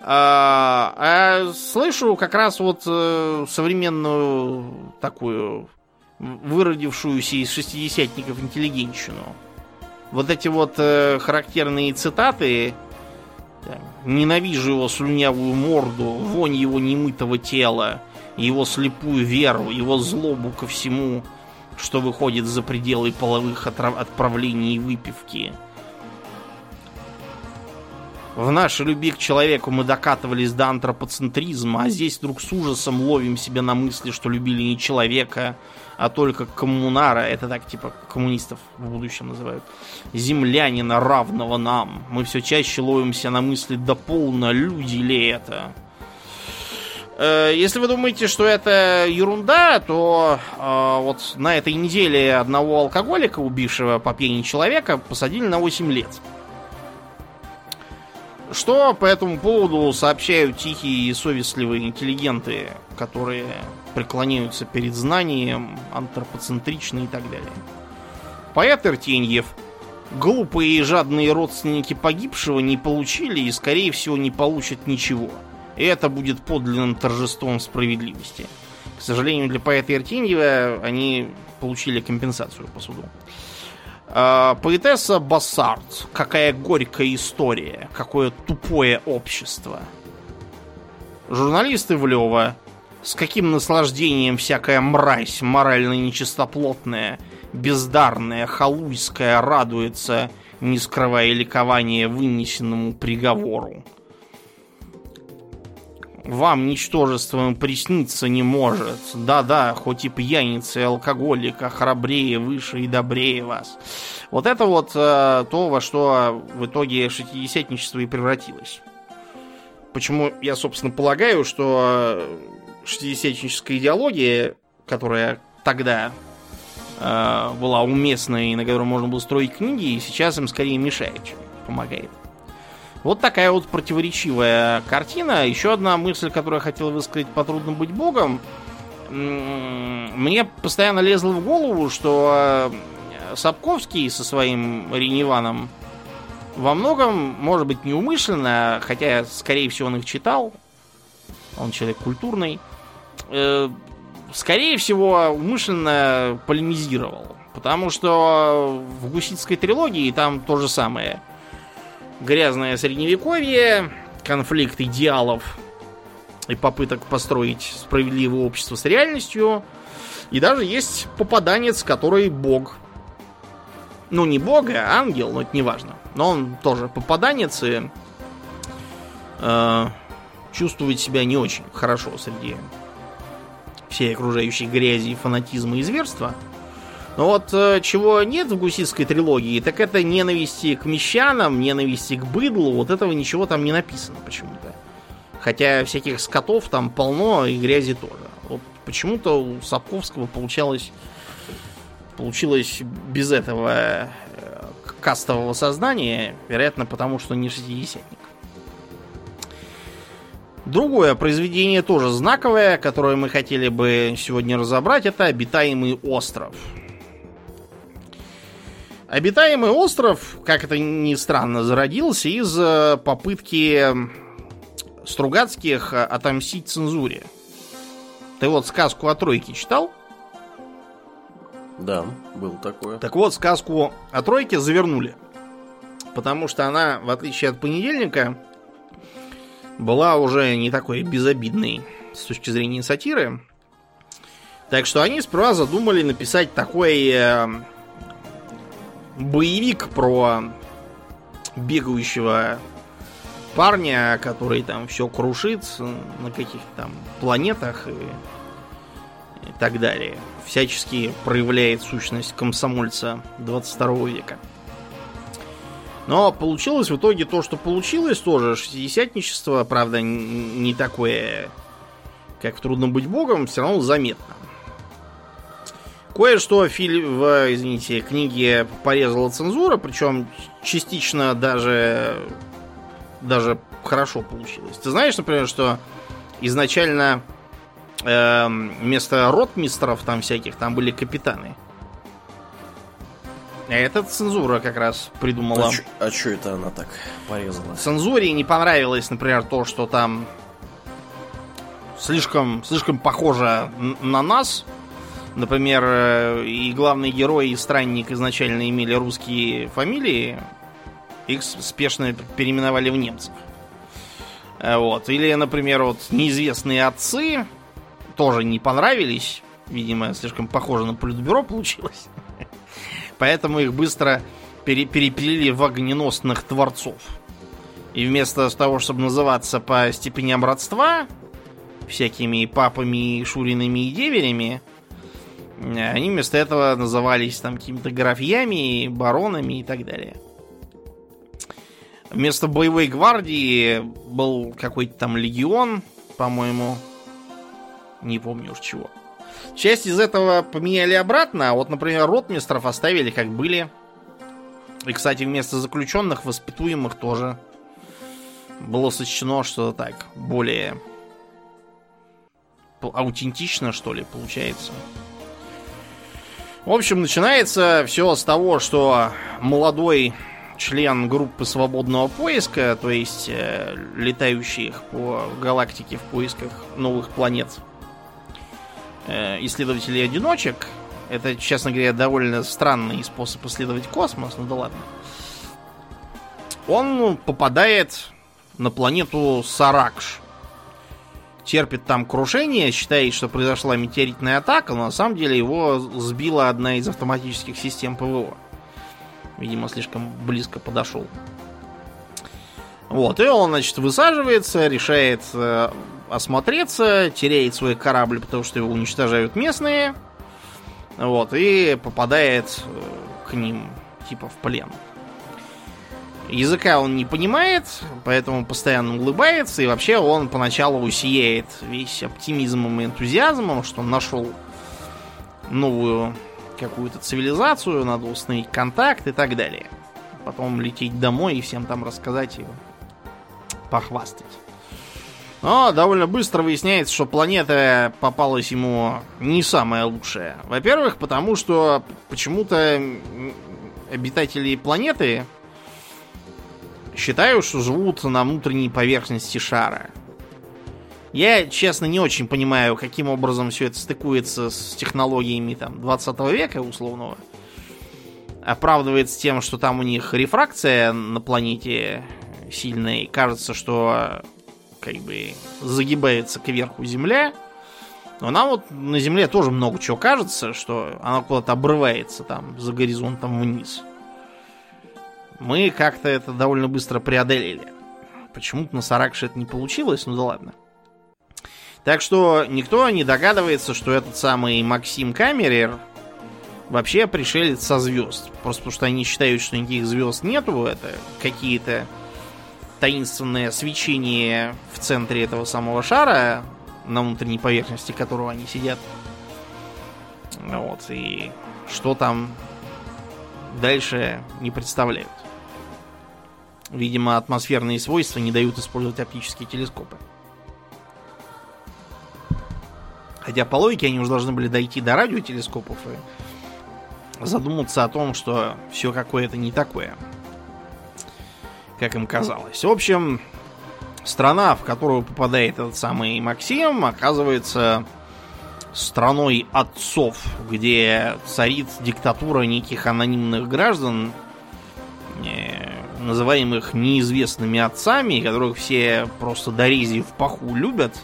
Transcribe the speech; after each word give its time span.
А, 0.00 0.94
а 0.96 1.52
слышу 1.52 2.16
как 2.16 2.34
раз 2.34 2.60
вот 2.60 2.82
э, 2.86 3.46
современную 3.48 4.94
такую 5.00 5.68
выродившуюся 6.18 7.36
из 7.36 7.50
шестидесятников 7.50 8.40
интеллигенщину. 8.40 9.34
Вот 10.12 10.28
эти 10.28 10.48
вот 10.48 10.74
э, 10.76 11.18
характерные 11.20 11.94
цитаты 11.94 12.74
«Ненавижу 14.04 14.72
его 14.72 14.88
слюнявую 14.88 15.54
морду, 15.54 16.04
вонь 16.04 16.54
его 16.54 16.78
немытого 16.78 17.38
тела, 17.38 18.02
его 18.36 18.64
слепую 18.64 19.24
веру, 19.24 19.70
его 19.70 19.98
злобу 19.98 20.50
ко 20.50 20.66
всему, 20.66 21.22
что 21.78 22.00
выходит 22.00 22.44
за 22.44 22.62
пределы 22.62 23.12
половых 23.12 23.66
отправлений 23.66 24.74
и 24.74 24.78
выпивки». 24.78 25.52
В 28.34 28.50
нашей 28.50 28.86
любви 28.86 29.10
к 29.10 29.18
человеку 29.18 29.70
мы 29.70 29.84
докатывались 29.84 30.52
до 30.52 30.68
антропоцентризма, 30.68 31.84
а 31.84 31.90
здесь 31.90 32.18
вдруг 32.18 32.40
с 32.40 32.50
ужасом 32.50 33.02
ловим 33.02 33.36
себя 33.36 33.60
на 33.60 33.74
мысли, 33.74 34.10
что 34.10 34.30
любили 34.30 34.62
не 34.62 34.78
человека, 34.78 35.56
а 35.96 36.08
только 36.08 36.46
коммунара, 36.46 37.20
это 37.20 37.48
так 37.48 37.66
типа 37.66 37.92
коммунистов 38.08 38.58
в 38.78 38.88
будущем 38.90 39.28
называют, 39.28 39.62
землянина, 40.12 41.00
равного 41.00 41.56
нам. 41.56 42.04
Мы 42.10 42.24
все 42.24 42.40
чаще 42.40 42.82
ловимся 42.82 43.30
на 43.30 43.40
мысли, 43.40 43.76
да 43.76 43.94
полно, 43.94 44.52
люди 44.52 44.96
ли 44.96 45.26
это? 45.26 45.72
Э, 47.18 47.52
если 47.54 47.78
вы 47.78 47.88
думаете, 47.88 48.26
что 48.26 48.44
это 48.44 49.06
ерунда, 49.08 49.80
то 49.80 50.38
э, 50.58 50.98
вот 51.02 51.34
на 51.36 51.56
этой 51.56 51.74
неделе 51.74 52.36
одного 52.36 52.80
алкоголика, 52.80 53.40
убившего 53.40 53.98
по 53.98 54.14
пьяни 54.14 54.42
человека, 54.42 54.98
посадили 54.98 55.46
на 55.46 55.58
8 55.58 55.92
лет. 55.92 56.08
Что 58.50 58.92
по 58.92 59.06
этому 59.06 59.38
поводу 59.38 59.92
сообщают 59.92 60.58
тихие 60.58 61.10
и 61.10 61.14
совестливые 61.14 61.84
интеллигенты, 61.84 62.70
которые 62.98 63.46
преклоняются 63.94 64.64
перед 64.64 64.94
знанием, 64.94 65.78
антропоцентричны 65.92 67.04
и 67.04 67.06
так 67.06 67.22
далее? 67.30 67.52
Поэт 68.54 68.86
Иртеньев. 68.86 69.46
Глупые 70.12 70.72
и 70.72 70.82
жадные 70.82 71.32
родственники 71.32 71.94
погибшего 71.94 72.60
не 72.60 72.76
получили 72.76 73.40
и, 73.40 73.50
скорее 73.50 73.92
всего, 73.92 74.18
не 74.18 74.30
получат 74.30 74.86
ничего. 74.86 75.30
И 75.76 75.84
это 75.84 76.10
будет 76.10 76.42
подлинным 76.42 76.94
торжеством 76.94 77.60
справедливости. 77.60 78.46
К 78.98 79.02
сожалению, 79.02 79.48
для 79.48 79.58
поэта 79.58 79.94
Иртеньева 79.94 80.80
они 80.84 81.30
получили 81.60 82.00
компенсацию 82.00 82.68
по 82.68 82.80
суду. 82.80 83.04
Э, 84.08 84.54
поэтесса 84.62 85.18
Бассард. 85.18 86.06
Какая 86.12 86.52
горькая 86.52 87.14
история. 87.14 87.88
Какое 87.92 88.30
тупое 88.30 89.00
общество. 89.06 89.80
Журналисты 91.30 91.96
Влева. 91.96 92.56
С 93.02 93.14
каким 93.14 93.50
наслаждением 93.50 94.36
всякая 94.36 94.80
мразь, 94.80 95.42
морально 95.42 95.94
нечистоплотная, 95.94 97.18
бездарная, 97.52 98.46
халуйская, 98.46 99.40
радуется, 99.40 100.30
не 100.60 100.78
скрывая 100.78 101.32
ликования 101.32 102.08
вынесенному 102.08 102.92
приговору 102.92 103.84
вам 106.24 106.66
ничтожеством 106.66 107.54
присниться 107.56 108.28
не 108.28 108.42
может. 108.42 108.98
Да-да, 109.14 109.74
хоть 109.74 110.04
и 110.04 110.08
пьяница 110.08 110.80
и 110.80 110.82
а 110.84 111.68
храбрее, 111.68 112.38
выше 112.38 112.80
и 112.80 112.86
добрее 112.86 113.44
вас. 113.44 113.78
Вот 114.30 114.46
это 114.46 114.64
вот 114.64 114.92
э, 114.94 115.44
то, 115.50 115.68
во 115.68 115.80
что 115.80 116.42
в 116.54 116.66
итоге 116.66 117.08
шестидесятничество 117.08 117.98
и 117.98 118.06
превратилось. 118.06 118.80
Почему 119.92 120.32
я, 120.40 120.56
собственно, 120.56 120.92
полагаю, 120.92 121.44
что 121.44 122.26
шестидесятническая 122.84 123.78
идеология, 123.78 124.54
которая 124.86 125.40
тогда 125.64 126.12
э, 127.00 127.50
была 127.60 127.82
уместной 127.82 128.52
и 128.52 128.56
на 128.56 128.64
которой 128.64 128.84
можно 128.84 129.08
было 129.08 129.20
строить 129.20 129.54
книги, 129.54 129.98
сейчас 130.00 130.38
им 130.38 130.48
скорее 130.48 130.78
мешает, 130.78 131.24
чем 131.24 131.38
помогает. 131.66 132.10
Вот 133.04 133.20
такая 133.20 133.50
вот 133.50 133.66
противоречивая 133.66 134.82
картина. 134.88 135.46
Еще 135.46 135.72
одна 135.72 135.96
мысль, 135.96 136.30
которую 136.30 136.58
я 136.58 136.62
хотел 136.62 136.90
высказать 136.90 137.26
по 137.28 137.44
трудно 137.44 137.72
быть 137.72 137.90
богом. 137.90 138.40
Мне 139.10 140.44
постоянно 140.44 141.00
лезло 141.00 141.32
в 141.32 141.44
голову, 141.44 141.90
что 141.90 142.70
э, 142.72 143.36
Сапковский 143.36 144.08
со 144.08 144.24
своим 144.24 144.94
Реневаном 144.94 145.68
во 146.56 146.74
многом, 146.74 147.14
может 147.14 147.66
быть, 147.66 147.84
неумышленно, 147.84 148.80
хотя, 148.82 149.24
скорее 149.24 149.68
всего, 149.68 149.88
он 149.88 149.96
их 149.96 150.04
читал. 150.04 150.52
Он 151.58 151.70
человек 151.70 151.98
культурный. 151.98 152.58
Э, 153.32 153.70
скорее 154.32 154.76
всего, 154.76 155.30
умышленно 155.30 156.38
полемизировал. 156.46 157.34
Потому 157.54 157.90
что 157.90 158.84
в 159.00 159.10
гуситской 159.10 159.56
трилогии 159.56 160.10
там 160.10 160.40
то 160.40 160.56
же 160.56 160.68
самое– 160.68 161.20
грязное 162.20 162.76
средневековье, 162.76 163.90
конфликт 164.24 164.80
идеалов 164.80 165.58
и 166.48 166.54
попыток 166.54 167.04
построить 167.06 167.74
справедливое 167.76 168.44
общество 168.44 168.76
с 168.76 168.84
реальностью. 168.84 169.62
И 170.30 170.40
даже 170.40 170.64
есть 170.64 171.08
попаданец, 171.18 171.82
который 171.82 172.28
бог. 172.28 172.76
Ну, 174.10 174.24
не 174.24 174.38
бог, 174.38 174.68
а 174.70 174.98
ангел, 174.98 175.32
но 175.32 175.42
это 175.42 175.50
не 175.52 175.62
важно. 175.62 175.96
Но 176.14 176.28
он 176.30 176.56
тоже 176.62 176.88
попаданец 176.88 177.62
и 177.62 177.90
э, 179.40 179.86
чувствует 180.52 181.00
себя 181.00 181.24
не 181.24 181.36
очень 181.36 181.64
хорошо 181.72 182.18
среди 182.18 182.56
всей 183.92 184.14
окружающей 184.14 184.66
грязи, 184.66 185.14
фанатизма 185.14 185.76
и 185.76 185.82
зверства. 185.82 186.34
Но 187.16 187.26
вот 187.26 187.50
э, 187.52 187.80
чего 187.82 188.22
нет 188.22 188.50
в 188.50 188.56
гуситской 188.56 189.04
трилогии, 189.04 189.60
так 189.60 189.80
это 189.80 190.02
ненависти 190.02 190.74
к 190.74 190.86
мещанам, 190.86 191.60
ненависти 191.60 192.16
к 192.16 192.24
быдлу. 192.24 192.72
Вот 192.72 192.90
этого 192.90 193.12
ничего 193.12 193.46
там 193.46 193.64
не 193.64 193.72
написано 193.72 194.18
почему-то. 194.24 194.74
Хотя 195.40 195.84
всяких 195.84 196.20
скотов 196.20 196.68
там 196.68 196.88
полно 196.88 197.46
и 197.46 197.58
грязи 197.58 197.94
тоже. 197.94 198.14
Вот 198.48 198.60
почему-то 198.86 199.42
у 199.42 199.60
Сапковского 199.60 200.26
получалось, 200.26 200.90
получилось 202.16 202.80
без 203.12 203.30
этого 203.30 204.08
э, 204.36 204.62
кастового 205.00 205.52
сознания, 205.52 206.34
вероятно, 206.48 206.86
потому 206.86 207.18
что 207.18 207.34
не 207.34 207.50
шестидесятник. 207.50 208.18
Другое 210.64 211.14
произведение 211.16 211.82
тоже 211.82 212.10
знаковое, 212.10 212.78
которое 212.78 213.16
мы 213.16 213.28
хотели 213.28 213.68
бы 213.68 214.14
сегодня 214.16 214.56
разобрать, 214.56 215.06
это 215.06 215.24
«Обитаемый 215.24 215.98
остров». 216.02 216.54
Обитаемый 219.08 219.70
остров, 219.70 220.38
как 220.44 220.64
это 220.64 220.78
ни 220.78 221.14
странно, 221.16 221.64
зародился 221.64 222.30
из 222.30 222.56
э, 222.58 222.96
попытки 222.96 223.94
Стругацких 225.04 225.92
отомстить 225.92 226.68
цензуре. 226.68 227.22
Ты 228.40 228.48
вот 228.48 228.66
сказку 228.66 229.08
о 229.08 229.14
тройке 229.14 229.52
читал? 229.52 229.92
Да, 231.78 232.06
был 232.36 232.56
такое. 232.62 232.98
Так 232.98 233.14
вот, 233.14 233.34
сказку 233.34 233.92
о 234.12 234.22
тройке 234.22 234.58
завернули. 234.58 235.14
Потому 236.14 236.48
что 236.48 236.66
она, 236.66 237.00
в 237.02 237.10
отличие 237.10 237.50
от 237.50 237.60
понедельника, 237.60 238.38
была 239.78 240.16
уже 240.16 240.56
не 240.56 240.70
такой 240.70 241.02
безобидной 241.02 241.82
с 242.14 242.24
точки 242.24 242.50
зрения 242.50 242.82
сатиры. 242.82 243.40
Так 244.70 244.86
что 244.86 245.02
они 245.02 245.20
сперва 245.20 245.54
задумали 245.54 246.02
написать 246.02 246.54
такой 246.54 247.08
э, 247.08 247.46
боевик 249.18 249.88
про 249.88 250.44
бегающего 251.56 252.58
парня, 253.54 254.18
который 254.22 254.62
там 254.62 254.88
все 254.88 255.08
крушит 255.08 255.64
на 255.78 256.30
каких-то 256.30 256.66
там 256.76 256.92
планетах 257.20 257.86
и, 257.86 257.90
и 259.48 259.52
так 259.58 259.78
далее. 259.78 260.16
Всячески 260.46 261.12
проявляет 261.24 261.82
сущность 261.82 262.34
комсомольца 262.34 263.20
22 263.38 264.08
века. 264.08 264.38
Но 266.12 266.30
получилось 266.30 266.90
в 266.90 266.96
итоге 266.96 267.24
то, 267.24 267.40
что 267.40 267.56
получилось 267.56 268.18
тоже. 268.18 268.54
Шестидесятничество, 268.54 269.64
правда, 269.64 270.02
не 270.02 270.74
такое, 270.74 271.48
как 272.42 272.54
в 272.54 272.60
«Трудно 272.60 272.86
быть 272.86 273.06
богом», 273.06 273.46
все 273.46 273.62
равно 273.62 273.80
заметно. 273.80 274.34
Кое-что 276.14 276.68
в, 276.68 276.78
в, 276.78 277.54
извините, 277.54 278.02
книге 278.02 278.66
порезала 278.84 279.30
цензура, 279.30 279.78
причем 279.78 280.28
частично 280.62 281.32
даже, 281.32 282.18
даже 283.22 283.58
хорошо 283.82 284.20
получилось. 284.20 284.76
Ты 284.76 284.90
знаешь, 284.90 285.16
например, 285.16 285.48
что 285.48 285.78
изначально 286.42 287.22
э, 288.04 288.48
вместо 288.82 289.32
ротмистров 289.32 290.02
там 290.02 290.20
всяких, 290.20 290.56
там 290.56 290.74
были 290.74 290.90
капитаны. 290.90 291.54
А 293.72 293.74
это 293.74 294.02
цензура 294.02 294.60
как 294.60 294.76
раз 294.76 295.10
придумала. 295.18 295.68
А 295.98 296.10
что 296.10 296.28
а 296.28 296.32
это 296.32 296.54
она 296.54 296.70
так 296.70 296.88
порезала? 297.26 297.74
Цензуре 297.74 298.30
не 298.32 298.44
понравилось, 298.44 299.08
например, 299.08 299.44
то, 299.44 299.64
что 299.64 299.86
там 299.86 300.26
слишком, 301.98 302.62
слишком 302.64 302.98
похоже 302.98 303.70
на 304.02 304.20
нас. 304.20 304.66
Например, 305.36 305.82
э, 305.86 306.44
и 306.44 306.70
главный 306.74 307.10
герой, 307.10 307.48
и 307.48 307.56
странник 307.56 308.10
изначально 308.10 308.68
имели 308.68 308.92
русские 308.92 309.68
фамилии, 309.68 310.38
их 311.26 311.42
спешно 311.42 312.12
переименовали 312.12 312.90
в 312.90 312.96
немцев. 312.98 313.32
Э, 314.58 314.76
вот. 314.76 315.08
Или, 315.08 315.32
например, 315.32 315.84
вот 315.84 315.96
неизвестные 316.10 316.86
отцы 316.86 317.46
тоже 318.16 318.44
не 318.44 318.58
понравились. 318.58 319.42
Видимо, 319.68 320.12
слишком 320.12 320.46
похоже 320.46 320.84
на 320.84 320.92
политбюро 320.92 321.42
получилось. 321.42 322.08
Поэтому 323.22 323.60
их 323.60 323.72
быстро 323.72 324.20
пере 324.64 324.84
перепилили 324.84 325.50
в 325.50 325.62
огненосных 325.62 326.42
творцов. 326.42 326.96
И 327.94 328.04
вместо 328.04 328.50
того, 328.50 328.80
чтобы 328.80 329.02
называться 329.02 329.60
по 329.60 329.92
степеням 329.92 330.44
родства, 330.44 331.06
всякими 331.86 332.46
папами, 332.46 333.22
шуриными 333.22 333.86
и 333.86 333.92
деверями, 333.92 334.60
они 335.60 336.10
вместо 336.10 336.36
этого 336.36 336.74
назывались 336.74 337.38
там 337.38 337.58
какими-то 337.58 337.92
графьями, 337.92 338.88
баронами 338.88 339.60
и 339.60 339.62
так 339.62 339.84
далее. 339.84 340.16
Вместо 342.10 342.48
боевой 342.48 342.88
гвардии 342.88 343.78
был 343.78 344.52
какой-то 344.52 344.94
там 344.94 345.16
легион, 345.16 345.84
по-моему. 346.16 346.76
Не 348.02 348.18
помню 348.18 348.50
уж 348.50 348.58
чего. 348.58 348.90
Часть 349.54 349.86
из 349.86 350.00
этого 350.00 350.42
поменяли 350.42 350.94
обратно, 350.94 351.50
а 351.50 351.54
вот, 351.54 351.68
например, 351.68 352.06
ротмистров 352.06 352.66
оставили 352.66 353.10
как 353.10 353.28
были. 353.28 353.70
И, 354.86 354.92
кстати, 354.92 355.24
вместо 355.24 355.58
заключенных, 355.58 356.24
воспитуемых 356.24 356.94
тоже 356.94 357.38
было 358.60 358.90
сочтено 358.90 359.42
что-то 359.42 359.76
так, 359.76 360.06
более 360.14 360.76
аутентично, 362.80 363.72
что 363.72 363.92
ли, 363.92 364.04
получается. 364.12 364.72
В 366.64 366.72
общем, 366.72 367.00
начинается 367.00 367.84
все 367.86 368.14
с 368.14 368.24
того, 368.24 368.58
что 368.58 369.10
молодой 369.40 370.14
член 370.58 371.08
группы 371.08 371.44
свободного 371.44 372.08
поиска, 372.08 372.78
то 372.80 372.90
есть 372.90 373.28
э, 373.28 373.74
летающих 373.96 374.82
по 374.92 375.24
галактике 375.40 375.96
в 375.96 376.02
поисках 376.02 376.50
новых 376.76 377.10
планет, 377.10 377.48
Э, 379.06 379.38
исследователей-одиночек. 379.40 380.68
Это, 381.10 381.34
честно 381.34 381.72
говоря, 381.72 381.92
довольно 381.92 382.42
странный 382.44 383.02
способ 383.02 383.44
исследовать 383.46 383.88
космос, 383.88 384.34
ну 384.38 384.44
да 384.44 384.54
ладно. 384.54 384.78
Он 386.68 387.16
попадает 387.16 388.08
на 388.58 388.70
планету 388.70 389.42
Саракш. 389.44 390.20
Терпит 391.44 391.84
там 391.84 392.06
крушение, 392.06 392.70
считает, 392.70 393.12
что 393.12 393.28
произошла 393.28 393.76
метеоритная 393.76 394.38
атака, 394.38 394.74
но 394.74 394.84
на 394.84 394.90
самом 394.92 395.16
деле 395.16 395.36
его 395.36 395.80
сбила 395.80 396.48
одна 396.48 396.76
из 396.76 396.86
автоматических 396.86 397.56
систем 397.56 397.96
ПВО. 397.96 398.36
Видимо, 399.38 399.68
слишком 399.68 400.12
близко 400.24 400.60
подошел. 400.60 401.04
Вот, 402.92 403.20
и 403.20 403.26
он, 403.26 403.48
значит, 403.48 403.78
высаживается, 403.78 404.66
решает 404.66 405.22
э, 405.32 405.70
осмотреться, 406.10 407.10
теряет 407.10 407.54
свой 407.54 407.74
корабль, 407.74 408.20
потому 408.20 408.44
что 408.44 408.58
его 408.58 408.70
уничтожают 408.70 409.34
местные. 409.34 409.94
Вот, 410.98 411.32
и 411.32 411.78
попадает 411.82 412.62
э, 412.66 413.30
к 413.30 413.32
ним, 413.32 413.70
типа, 414.10 414.28
в 414.28 414.34
плен. 414.34 414.68
Языка 416.28 416.80
он 416.80 416.94
не 416.94 417.06
понимает, 417.06 417.64
поэтому 418.04 418.44
постоянно 418.44 418.98
улыбается, 418.98 419.62
и 419.62 419.66
вообще 419.66 419.96
он 419.96 420.28
поначалу 420.28 420.90
сияет 420.90 421.46
весь 421.62 422.02
оптимизмом 422.02 422.78
и 422.82 422.84
энтузиазмом, 422.84 423.64
что 423.64 423.80
он 423.80 423.88
нашел 423.88 424.30
новую 425.48 426.14
какую-то 426.60 426.98
цивилизацию, 426.98 427.86
надо 427.86 428.04
установить 428.04 428.50
контакт 428.50 429.06
и 429.06 429.12
так 429.12 429.34
далее. 429.34 429.64
Потом 430.26 430.60
лететь 430.60 431.00
домой 431.00 431.36
и 431.36 431.40
всем 431.40 431.64
там 431.64 431.84
рассказать 431.84 432.38
и 432.38 432.44
похвастать. 433.72 434.26
Но 435.40 435.72
довольно 435.72 436.06
быстро 436.06 436.42
выясняется, 436.42 436.92
что 436.92 437.06
планета 437.06 437.94
попалась 438.00 438.52
ему 438.52 439.00
не 439.18 439.42
самая 439.42 439.86
лучшая. 439.86 440.36
Во-первых, 440.44 440.98
потому 440.98 441.36
что 441.36 441.82
почему-то 442.10 442.80
обитатели 443.90 444.54
планеты 444.56 445.24
считают, 446.94 447.46
что 447.46 447.60
живут 447.60 448.04
на 448.04 448.22
внутренней 448.24 448.68
поверхности 448.68 449.38
шара. 449.38 449.88
Я, 451.14 451.46
честно, 451.46 451.86
не 451.86 451.98
очень 451.98 452.28
понимаю, 452.28 452.76
каким 452.76 453.08
образом 453.08 453.50
все 453.50 453.66
это 453.66 453.78
стыкуется 453.78 454.50
с 454.50 454.74
технологиями 454.76 455.54
там, 455.54 455.80
20 455.80 456.20
века 456.30 456.58
условного. 456.58 457.16
Оправдывается 458.44 459.18
тем, 459.18 459.40
что 459.40 459.56
там 459.56 459.80
у 459.80 459.82
них 459.82 460.12
рефракция 460.12 460.92
на 460.92 461.20
планете 461.20 462.04
сильная, 462.52 463.02
и 463.02 463.06
кажется, 463.06 463.54
что 463.54 464.22
как 464.80 464.96
бы 464.96 465.34
загибается 465.60 466.40
кверху 466.40 466.84
земля. 466.84 467.32
Но 468.20 468.30
нам 468.30 468.50
вот 468.50 468.70
на 468.70 469.00
земле 469.00 469.26
тоже 469.26 469.50
много 469.50 469.78
чего 469.78 469.96
кажется, 469.96 470.52
что 470.52 470.98
она 471.02 471.22
куда-то 471.22 471.52
обрывается 471.52 472.22
там 472.22 472.58
за 472.58 472.72
горизонтом 472.72 473.40
вниз. 473.40 473.82
Мы 475.40 475.70
как-то 475.70 476.08
это 476.08 476.32
довольно 476.32 476.68
быстро 476.68 477.00
преодолели. 477.00 477.72
Почему-то 478.32 478.76
на 478.76 478.82
Саракше 478.82 479.26
это 479.26 479.38
не 479.38 479.44
получилось, 479.44 480.06
ну 480.06 480.14
да 480.14 480.22
ладно. 480.22 480.54
Так 481.84 482.00
что 482.00 482.44
никто 482.48 482.88
не 482.90 483.02
догадывается, 483.02 483.74
что 483.74 483.90
этот 483.90 484.16
самый 484.16 484.62
Максим 484.62 485.12
Камерер 485.12 485.78
вообще 486.70 487.08
пришелец 487.08 487.60
со 487.66 487.80
звезд. 487.80 488.30
Просто 488.42 488.62
потому 488.62 488.72
что 488.72 488.86
они 488.86 489.04
считают, 489.04 489.42
что 489.42 489.56
никаких 489.56 489.84
звезд 489.84 490.22
нету, 490.22 490.64
это 490.64 490.92
какие-то 491.20 491.86
таинственное 492.82 493.52
свечение 493.52 494.56
в 494.72 494.80
центре 494.80 495.22
этого 495.22 495.44
самого 495.44 495.84
шара, 495.84 496.42
на 496.84 497.02
внутренней 497.02 497.38
поверхности 497.38 497.92
которого 497.92 498.32
они 498.32 498.44
сидят. 498.44 498.76
Вот, 500.40 500.86
и 500.88 501.30
что 501.72 501.94
там 501.94 502.32
дальше 503.60 504.20
не 504.40 504.50
представляют. 504.50 505.12
Видимо, 506.70 507.16
атмосферные 507.16 507.78
свойства 507.78 508.18
не 508.18 508.32
дают 508.32 508.58
использовать 508.58 508.98
оптические 508.98 509.48
телескопы. 509.48 509.96
Хотя 513.20 513.44
по 513.44 513.54
логике 513.54 513.86
они 513.86 514.00
уже 514.00 514.10
должны 514.10 514.32
были 514.32 514.48
дойти 514.48 514.80
до 514.80 514.96
радиотелескопов 514.96 515.78
и 515.86 517.24
задуматься 517.24 517.84
о 517.84 517.88
том, 517.88 518.12
что 518.12 518.56
все 518.72 518.92
какое-то 518.92 519.36
не 519.36 519.52
такое 519.52 519.94
как 521.82 521.96
им 521.96 522.06
казалось. 522.06 522.62
В 522.62 522.70
общем, 522.70 523.20
страна, 524.04 524.54
в 524.54 524.62
которую 524.62 525.02
попадает 525.02 525.54
этот 525.54 525.76
самый 525.76 526.20
Максим, 526.20 526.84
оказывается 526.84 527.84
страной 528.72 529.48
отцов, 529.50 530.16
где 530.48 531.16
царит 531.26 531.66
диктатура 531.80 532.42
неких 532.42 532.86
анонимных 532.86 533.48
граждан, 533.48 534.12
э, 535.24 535.72
называемых 535.98 536.72
неизвестными 536.72 537.58
отцами, 537.58 538.20
которых 538.20 538.58
все 538.58 539.08
просто 539.18 539.50
до 539.50 539.66
рези 539.66 540.02
в 540.02 540.12
паху 540.16 540.54
любят. 540.54 540.96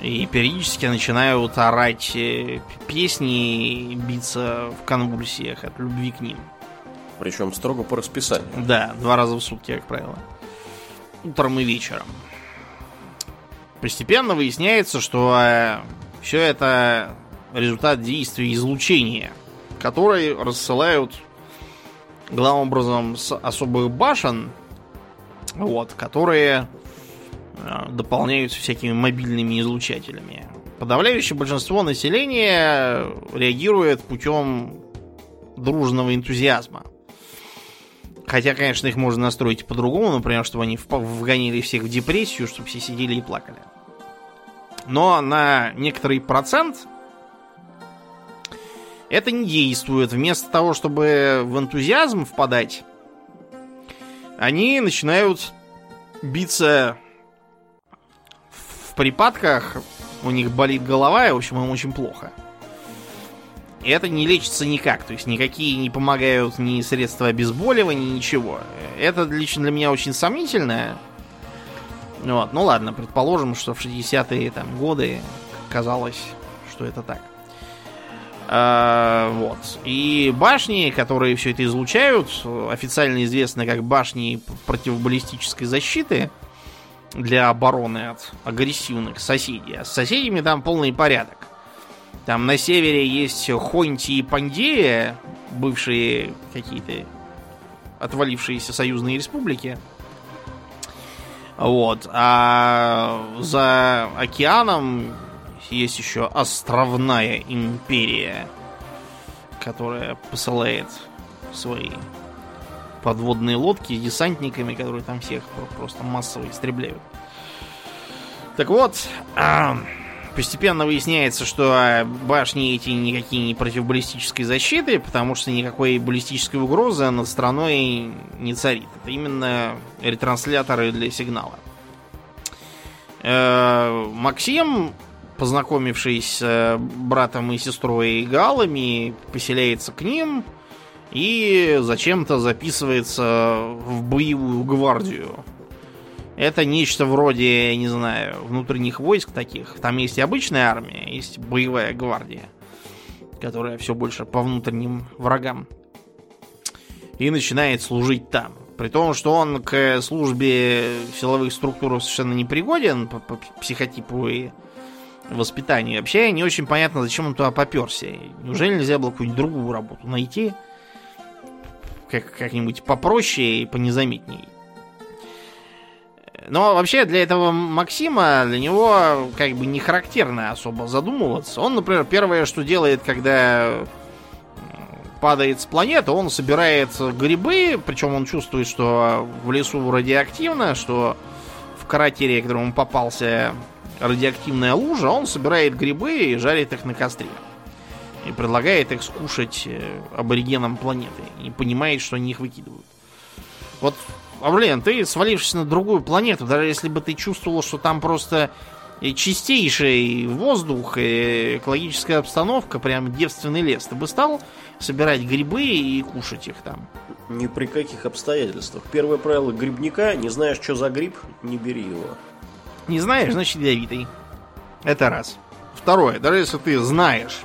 И 0.00 0.26
периодически 0.26 0.86
начинают 0.86 1.56
орать 1.56 2.16
э, 2.16 2.58
песни 2.88 3.94
биться 3.94 4.72
в 4.76 4.84
конвульсиях 4.84 5.62
от 5.62 5.78
любви 5.78 6.10
к 6.10 6.20
ним. 6.20 6.38
Причем 7.18 7.52
строго 7.52 7.82
по 7.82 7.96
расписанию. 7.96 8.48
Да, 8.56 8.94
два 9.00 9.16
раза 9.16 9.36
в 9.36 9.40
сутки, 9.40 9.74
как 9.76 9.86
правило. 9.86 10.18
Утром 11.24 11.58
и 11.60 11.64
вечером. 11.64 12.06
Постепенно 13.80 14.34
выясняется, 14.34 15.00
что 15.00 15.36
э, 15.40 15.78
Все 16.20 16.38
это 16.38 17.16
результат 17.52 18.00
действия 18.00 18.52
излучения, 18.52 19.32
который 19.80 20.34
рассылают 20.34 21.14
главным 22.30 22.68
образом 22.68 23.16
с 23.16 23.36
особых 23.36 23.90
башен, 23.90 24.50
вот, 25.54 25.92
которые 25.94 26.68
э, 27.56 27.88
дополняются 27.90 28.58
всякими 28.58 28.92
мобильными 28.92 29.60
излучателями. 29.60 30.46
Подавляющее 30.78 31.36
большинство 31.36 31.82
населения 31.82 33.06
реагирует 33.32 34.02
путем 34.02 34.80
дружного 35.56 36.14
энтузиазма. 36.14 36.84
Хотя, 38.26 38.54
конечно, 38.54 38.86
их 38.86 38.96
можно 38.96 39.22
настроить 39.22 39.66
по-другому, 39.66 40.12
например, 40.12 40.44
чтобы 40.44 40.64
они 40.64 40.78
вгонили 40.78 41.60
всех 41.60 41.82
в 41.82 41.88
депрессию, 41.88 42.48
чтобы 42.48 42.68
все 42.68 42.80
сидели 42.80 43.14
и 43.14 43.20
плакали. 43.20 43.58
Но 44.86 45.20
на 45.20 45.72
некоторый 45.74 46.20
процент 46.20 46.86
это 49.10 49.30
не 49.30 49.46
действует. 49.46 50.12
Вместо 50.12 50.50
того, 50.50 50.72
чтобы 50.72 51.42
в 51.44 51.58
энтузиазм 51.58 52.24
впадать, 52.24 52.84
они 54.38 54.80
начинают 54.80 55.52
биться 56.22 56.96
в 58.50 58.94
припадках, 58.94 59.76
у 60.22 60.30
них 60.30 60.50
болит 60.50 60.84
голова, 60.84 61.28
и, 61.28 61.32
в 61.32 61.36
общем, 61.36 61.62
им 61.62 61.70
очень 61.70 61.92
плохо. 61.92 62.32
Это 63.84 64.08
не 64.08 64.26
лечится 64.26 64.64
никак, 64.64 65.02
то 65.04 65.12
есть 65.12 65.26
никакие 65.26 65.76
не 65.76 65.90
помогают 65.90 66.58
ни 66.58 66.80
средства 66.82 67.28
обезболивания, 67.28 68.14
ничего. 68.14 68.60
Это 68.98 69.24
лично 69.24 69.62
для 69.62 69.72
меня 69.72 69.90
очень 69.90 70.12
сомнительно. 70.12 70.96
Вот, 72.22 72.52
ну 72.52 72.62
ладно, 72.62 72.92
предположим, 72.92 73.54
что 73.56 73.74
в 73.74 73.84
60-е 73.84 74.50
там, 74.52 74.78
годы 74.78 75.20
казалось, 75.68 76.22
что 76.70 76.84
это 76.84 77.02
так. 77.02 77.20
А, 78.54 79.30
вот. 79.32 79.58
И 79.84 80.32
башни, 80.36 80.92
которые 80.94 81.36
все 81.36 81.52
это 81.52 81.64
излучают, 81.64 82.28
официально 82.70 83.24
известны 83.24 83.66
как 83.66 83.82
башни 83.82 84.40
противобаллистической 84.66 85.66
защиты 85.66 86.30
для 87.14 87.48
обороны 87.48 88.10
от 88.10 88.32
агрессивных 88.44 89.20
соседей. 89.20 89.76
А 89.76 89.84
с 89.84 89.92
соседями 89.92 90.40
там 90.40 90.62
полный 90.62 90.92
порядок. 90.92 91.48
Там 92.26 92.46
на 92.46 92.56
севере 92.56 93.06
есть 93.06 93.50
Хонти 93.50 94.18
и 94.18 94.22
Пандея, 94.22 95.16
бывшие 95.50 96.32
какие-то 96.52 97.04
отвалившиеся 97.98 98.72
союзные 98.72 99.16
республики. 99.16 99.78
Вот. 101.56 102.08
А 102.12 103.24
за 103.40 104.08
океаном 104.16 105.14
есть 105.70 105.98
еще 105.98 106.26
островная 106.26 107.38
империя, 107.48 108.48
которая 109.60 110.16
посылает 110.30 110.86
свои 111.52 111.90
подводные 113.02 113.56
лодки 113.56 113.94
с 113.96 114.00
десантниками, 114.00 114.74
которые 114.74 115.02
там 115.02 115.20
всех 115.20 115.42
просто 115.76 116.02
массово 116.04 116.48
истребляют. 116.48 117.00
Так 118.56 118.68
вот, 118.68 119.08
постепенно 120.34 120.86
выясняется, 120.86 121.44
что 121.44 122.06
башни 122.26 122.74
эти 122.74 122.90
никакие 122.90 123.46
не 123.46 123.54
противобаллистической 123.54 124.44
защиты, 124.44 124.98
потому 124.98 125.34
что 125.34 125.50
никакой 125.50 125.98
баллистической 125.98 126.60
угрозы 126.60 127.10
над 127.10 127.28
страной 127.28 128.12
не 128.38 128.54
царит. 128.54 128.88
Это 129.02 129.10
именно 129.10 129.76
ретрансляторы 130.00 130.92
для 130.92 131.10
сигнала. 131.10 131.58
Э, 133.22 134.06
Максим 134.12 134.92
познакомившись 135.42 136.36
с 136.36 136.42
э, 136.42 136.78
братом 136.78 137.50
и 137.50 137.58
сестрой 137.58 138.22
Галами, 138.22 139.12
поселяется 139.32 139.90
к 139.90 140.02
ним 140.02 140.44
и 141.10 141.78
зачем-то 141.80 142.38
записывается 142.38 143.60
в 143.84 144.02
боевую 144.02 144.62
гвардию. 144.62 145.44
Это 146.36 146.64
нечто 146.64 147.04
вроде, 147.04 147.76
не 147.76 147.88
знаю, 147.88 148.42
внутренних 148.44 149.00
войск 149.00 149.30
таких. 149.32 149.78
Там 149.80 149.98
есть 149.98 150.18
и 150.18 150.22
обычная 150.22 150.70
армия, 150.70 151.04
есть 151.12 151.38
боевая 151.38 151.92
гвардия, 151.92 152.48
которая 153.40 153.76
все 153.78 153.94
больше 153.94 154.24
по 154.24 154.42
внутренним 154.42 155.06
врагам. 155.18 155.66
И 157.18 157.30
начинает 157.30 157.82
служить 157.82 158.30
там. 158.30 158.54
При 158.78 158.88
том, 158.88 159.14
что 159.14 159.34
он 159.34 159.62
к 159.62 160.00
службе 160.00 160.96
силовых 161.20 161.52
структур 161.52 162.00
совершенно 162.00 162.32
не 162.32 162.44
пригоден 162.44 163.06
по, 163.06 163.18
по 163.20 163.38
психотипу 163.60 164.26
и 164.28 164.50
воспитания. 165.30 165.98
Вообще 166.00 166.32
не 166.32 166.42
очень 166.42 166.66
понятно, 166.66 167.02
зачем 167.02 167.26
он 167.26 167.34
туда 167.34 167.50
поперся. 167.50 168.08
Неужели 168.42 168.76
нельзя 168.76 168.98
было 168.98 169.10
какую-нибудь 169.10 169.36
другую 169.36 169.72
работу 169.72 170.06
найти? 170.06 170.52
Как, 172.10 172.32
как-нибудь 172.32 172.82
попроще 172.82 173.62
и 173.62 173.66
понезаметней. 173.66 174.48
Но 176.48 176.74
вообще 176.74 177.04
для 177.04 177.22
этого 177.22 177.52
Максима, 177.52 178.44
для 178.46 178.58
него 178.58 179.28
как 179.36 179.52
бы 179.52 179.66
не 179.66 179.80
характерно 179.80 180.50
особо 180.50 180.88
задумываться. 180.88 181.60
Он, 181.60 181.74
например, 181.74 182.04
первое, 182.04 182.46
что 182.46 182.62
делает, 182.62 183.02
когда 183.04 183.84
падает 185.20 185.60
с 185.60 185.66
планеты, 185.66 186.10
он 186.10 186.30
собирает 186.30 186.90
грибы, 187.16 187.80
причем 187.84 188.14
он 188.14 188.26
чувствует, 188.26 188.66
что 188.66 189.28
в 189.44 189.52
лесу 189.52 189.90
радиоактивно, 189.90 190.74
что 190.74 191.16
в 191.78 191.86
кратере, 191.86 192.42
которому 192.42 192.72
попался 192.72 193.54
радиоактивная 194.00 194.74
лужа, 194.74 195.10
он 195.10 195.28
собирает 195.28 195.76
грибы 195.76 196.18
и 196.18 196.36
жарит 196.36 196.72
их 196.72 196.84
на 196.84 196.94
костре. 196.94 197.28
И 198.26 198.32
предлагает 198.32 198.92
их 198.92 199.02
скушать 199.02 199.64
э, 199.66 199.80
аборигенам 200.16 200.76
планеты. 200.76 201.22
И 201.42 201.50
понимает, 201.50 202.00
что 202.00 202.16
они 202.16 202.30
их 202.30 202.40
выкидывают. 202.40 202.84
Вот, 203.80 203.94
а 204.42 204.50
блин, 204.50 204.82
ты 204.82 205.04
свалившись 205.06 205.54
на 205.54 205.64
другую 205.64 206.00
планету, 206.02 206.46
даже 206.46 206.66
если 206.66 206.88
бы 206.88 207.00
ты 207.00 207.14
чувствовал, 207.14 207.62
что 207.62 207.78
там 207.78 208.00
просто 208.00 208.50
чистейший 209.14 210.26
воздух, 210.26 210.96
и 210.96 211.58
экологическая 211.58 212.18
обстановка, 212.18 212.78
прям 212.78 213.14
девственный 213.14 213.60
лес, 213.60 213.86
ты 213.86 213.94
бы 213.94 214.06
стал 214.06 214.40
собирать 214.78 215.22
грибы 215.22 215.62
и 215.62 216.02
кушать 216.02 216.48
их 216.48 216.56
там? 216.64 216.88
Ни 217.28 217.46
при 217.46 217.66
каких 217.66 218.06
обстоятельствах. 218.06 218.84
Первое 218.92 219.16
правило 219.16 219.52
грибника, 219.52 220.14
не 220.14 220.28
знаешь, 220.28 220.60
что 220.60 220.74
за 220.74 220.90
гриб, 220.90 221.16
не 221.42 221.56
бери 221.56 221.82
его. 221.82 222.16
Не 222.88 223.00
знаешь, 223.00 223.32
значит 223.32 223.56
ядовитый. 223.56 224.06
Это 224.84 225.08
раз. 225.08 225.38
Второе, 225.74 226.18
даже 226.18 226.38
если 226.38 226.58
ты 226.58 226.78
знаешь, 226.78 227.40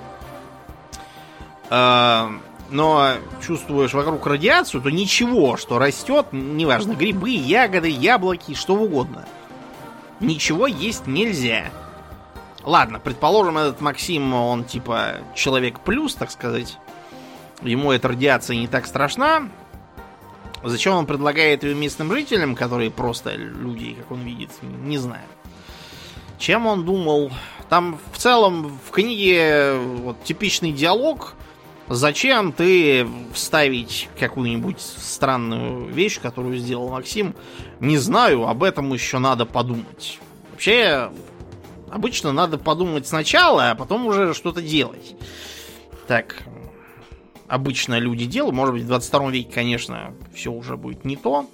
э, 1.69 2.27
но 2.70 3.13
чувствуешь 3.45 3.93
вокруг 3.93 4.26
радиацию, 4.26 4.82
то 4.82 4.89
ничего, 4.89 5.57
что 5.57 5.80
растет, 5.80 6.28
неважно, 6.32 6.93
грибы, 6.93 7.30
ягоды, 7.30 7.89
яблоки, 7.89 8.53
что 8.53 8.76
угодно, 8.76 9.26
ничего 10.20 10.68
есть 10.68 11.07
нельзя. 11.07 11.72
Ладно, 12.63 12.99
предположим, 12.99 13.57
этот 13.57 13.80
Максим, 13.80 14.34
он 14.34 14.65
типа 14.65 15.18
человек 15.36 15.80
плюс, 15.80 16.15
так 16.15 16.32
сказать. 16.32 16.78
Ему 17.61 17.91
эта 17.91 18.09
радиация 18.09 18.57
не 18.57 18.68
так 18.68 18.86
страшна. 18.86 19.49
Зачем 20.63 20.93
он 20.93 21.05
предлагает 21.05 21.63
ее 21.63 21.76
местным 21.76 22.11
жителям, 22.11 22.55
которые 22.55 22.91
просто 22.91 23.36
люди, 23.36 23.93
как 23.93 24.11
он 24.11 24.22
видит, 24.22 24.49
не 24.61 24.97
знаю. 24.97 25.24
Чем 26.39 26.68
он 26.68 26.86
думал? 26.86 27.32
Там 27.70 27.99
в 28.11 28.18
целом 28.18 28.80
в 28.86 28.91
книге 28.91 29.78
вот 29.78 30.24
типичный 30.24 30.72
диалог. 30.72 31.36
Зачем 31.89 32.51
ты 32.51 33.07
вставить 33.33 34.09
какую-нибудь 34.19 34.81
странную 34.81 35.88
вещь, 35.88 36.19
которую 36.19 36.57
сделал 36.57 36.89
Максим? 36.89 37.33
Не 37.79 37.97
знаю, 37.97 38.47
об 38.47 38.63
этом 38.63 38.91
еще 38.93 39.19
надо 39.19 39.45
подумать. 39.45 40.19
Вообще, 40.51 41.09
обычно 41.89 42.33
надо 42.33 42.57
подумать 42.57 43.07
сначала, 43.07 43.71
а 43.71 43.75
потом 43.75 44.05
уже 44.05 44.33
что-то 44.33 44.61
делать. 44.61 45.15
Так, 46.07 46.43
обычно 47.47 47.99
люди 47.99 48.25
делают. 48.25 48.55
Может 48.55 48.73
быть, 48.73 48.83
в 48.83 48.88
22 48.88 49.31
веке, 49.31 49.51
конечно, 49.53 50.13
все 50.35 50.51
уже 50.51 50.75
будет 50.75 51.05
не 51.05 51.15
то. 51.15 51.49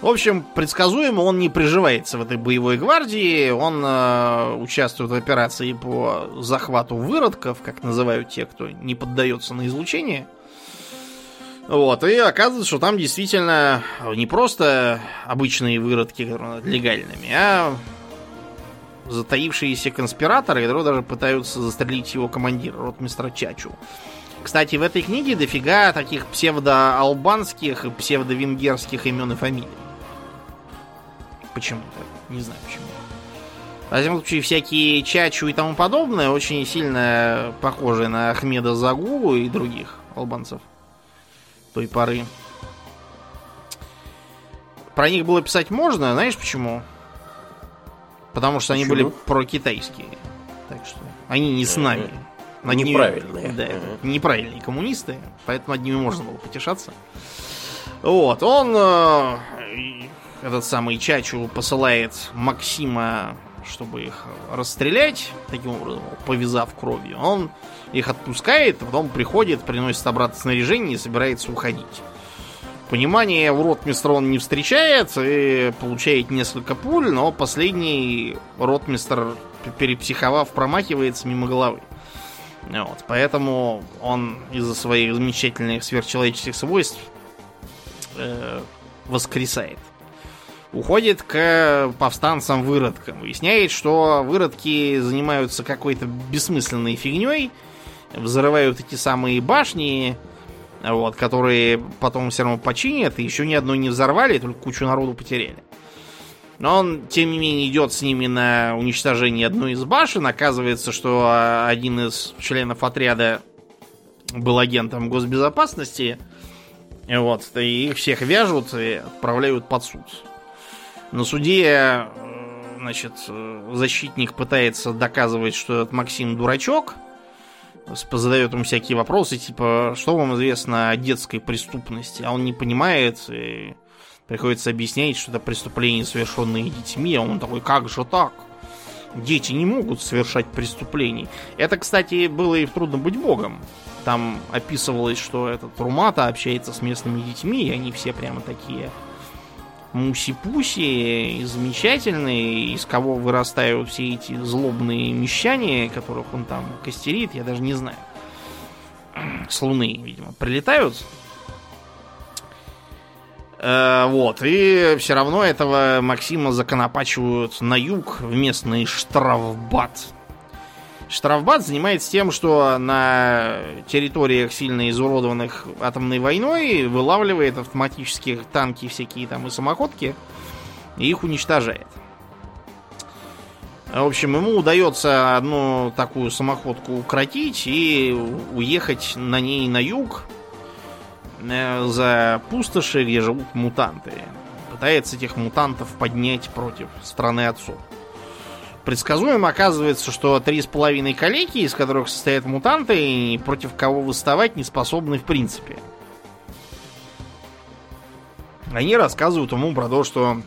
В 0.00 0.06
общем, 0.06 0.42
предсказуемо 0.54 1.20
он 1.20 1.38
не 1.38 1.50
приживается 1.50 2.16
в 2.16 2.22
этой 2.22 2.38
боевой 2.38 2.78
гвардии. 2.78 3.50
Он 3.50 3.82
э, 3.84 4.54
участвует 4.54 5.10
в 5.10 5.14
операции 5.14 5.74
по 5.74 6.30
захвату 6.38 6.96
выродков, 6.96 7.58
как 7.62 7.82
называют 7.82 8.30
те, 8.30 8.46
кто 8.46 8.70
не 8.70 8.94
поддается 8.94 9.52
на 9.52 9.66
излучение. 9.66 10.26
Вот, 11.68 12.02
и 12.02 12.16
оказывается, 12.16 12.66
что 12.66 12.78
там 12.78 12.96
действительно 12.96 13.82
не 14.16 14.26
просто 14.26 15.00
обычные 15.26 15.78
выродки, 15.78 16.24
которые 16.24 16.62
легальными, 16.62 17.30
а 17.32 17.76
затаившиеся 19.06 19.90
конспираторы, 19.90 20.62
которые 20.62 20.84
даже 20.84 21.02
пытаются 21.02 21.60
застрелить 21.60 22.14
его 22.14 22.26
командира, 22.26 22.78
ротмистра 22.78 23.30
Чачу. 23.30 23.70
Кстати, 24.42 24.76
в 24.76 24.82
этой 24.82 25.02
книге 25.02 25.36
дофига 25.36 25.92
таких 25.92 26.26
псевдоалбанских 26.26 27.84
и 27.84 27.90
псевдовенгерских 27.90 29.06
имен 29.06 29.32
и 29.32 29.36
фамилий. 29.36 29.68
Почему-то. 31.60 32.32
Не 32.32 32.40
знаю 32.40 32.58
почему. 32.66 32.84
В 33.90 33.94
всяком 34.00 34.18
случае, 34.18 34.40
всякие 34.40 35.02
Чачу 35.02 35.46
и 35.48 35.52
тому 35.52 35.74
подобное 35.74 36.30
очень 36.30 36.64
сильно 36.64 37.52
похожи 37.60 38.08
на 38.08 38.30
Ахмеда 38.30 38.74
Загу 38.74 39.34
и 39.34 39.48
других 39.48 39.96
албанцев 40.14 40.60
той 41.74 41.86
поры. 41.86 42.24
Про 44.94 45.10
них 45.10 45.24
было 45.26 45.42
писать 45.42 45.70
можно, 45.70 46.14
знаешь 46.14 46.36
почему? 46.36 46.82
Потому 48.32 48.60
что 48.60 48.74
они 48.74 48.84
Почему? 48.84 49.10
были 49.10 49.14
прокитайские. 49.26 50.06
Так 50.68 50.86
что 50.86 50.98
они 51.28 51.52
не 51.54 51.64
с 51.64 51.76
нами. 51.76 52.10
Над 52.62 52.76
ними- 52.76 52.90
Неправильные. 52.90 53.48
Да, 53.52 53.66
неправильные 54.02 54.60
коммунисты, 54.60 55.18
поэтому 55.46 55.76
над 55.76 55.84
ними 55.84 55.96
можно 55.96 56.24
было 56.24 56.36
потешаться. 56.36 56.92
Вот, 58.02 58.42
он, 58.42 58.72
э, 58.76 59.38
этот 60.42 60.64
самый 60.64 60.98
Чачу, 60.98 61.48
посылает 61.52 62.12
Максима, 62.34 63.36
чтобы 63.66 64.04
их 64.04 64.26
расстрелять, 64.52 65.30
таким 65.48 65.72
образом, 65.72 66.02
повязав 66.26 66.74
кровью. 66.74 67.18
Он 67.18 67.50
их 67.92 68.08
отпускает, 68.08 68.78
потом 68.78 69.08
приходит, 69.08 69.60
приносит 69.62 70.06
обратно 70.06 70.38
снаряжение 70.38 70.94
и 70.94 70.98
собирается 70.98 71.52
уходить. 71.52 72.02
Понимания 72.88 73.52
у 73.52 73.62
ротмистра 73.62 74.12
он 74.12 74.30
не 74.30 74.38
встречает 74.38 75.12
и 75.16 75.72
получает 75.80 76.30
несколько 76.30 76.74
пуль, 76.74 77.10
но 77.10 77.30
последний 77.30 78.36
ротмистр, 78.58 79.36
перепсиховав, 79.78 80.50
промахивается 80.50 81.28
мимо 81.28 81.46
головы. 81.46 81.80
Вот, 82.68 83.04
поэтому 83.06 83.84
он 84.00 84.38
из-за 84.52 84.74
своих 84.74 85.14
замечательных 85.14 85.84
сверхчеловеческих 85.84 86.54
свойств 86.54 86.98
э, 88.16 88.60
воскресает. 89.06 89.78
Уходит 90.72 91.22
к 91.22 91.92
повстанцам-выродкам. 91.98 93.20
Выясняет, 93.20 93.72
что 93.72 94.22
выродки 94.24 95.00
занимаются 95.00 95.64
какой-то 95.64 96.06
бессмысленной 96.06 96.94
фигней, 96.94 97.50
взрывают 98.14 98.78
эти 98.78 98.94
самые 98.94 99.40
башни, 99.40 100.16
вот, 100.82 101.16
которые 101.16 101.78
потом 101.98 102.30
все 102.30 102.44
равно 102.44 102.58
починят, 102.58 103.18
и 103.18 103.24
еще 103.24 103.46
ни 103.46 103.54
одной 103.54 103.78
не 103.78 103.88
взорвали, 103.88 104.38
только 104.38 104.60
кучу 104.60 104.86
народу 104.86 105.14
потеряли. 105.14 105.62
Но 106.60 106.78
он, 106.78 107.06
тем 107.08 107.30
не 107.32 107.38
менее, 107.38 107.68
идет 107.68 107.92
с 107.92 108.02
ними 108.02 108.26
на 108.26 108.76
уничтожение 108.78 109.46
одной 109.46 109.72
из 109.72 109.82
башен. 109.84 110.26
Оказывается, 110.26 110.92
что 110.92 111.22
а, 111.24 111.66
один 111.66 111.98
из 112.00 112.34
членов 112.38 112.84
отряда 112.84 113.40
был 114.34 114.58
агентом 114.58 115.08
госбезопасности. 115.08 116.18
Вот, 117.08 117.44
и 117.56 117.88
их 117.88 117.96
всех 117.96 118.20
вяжут 118.20 118.74
и 118.74 119.00
отправляют 119.04 119.68
под 119.68 119.84
суд. 119.84 120.02
На 121.12 121.24
суде, 121.24 121.64
э, 121.66 122.06
значит, 122.78 123.12
э, 123.28 123.70
защитник 123.72 124.34
пытается 124.34 124.92
доказывать, 124.92 125.54
что 125.54 125.82
этот 125.82 125.92
Максим 125.92 126.36
дурачок. 126.36 126.94
Задает 128.12 128.52
ему 128.52 128.62
всякие 128.62 128.96
вопросы, 128.96 129.36
типа, 129.36 129.94
что 129.96 130.16
вам 130.16 130.34
известно 130.34 130.90
о 130.90 130.96
детской 130.96 131.40
преступности? 131.40 132.22
А 132.22 132.30
он 132.30 132.44
не 132.44 132.52
понимает, 132.52 133.18
и 133.28 133.74
приходится 134.28 134.70
объяснять, 134.70 135.16
что 135.16 135.32
это 135.32 135.40
преступления, 135.40 136.04
совершенные 136.04 136.70
детьми. 136.70 137.16
А 137.16 137.22
он 137.22 137.40
такой, 137.40 137.60
как 137.60 137.88
же 137.88 138.04
так? 138.04 138.32
Дети 139.16 139.52
не 139.52 139.66
могут 139.66 140.00
совершать 140.00 140.46
преступлений. 140.46 141.26
Это, 141.56 141.76
кстати, 141.76 142.28
было 142.28 142.54
и 142.54 142.66
в 142.66 142.70
«Трудно 142.70 142.96
быть 142.96 143.16
богом». 143.16 143.60
Там 144.04 144.38
описывалось, 144.52 145.18
что 145.18 145.48
этот 145.48 145.72
Румата 145.80 146.28
общается 146.28 146.72
с 146.72 146.80
местными 146.80 147.20
детьми, 147.20 147.64
и 147.64 147.72
они 147.72 147.90
все 147.90 148.12
прямо 148.12 148.40
такие 148.40 148.90
муси-пуси 149.92 151.40
и 151.40 151.44
замечательные, 151.44 152.74
из 152.74 152.86
кого 152.86 153.14
вырастают 153.14 153.88
все 153.88 154.14
эти 154.14 154.36
злобные 154.36 155.12
мещане, 155.12 155.90
которых 155.90 156.26
он 156.32 156.44
там 156.44 156.64
костерит, 156.84 157.34
я 157.34 157.44
даже 157.44 157.62
не 157.62 157.74
знаю. 157.74 157.96
С 159.48 159.60
Луны, 159.62 160.00
видимо, 160.02 160.32
прилетают. 160.32 160.94
Э, 163.58 164.06
вот, 164.08 164.40
и 164.42 164.96
все 164.98 165.14
равно 165.14 165.44
этого 165.44 165.98
Максима 166.00 166.52
законопачивают 166.52 167.60
на 167.60 167.74
юг 167.74 168.20
в 168.20 168.34
местный 168.34 168.86
штрафбат. 168.86 170.14
Штрафбат 171.10 171.66
занимается 171.66 172.08
тем, 172.08 172.30
что 172.30 172.78
на 172.78 173.58
территориях 173.88 174.52
сильно 174.52 174.88
изуродованных 174.90 175.66
атомной 175.80 176.20
войной 176.20 176.86
вылавливает 176.86 177.58
автоматических 177.58 178.44
танки 178.44 178.86
всякие 178.86 179.26
там 179.26 179.44
и 179.48 179.50
самоходки 179.50 180.14
и 180.96 181.10
их 181.10 181.24
уничтожает. 181.24 181.88
В 183.92 184.04
общем, 184.06 184.36
ему 184.36 184.56
удается 184.56 185.36
одну 185.36 185.92
такую 185.96 186.30
самоходку 186.30 186.98
укротить 186.98 187.66
и 187.66 188.12
уехать 188.54 189.14
на 189.16 189.40
ней 189.40 189.66
на 189.66 189.82
юг 189.82 190.22
э, 191.40 191.86
за 191.88 192.40
пустоши, 192.50 193.02
где 193.02 193.20
живут 193.20 193.52
мутанты. 193.54 194.12
Пытается 194.70 195.16
этих 195.16 195.36
мутантов 195.36 195.88
поднять 195.98 196.50
против 196.50 196.86
страны 197.02 197.48
отцов. 197.48 197.78
Предсказуемо 198.84 199.48
оказывается, 199.48 200.10
что 200.10 200.40
три 200.40 200.62
с 200.62 200.66
половиной 200.66 201.12
калеки, 201.12 201.58
из 201.58 201.74
которых 201.74 202.08
состоят 202.08 202.46
мутанты, 202.46 203.38
против 203.44 203.74
кого 203.74 204.00
выставать 204.00 204.56
не 204.56 204.64
способны 204.64 205.18
в 205.18 205.24
принципе. 205.24 205.78
Они 208.72 208.96
рассказывают 208.96 209.52
ему 209.52 209.74
про 209.74 209.88
то, 209.88 210.04
что 210.04 210.40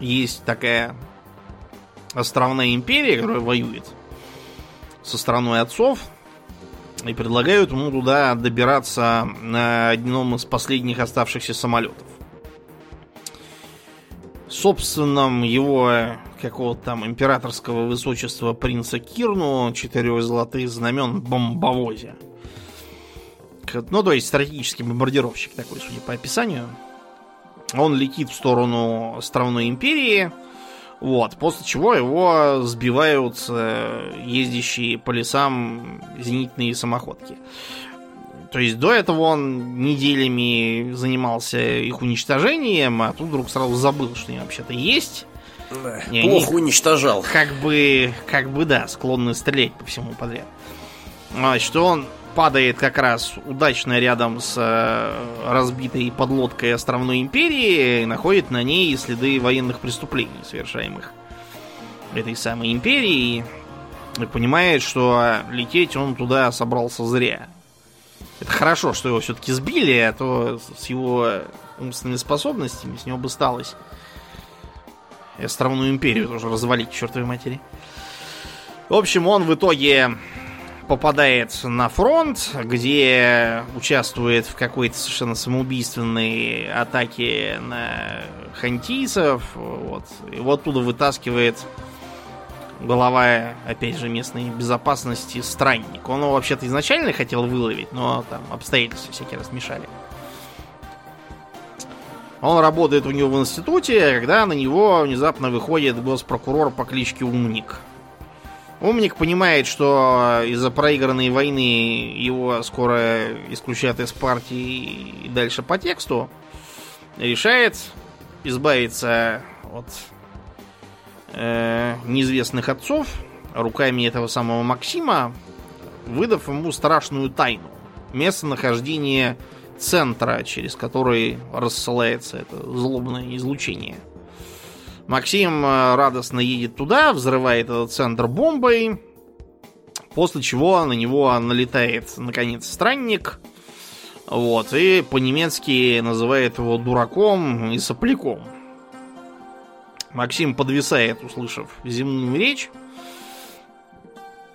есть 0.00 0.44
такая 0.44 0.96
островная 2.14 2.74
империя, 2.74 3.16
которая 3.16 3.40
воюет 3.40 3.84
со 5.02 5.16
страной 5.16 5.60
отцов, 5.60 6.00
и 7.04 7.14
предлагают 7.14 7.70
ему 7.70 7.90
туда 7.90 8.34
добираться 8.34 9.28
на 9.40 9.90
одном 9.90 10.34
из 10.34 10.44
последних 10.44 10.98
оставшихся 10.98 11.54
самолетов. 11.54 12.06
Собственном 14.48 15.42
его 15.42 16.16
какого-то 16.40 16.82
там 16.82 17.06
императорского 17.06 17.86
высочества 17.86 18.52
принца 18.52 18.98
Кирну 18.98 19.72
четырех 19.72 20.22
золотых 20.22 20.68
знамен 20.68 21.20
бомбовозе. 21.20 22.14
Ну, 23.90 24.02
то 24.02 24.12
есть 24.12 24.26
стратегический 24.26 24.82
бомбардировщик 24.82 25.52
такой, 25.52 25.78
судя 25.80 26.00
по 26.00 26.14
описанию. 26.14 26.68
Он 27.74 27.94
летит 27.94 28.30
в 28.30 28.34
сторону 28.34 29.18
островной 29.18 29.68
империи, 29.68 30.32
вот, 31.00 31.36
после 31.36 31.66
чего 31.66 31.94
его 31.94 32.62
сбивают 32.62 33.36
э, 33.48 34.22
ездящие 34.26 34.98
по 34.98 35.10
лесам 35.10 36.02
зенитные 36.18 36.74
самоходки. 36.74 37.36
То 38.50 38.58
есть 38.58 38.78
до 38.78 38.92
этого 38.92 39.20
он 39.20 39.80
неделями 39.80 40.92
занимался 40.92 41.60
их 41.60 42.00
уничтожением, 42.00 43.02
а 43.02 43.12
тут 43.12 43.28
вдруг 43.28 43.50
сразу 43.50 43.74
забыл, 43.74 44.14
что 44.16 44.32
они 44.32 44.40
вообще-то 44.40 44.72
есть. 44.72 45.26
Да, 45.70 46.02
Не, 46.10 46.22
Плохо 46.22 46.50
уничтожал. 46.52 47.24
Как 47.32 47.52
бы, 47.54 48.14
как 48.26 48.50
бы, 48.50 48.64
да, 48.64 48.88
склонны 48.88 49.34
стрелять 49.34 49.72
по 49.74 49.84
всему 49.84 50.12
подряд. 50.12 50.46
А, 51.36 51.58
Что 51.58 51.84
он 51.84 52.06
падает 52.34 52.78
как 52.78 52.98
раз 52.98 53.34
удачно 53.46 53.98
рядом 53.98 54.40
с 54.40 54.54
э, 54.56 55.50
разбитой 55.50 56.12
подлодкой 56.16 56.72
островной 56.72 57.20
империи 57.20 58.02
и 58.02 58.06
находит 58.06 58.50
на 58.50 58.62
ней 58.62 58.96
следы 58.96 59.40
военных 59.40 59.80
преступлений, 59.80 60.30
совершаемых 60.48 61.12
этой 62.14 62.36
самой 62.36 62.72
империи. 62.72 63.44
И 64.18 64.26
понимает, 64.26 64.82
что 64.82 65.38
лететь 65.50 65.96
он 65.96 66.14
туда 66.14 66.50
собрался 66.52 67.04
зря. 67.06 67.48
Это 68.40 68.50
хорошо, 68.50 68.92
что 68.92 69.08
его 69.08 69.20
все-таки 69.20 69.52
сбили, 69.52 69.98
а 69.98 70.12
то 70.12 70.60
с 70.76 70.86
его 70.86 71.28
умственными 71.78 72.16
способностями 72.16 72.96
с 72.96 73.06
него 73.06 73.18
бы 73.18 73.28
сталось 73.28 73.74
и 75.38 75.44
островную 75.44 75.90
империю 75.90 76.28
тоже 76.28 76.48
развалить, 76.48 76.90
чертовой 76.90 77.26
матери. 77.26 77.60
В 78.88 78.94
общем, 78.94 79.26
он 79.26 79.44
в 79.44 79.54
итоге 79.54 80.16
попадает 80.88 81.52
на 81.64 81.88
фронт, 81.90 82.50
где 82.64 83.62
участвует 83.76 84.46
в 84.46 84.54
какой-то 84.54 84.96
совершенно 84.96 85.34
самоубийственной 85.34 86.72
атаке 86.72 87.58
на 87.60 88.22
хантийцев. 88.54 89.42
Вот. 89.54 90.04
Вот 90.38 90.60
оттуда 90.60 90.80
вытаскивает 90.80 91.58
глава, 92.80 93.54
опять 93.66 93.98
же, 93.98 94.08
местной 94.08 94.50
безопасности 94.50 95.42
странник. 95.42 96.08
Он 96.08 96.20
его 96.20 96.32
вообще-то 96.32 96.66
изначально 96.66 97.12
хотел 97.12 97.46
выловить, 97.46 97.92
но 97.92 98.24
там 98.30 98.42
обстоятельства 98.50 99.12
всякие 99.12 99.38
раз 99.38 99.52
мешали. 99.52 99.88
Он 102.40 102.60
работает 102.60 103.04
у 103.06 103.10
него 103.10 103.36
в 103.36 103.40
институте, 103.40 104.18
когда 104.18 104.46
на 104.46 104.52
него 104.52 105.00
внезапно 105.00 105.50
выходит 105.50 106.02
госпрокурор 106.02 106.70
по 106.70 106.84
кличке 106.84 107.24
Умник. 107.24 107.80
Умник 108.80 109.16
понимает, 109.16 109.66
что 109.66 110.42
из-за 110.46 110.70
проигранной 110.70 111.30
войны 111.30 112.14
его 112.16 112.62
скоро 112.62 113.32
исключат 113.50 113.98
из 113.98 114.12
партии 114.12 115.24
и 115.24 115.28
дальше 115.28 115.62
по 115.62 115.78
тексту. 115.78 116.30
Решает 117.16 117.76
избавиться 118.44 119.42
от 119.72 119.86
э, 121.32 121.96
неизвестных 122.06 122.68
отцов 122.68 123.08
руками 123.52 124.06
этого 124.06 124.28
самого 124.28 124.62
Максима, 124.62 125.34
выдав 126.06 126.46
ему 126.46 126.70
страшную 126.70 127.30
тайну. 127.30 127.68
Местонахождение 128.12 129.36
центра, 129.80 130.42
через 130.44 130.76
который 130.76 131.38
рассылается 131.52 132.38
это 132.38 132.56
злобное 132.56 133.36
излучение. 133.36 133.96
Максим 135.06 135.64
э, 135.64 135.94
радостно 135.94 136.40
едет 136.40 136.76
туда, 136.76 137.12
взрывает 137.12 137.66
этот 137.66 137.92
центр 137.92 138.26
бомбой, 138.26 139.00
после 140.14 140.42
чего 140.42 140.84
на 140.84 140.92
него 140.92 141.38
налетает, 141.38 142.12
наконец, 142.18 142.66
странник, 142.66 143.40
вот, 144.26 144.74
и 144.74 145.02
по-немецки 145.08 146.00
называет 146.00 146.58
его 146.58 146.76
дураком 146.76 147.70
и 147.70 147.78
сопляком. 147.78 148.40
Максим 150.12 150.54
подвисает, 150.54 151.24
услышав 151.24 151.70
земную 151.84 152.38
речь, 152.38 152.70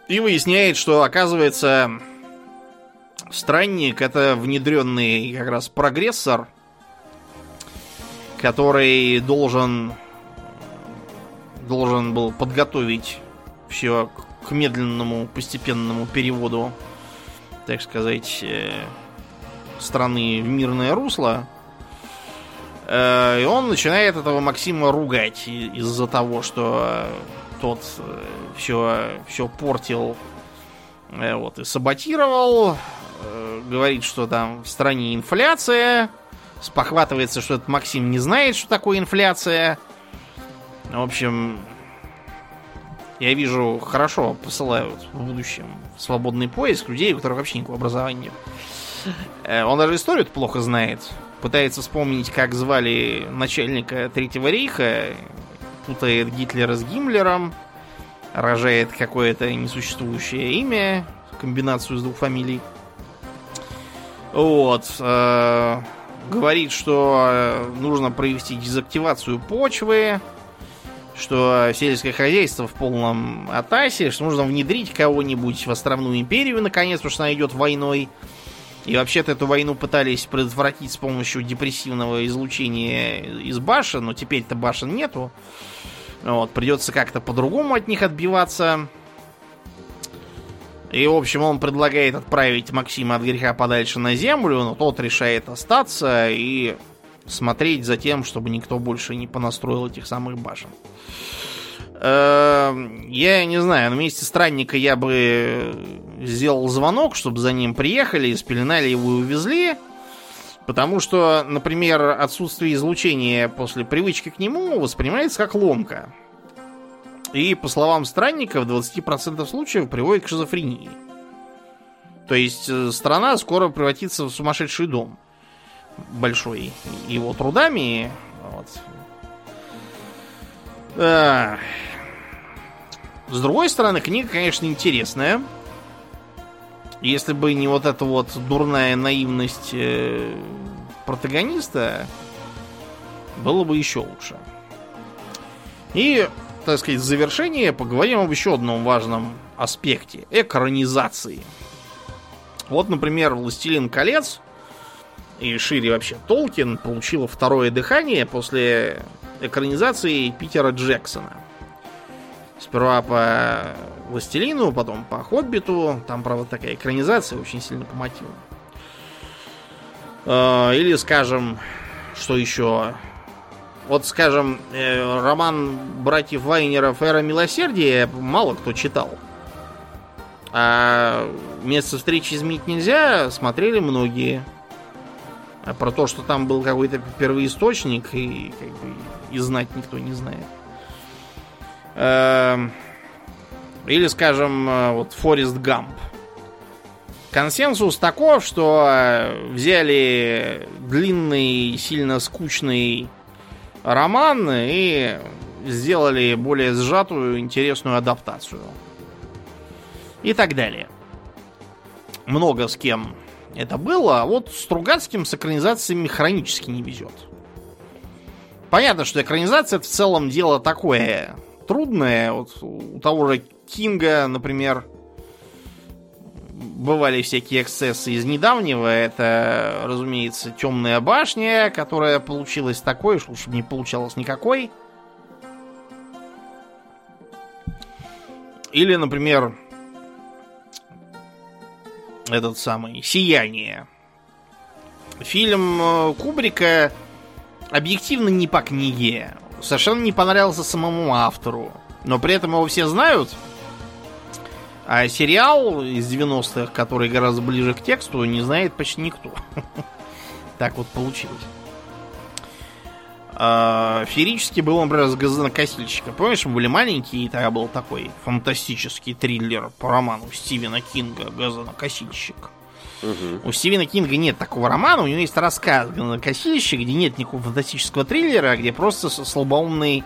и 0.08 0.20
выясняет, 0.20 0.78
что, 0.78 1.02
оказывается, 1.02 2.00
странник 3.34 4.02
это 4.02 4.36
внедренный 4.36 5.34
как 5.34 5.48
раз 5.50 5.68
прогрессор, 5.68 6.48
который 8.38 9.20
должен 9.20 9.94
должен 11.68 12.14
был 12.14 12.32
подготовить 12.32 13.20
все 13.70 14.10
к 14.48 14.52
медленному 14.52 15.28
постепенному 15.28 16.06
переводу, 16.06 16.72
так 17.66 17.82
сказать, 17.82 18.40
э, 18.44 18.72
страны 19.80 20.42
в 20.42 20.48
мирное 20.48 20.94
русло. 20.94 21.48
Э, 22.88 23.42
и 23.42 23.46
он 23.46 23.70
начинает 23.70 24.18
этого 24.18 24.42
Максима 24.42 24.92
ругать 24.92 25.48
из-за 25.48 26.08
того, 26.08 26.42
что 26.42 27.08
тот 27.62 27.80
все, 28.58 28.96
э, 28.98 29.20
все 29.28 29.48
портил 29.48 30.18
вот, 31.10 31.60
и 31.60 31.64
саботировал. 31.64 32.78
Говорит, 33.70 34.04
что 34.04 34.28
там 34.28 34.64
в 34.64 34.68
стране 34.68 35.16
инфляция. 35.16 36.10
Спохватывается, 36.62 37.42
что 37.42 37.56
этот 37.56 37.68
Максим 37.68 38.12
не 38.12 38.20
знает, 38.20 38.56
что 38.56 38.70
такое 38.70 38.98
инфляция. 38.98 39.78
В 40.92 41.02
общем, 41.02 41.60
я 43.20 43.34
вижу, 43.34 43.80
хорошо 43.80 44.34
посылают 44.34 45.08
в 45.14 45.24
будущем 45.24 45.66
свободный 45.98 46.50
поиск 46.50 46.90
людей, 46.90 47.14
у 47.14 47.18
которых 47.18 47.38
вообще 47.38 47.60
никакого 47.60 47.78
образования 47.78 48.24
нет. 48.24 48.34
Э, 49.44 49.64
он 49.64 49.78
даже 49.78 49.96
историю 49.96 50.26
плохо 50.26 50.62
знает. 50.62 51.00
Пытается 51.42 51.82
вспомнить, 51.82 52.30
как 52.32 52.54
звали 52.54 53.28
начальника 53.30 54.10
Третьего 54.14 54.48
рейха, 54.48 55.16
путает 55.86 56.34
Гитлера 56.34 56.76
с 56.76 56.84
Гиммлером, 56.84 57.54
рожает 58.34 58.92
какое-то 58.92 59.54
несуществующее 59.54 60.54
имя, 60.54 61.06
комбинацию 61.40 61.98
из 61.98 62.04
двух 62.04 62.18
фамилий. 62.18 62.62
Вот. 64.34 64.96
Э, 65.00 65.82
говорит, 66.30 66.72
что 66.72 67.28
э, 67.30 67.72
нужно 67.80 68.12
провести 68.12 68.56
дезактивацию 68.56 69.40
почвы, 69.40 70.20
что 71.16 71.72
сельское 71.76 72.12
хозяйство 72.12 72.68
в 72.68 72.74
полном 72.74 73.50
атасе, 73.52 74.10
что 74.10 74.26
нужно 74.26 74.44
внедрить 74.44 74.92
кого-нибудь 74.92 75.68
в 75.68 75.72
островную 75.72 76.20
империю, 76.20 76.62
наконец, 76.62 77.00
потому 77.00 77.12
что 77.12 77.24
она 77.24 77.34
идет 77.34 77.54
войной. 77.54 78.10
И 78.86 78.98
вообще-то 78.98 79.32
эту 79.32 79.46
войну 79.46 79.76
пытались 79.76 80.26
предотвратить 80.26 80.92
с 80.92 80.98
помощью 80.98 81.44
депрессивного 81.44 82.26
излучения 82.26 83.22
из 83.22 83.60
башен, 83.60 84.04
но 84.04 84.14
теперь-то 84.14 84.56
башен 84.56 84.94
нету. 84.94 85.32
Вот, 86.24 86.52
придется 86.52 86.92
как-то 86.92 87.22
по-другому 87.22 87.76
от 87.76 87.88
них 87.88 88.02
отбиваться. 88.02 88.88
И, 90.94 91.08
в 91.08 91.16
общем, 91.16 91.42
он 91.42 91.60
предлагает 91.60 92.14
отправить 92.14 92.72
Максима 92.72 93.16
от 93.16 93.24
греха 93.24 93.56
подальше 93.56 93.98
на 93.98 94.14
землю, 94.14 94.60
но 94.64 94.76
тот 94.76 95.00
решает 95.00 95.50
остаться 95.50 96.30
и 96.30 96.76
смотреть 97.26 97.84
за 97.84 97.98
тем, 97.98 98.24
чтобы 98.24 98.52
никто 98.52 98.78
больше 98.78 99.16
не 99.16 99.26
понастроил 99.26 99.88
этих 99.88 100.06
самых 100.06 100.38
башен. 100.38 100.70
Эм, 102.00 103.10
я 103.10 103.44
не 103.46 103.60
знаю, 103.60 103.90
на 103.90 103.96
месте 103.96 104.24
странника 104.24 104.78
я 104.78 104.96
бы 104.96 105.74
сделал 106.22 106.68
звонок, 106.68 107.16
чтобы 107.16 107.40
за 107.40 107.54
ним 107.54 107.74
приехали, 107.74 108.36
спеленали 108.36 108.90
его 108.90 109.14
и 109.14 109.22
увезли. 109.24 109.76
Потому 110.68 111.00
что, 111.00 111.44
например, 111.48 112.02
отсутствие 112.04 112.76
излучения 112.76 113.50
после 113.50 113.84
привычки 113.84 114.30
к 114.30 114.38
нему 114.38 114.80
воспринимается 114.80 115.40
как 115.40 115.56
ломка. 115.56 116.14
И, 117.34 117.56
по 117.56 117.68
словам 117.68 118.06
странника, 118.06 118.62
в 118.62 118.70
20% 118.70 119.46
случаев 119.48 119.90
приводит 119.90 120.26
к 120.26 120.28
шизофрении. 120.28 120.90
То 122.28 122.36
есть 122.36 122.70
э, 122.70 122.92
страна 122.92 123.36
скоро 123.38 123.70
превратится 123.70 124.26
в 124.26 124.30
сумасшедший 124.30 124.88
дом 124.88 125.18
большой 126.12 126.72
его 127.08 127.34
трудами. 127.34 128.12
Вот. 128.52 128.68
А... 130.98 131.58
С 133.30 133.42
другой 133.42 133.68
стороны, 133.70 134.00
книга, 134.00 134.30
конечно, 134.30 134.66
интересная. 134.68 135.42
Если 137.02 137.34
бы 137.34 137.54
не 137.56 137.68
вот 137.68 137.86
эта 137.86 138.06
вот 138.06 138.28
дурная 138.48 138.96
наивность 138.96 139.72
э, 139.74 140.36
протагониста, 141.08 142.06
было 143.44 143.64
бы 143.64 143.76
еще 143.76 144.00
лучше. 144.00 144.38
И, 145.96 146.30
так 146.66 146.80
сказать, 146.80 147.00
в 147.00 147.04
завершение 147.04 147.74
поговорим 147.74 148.20
об 148.20 148.32
еще 148.32 148.56
одном 148.56 148.84
важном 148.84 149.34
аспекте 149.58 150.26
экранизации. 150.32 151.42
Вот, 152.70 152.90
например, 152.90 153.36
«Властелин 153.36 153.90
колец» 153.90 154.40
и 155.40 155.58
шире 155.58 155.92
вообще 155.92 156.18
Толкин 156.28 156.78
получила 156.78 157.28
второе 157.28 157.70
дыхание 157.72 158.26
после 158.26 159.04
экранизации 159.42 160.30
Питера 160.32 160.72
Джексона. 160.72 161.34
Сперва 162.60 163.02
по 163.02 163.76
Властелину, 164.10 164.72
потом 164.72 165.04
по 165.04 165.22
Хоббиту. 165.24 166.02
Там, 166.08 166.24
правда, 166.24 166.46
такая 166.46 166.76
экранизация 166.76 167.40
очень 167.40 167.62
сильно 167.62 167.84
по 167.84 167.96
мотивам. 167.96 168.34
А, 170.26 170.72
или, 170.72 170.96
скажем, 170.96 171.60
что 172.16 172.38
еще? 172.38 172.94
Вот, 173.88 174.06
скажем, 174.06 174.60
э, 174.72 175.22
роман 175.22 175.78
братьев 176.04 176.44
Вайнеров 176.44 177.02
«Эра 177.02 177.22
милосердия» 177.22 178.08
мало 178.08 178.56
кто 178.56 178.72
читал. 178.72 179.18
А 180.54 181.30
место 181.64 181.98
встречи 181.98 182.36
изменить 182.36 182.68
нельзя, 182.68 183.30
смотрели 183.32 183.80
многие. 183.80 184.44
А 185.66 185.74
про 185.74 185.92
то, 185.92 186.08
что 186.08 186.22
там 186.22 186.48
был 186.48 186.62
какой-то 186.62 187.02
первоисточник, 187.18 188.14
и, 188.14 188.54
как 188.60 188.70
бы, 188.70 188.96
и 189.32 189.40
знать 189.40 189.68
никто 189.76 189.98
не 189.98 190.14
знает. 190.14 190.46
Эм, 191.96 192.72
или, 193.88 194.08
скажем, 194.08 194.70
э, 194.70 194.92
вот 194.94 195.14
Форест 195.14 195.58
Гамп. 195.58 195.94
Консенсус 197.32 197.98
таков, 197.98 198.46
что 198.46 198.88
э, 198.88 199.48
взяли 199.52 200.70
длинный, 200.88 201.78
сильно 201.78 202.20
скучный 202.20 203.10
роман 203.84 204.50
и 204.52 205.20
сделали 205.66 206.36
более 206.36 206.74
сжатую, 206.74 207.40
интересную 207.40 207.98
адаптацию. 207.98 208.62
И 210.24 210.34
так 210.34 210.56
далее. 210.56 210.88
Много 212.26 212.68
с 212.68 212.78
кем 212.78 213.16
это 213.56 213.78
было, 213.78 214.22
а 214.22 214.26
вот 214.26 214.50
Стругацким 214.50 215.26
с 215.26 215.34
экранизациями 215.34 216.08
хронически 216.08 216.70
не 216.70 216.82
везет. 216.82 217.12
Понятно, 218.70 219.06
что 219.06 219.22
экранизация 219.22 219.78
это 219.78 219.88
в 219.88 219.92
целом 219.92 220.30
дело 220.30 220.60
такое 220.60 221.36
трудное. 221.68 222.32
Вот 222.32 222.58
у 222.62 223.00
того 223.00 223.28
же 223.28 223.44
Кинга, 223.68 224.28
например, 224.28 224.86
бывали 226.54 227.22
всякие 227.22 227.64
эксцессы 227.64 228.12
из 228.12 228.26
недавнего. 228.26 228.88
Это, 228.88 229.82
разумеется, 229.86 230.52
темная 230.52 231.00
башня, 231.00 231.72
которая 231.72 232.20
получилась 232.20 232.82
такой, 232.82 233.20
что 233.20 233.34
не 233.48 233.64
получалось 233.64 234.16
никакой. 234.16 234.72
Или, 238.72 238.96
например, 238.96 239.56
этот 242.30 242.58
самый 242.58 243.02
«Сияние». 243.04 243.88
Фильм 245.20 245.80
э, 245.80 246.14
Кубрика 246.16 246.92
объективно 247.70 248.30
не 248.30 248.48
по 248.48 248.62
книге. 248.62 249.36
Совершенно 249.62 250.02
не 250.02 250.12
понравился 250.12 250.64
самому 250.64 251.14
автору. 251.16 251.72
Но 252.04 252.20
при 252.20 252.34
этом 252.34 252.52
его 252.52 252.66
все 252.66 252.88
знают. 252.88 253.30
А 254.86 255.08
сериал 255.08 255.82
из 255.82 256.12
90-х, 256.12 256.68
который 256.68 257.10
гораздо 257.10 257.42
ближе 257.42 257.74
к 257.74 257.82
тексту, 257.82 258.24
не 258.26 258.42
знает 258.42 258.74
почти 258.74 259.02
никто. 259.02 259.32
Так 260.60 260.78
вот 260.78 260.88
получилось. 260.88 261.42
А, 263.36 264.06
феерически 264.06 264.62
был, 264.62 264.80
с 264.86 265.16
газонокосильщика. 265.16 266.12
Помнишь, 266.12 266.46
мы 266.46 266.54
были 266.54 266.68
маленькие, 266.68 267.26
и 267.26 267.30
тогда 267.30 267.50
был 267.50 267.68
такой 267.68 268.12
фантастический 268.24 269.16
триллер 269.16 269.72
по 269.80 269.90
роману 269.90 270.32
Стивена 270.32 270.82
Кинга 270.82 271.32
«Газонокосильщик». 271.32 272.52
Угу. 273.02 273.50
У 273.50 273.52
Стивена 273.52 273.86
Кинга 273.86 274.16
нет 274.16 274.38
такого 274.38 274.70
романа, 274.70 275.04
у 275.04 275.08
него 275.08 275.20
есть 275.20 275.36
рассказ 275.36 275.90
«Газонокосильщик», 275.90 276.80
где 276.80 276.94
нет 276.94 277.18
никакого 277.18 277.42
фантастического 277.42 278.06
триллера, 278.06 278.52
а 278.52 278.56
где 278.56 278.72
просто 278.72 279.10
слабоумный 279.10 280.04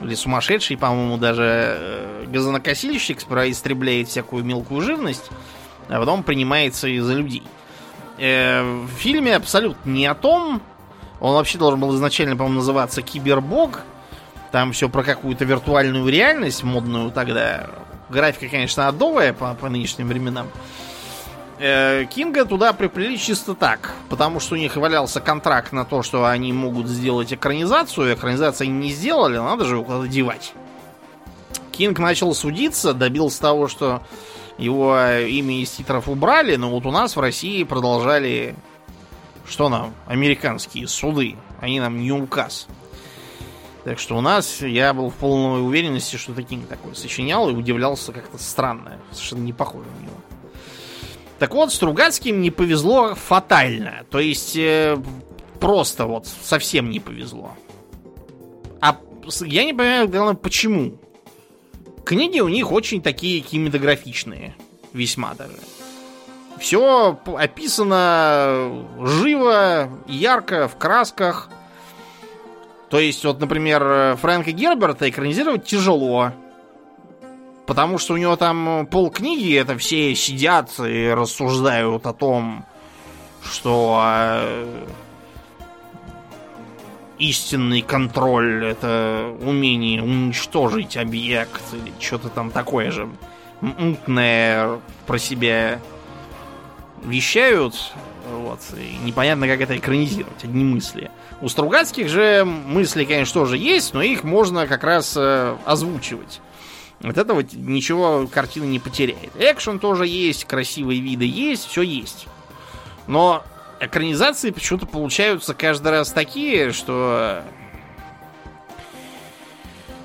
или 0.00 0.14
сумасшедший, 0.14 0.76
по-моему, 0.76 1.16
даже 1.16 1.42
э, 1.44 2.24
газонокосильщик 2.26 3.18
истребляет 3.20 4.08
всякую 4.08 4.44
мелкую 4.44 4.82
живность, 4.82 5.30
а 5.88 5.98
потом 5.98 6.22
принимается 6.22 6.88
из-за 6.88 7.14
людей. 7.14 7.42
Э, 8.18 8.62
в 8.62 8.90
фильме 8.98 9.36
абсолютно 9.36 9.90
не 9.90 10.06
о 10.06 10.14
том, 10.14 10.62
он 11.20 11.34
вообще 11.34 11.58
должен 11.58 11.80
был 11.80 11.94
изначально, 11.96 12.36
по-моему, 12.36 12.58
называться 12.58 13.02
Кибербог. 13.02 13.82
Там 14.52 14.72
все 14.72 14.88
про 14.88 15.02
какую-то 15.02 15.44
виртуальную 15.44 16.06
реальность 16.08 16.62
модную 16.62 17.10
тогда. 17.10 17.68
Графика, 18.08 18.48
конечно, 18.48 18.88
адовая 18.88 19.32
по, 19.32 19.54
по 19.54 19.68
нынешним 19.68 20.08
временам. 20.08 20.48
Э, 21.58 22.04
Кинга 22.04 22.44
туда 22.44 22.72
приплели 22.72 23.18
чисто 23.18 23.54
так, 23.54 23.94
потому 24.08 24.40
что 24.40 24.54
у 24.54 24.58
них 24.58 24.76
валялся 24.76 25.20
контракт 25.20 25.72
на 25.72 25.84
то, 25.84 26.02
что 26.02 26.26
они 26.26 26.52
могут 26.52 26.86
сделать 26.86 27.32
экранизацию. 27.32 28.16
Они 28.22 28.72
не 28.72 28.90
сделали, 28.90 29.38
надо 29.38 29.64
же 29.64 29.76
его 29.76 29.84
куда-то 29.84 30.08
девать. 30.08 30.52
Кинг 31.72 31.98
начал 31.98 32.34
судиться, 32.34 32.94
добился 32.94 33.40
того, 33.40 33.68
что 33.68 34.02
его 34.58 34.96
имя 34.96 35.60
из 35.60 35.70
титров 35.70 36.08
убрали, 36.08 36.56
но 36.56 36.70
вот 36.70 36.86
у 36.86 36.90
нас 36.90 37.16
в 37.16 37.20
России 37.20 37.62
продолжали 37.64 38.54
что 39.48 39.68
нам, 39.68 39.94
американские 40.06 40.88
суды, 40.88 41.36
они 41.60 41.80
нам 41.80 42.00
не 42.00 42.12
указ. 42.12 42.66
Так 43.84 44.00
что 44.00 44.16
у 44.16 44.20
нас 44.20 44.60
я 44.62 44.92
был 44.92 45.10
в 45.10 45.14
полной 45.14 45.64
уверенности, 45.64 46.16
что 46.16 46.34
Кинг 46.42 46.66
такой 46.66 46.96
сочинял 46.96 47.48
и 47.48 47.52
удивлялся 47.52 48.12
как-то 48.12 48.36
странно. 48.38 48.98
Совершенно 49.12 49.42
не 49.42 49.52
похоже 49.52 49.86
на 50.00 50.02
него. 50.02 50.16
Так 51.38 51.54
вот, 51.54 51.72
Стругацким 51.72 52.40
не 52.40 52.50
повезло 52.50 53.14
фатально. 53.14 54.04
То 54.10 54.18
есть, 54.18 54.56
э, 54.56 54.96
просто 55.60 56.06
вот 56.06 56.26
совсем 56.26 56.90
не 56.90 57.00
повезло. 57.00 57.52
А 58.80 58.96
я 59.40 59.64
не 59.64 59.74
понимаю, 59.74 60.08
главное, 60.08 60.34
почему. 60.34 60.98
Книги 62.04 62.40
у 62.40 62.48
них 62.48 62.72
очень 62.72 63.02
такие 63.02 63.40
кинематографичные. 63.40 64.54
Весьма 64.92 65.34
даже. 65.34 65.56
Все 66.58 67.18
описано 67.26 68.86
живо, 69.00 69.90
ярко, 70.06 70.68
в 70.68 70.76
красках. 70.76 71.50
То 72.88 72.98
есть, 72.98 73.24
вот, 73.24 73.40
например, 73.40 74.16
Фрэнка 74.16 74.52
Герберта 74.52 75.10
экранизировать 75.10 75.66
тяжело. 75.66 76.32
Потому 77.66 77.98
что 77.98 78.14
у 78.14 78.16
него 78.16 78.36
там 78.36 78.86
пол 78.90 79.10
книги, 79.10 79.56
это 79.56 79.76
все 79.76 80.14
сидят 80.14 80.70
и 80.78 81.08
рассуждают 81.10 82.06
о 82.06 82.12
том, 82.12 82.64
что 83.42 84.00
э, 84.04 84.86
истинный 87.18 87.82
контроль 87.82 88.64
это 88.64 89.34
умение 89.40 90.02
уничтожить 90.02 90.96
объект 90.96 91.62
или 91.72 91.92
что-то 91.98 92.28
там 92.28 92.50
такое 92.50 92.90
же 92.90 93.08
мутное 93.60 94.80
про 95.06 95.18
себя 95.18 95.80
вещают, 97.02 97.74
вот, 98.30 98.60
и 98.76 99.04
непонятно, 99.04 99.46
как 99.46 99.60
это 99.60 99.76
экранизировать, 99.76 100.44
одни 100.44 100.64
мысли. 100.64 101.10
У 101.40 101.48
Стругацких 101.48 102.08
же 102.08 102.44
мысли, 102.44 103.04
конечно, 103.04 103.40
тоже 103.40 103.58
есть, 103.58 103.94
но 103.94 104.02
их 104.02 104.24
можно 104.24 104.66
как 104.66 104.84
раз 104.84 105.14
э, 105.16 105.56
озвучивать. 105.64 106.40
Вот 107.00 107.18
этого 107.18 107.44
ничего 107.52 108.26
картина 108.26 108.64
не 108.64 108.78
потеряет. 108.78 109.30
Экшен 109.38 109.78
тоже 109.78 110.06
есть, 110.06 110.44
красивые 110.44 111.00
виды 111.00 111.26
есть, 111.26 111.66
все 111.66 111.82
есть. 111.82 112.26
Но 113.06 113.44
экранизации 113.80 114.50
почему-то 114.50 114.86
получаются 114.86 115.54
каждый 115.54 115.92
раз 115.92 116.10
такие, 116.10 116.72
что... 116.72 117.42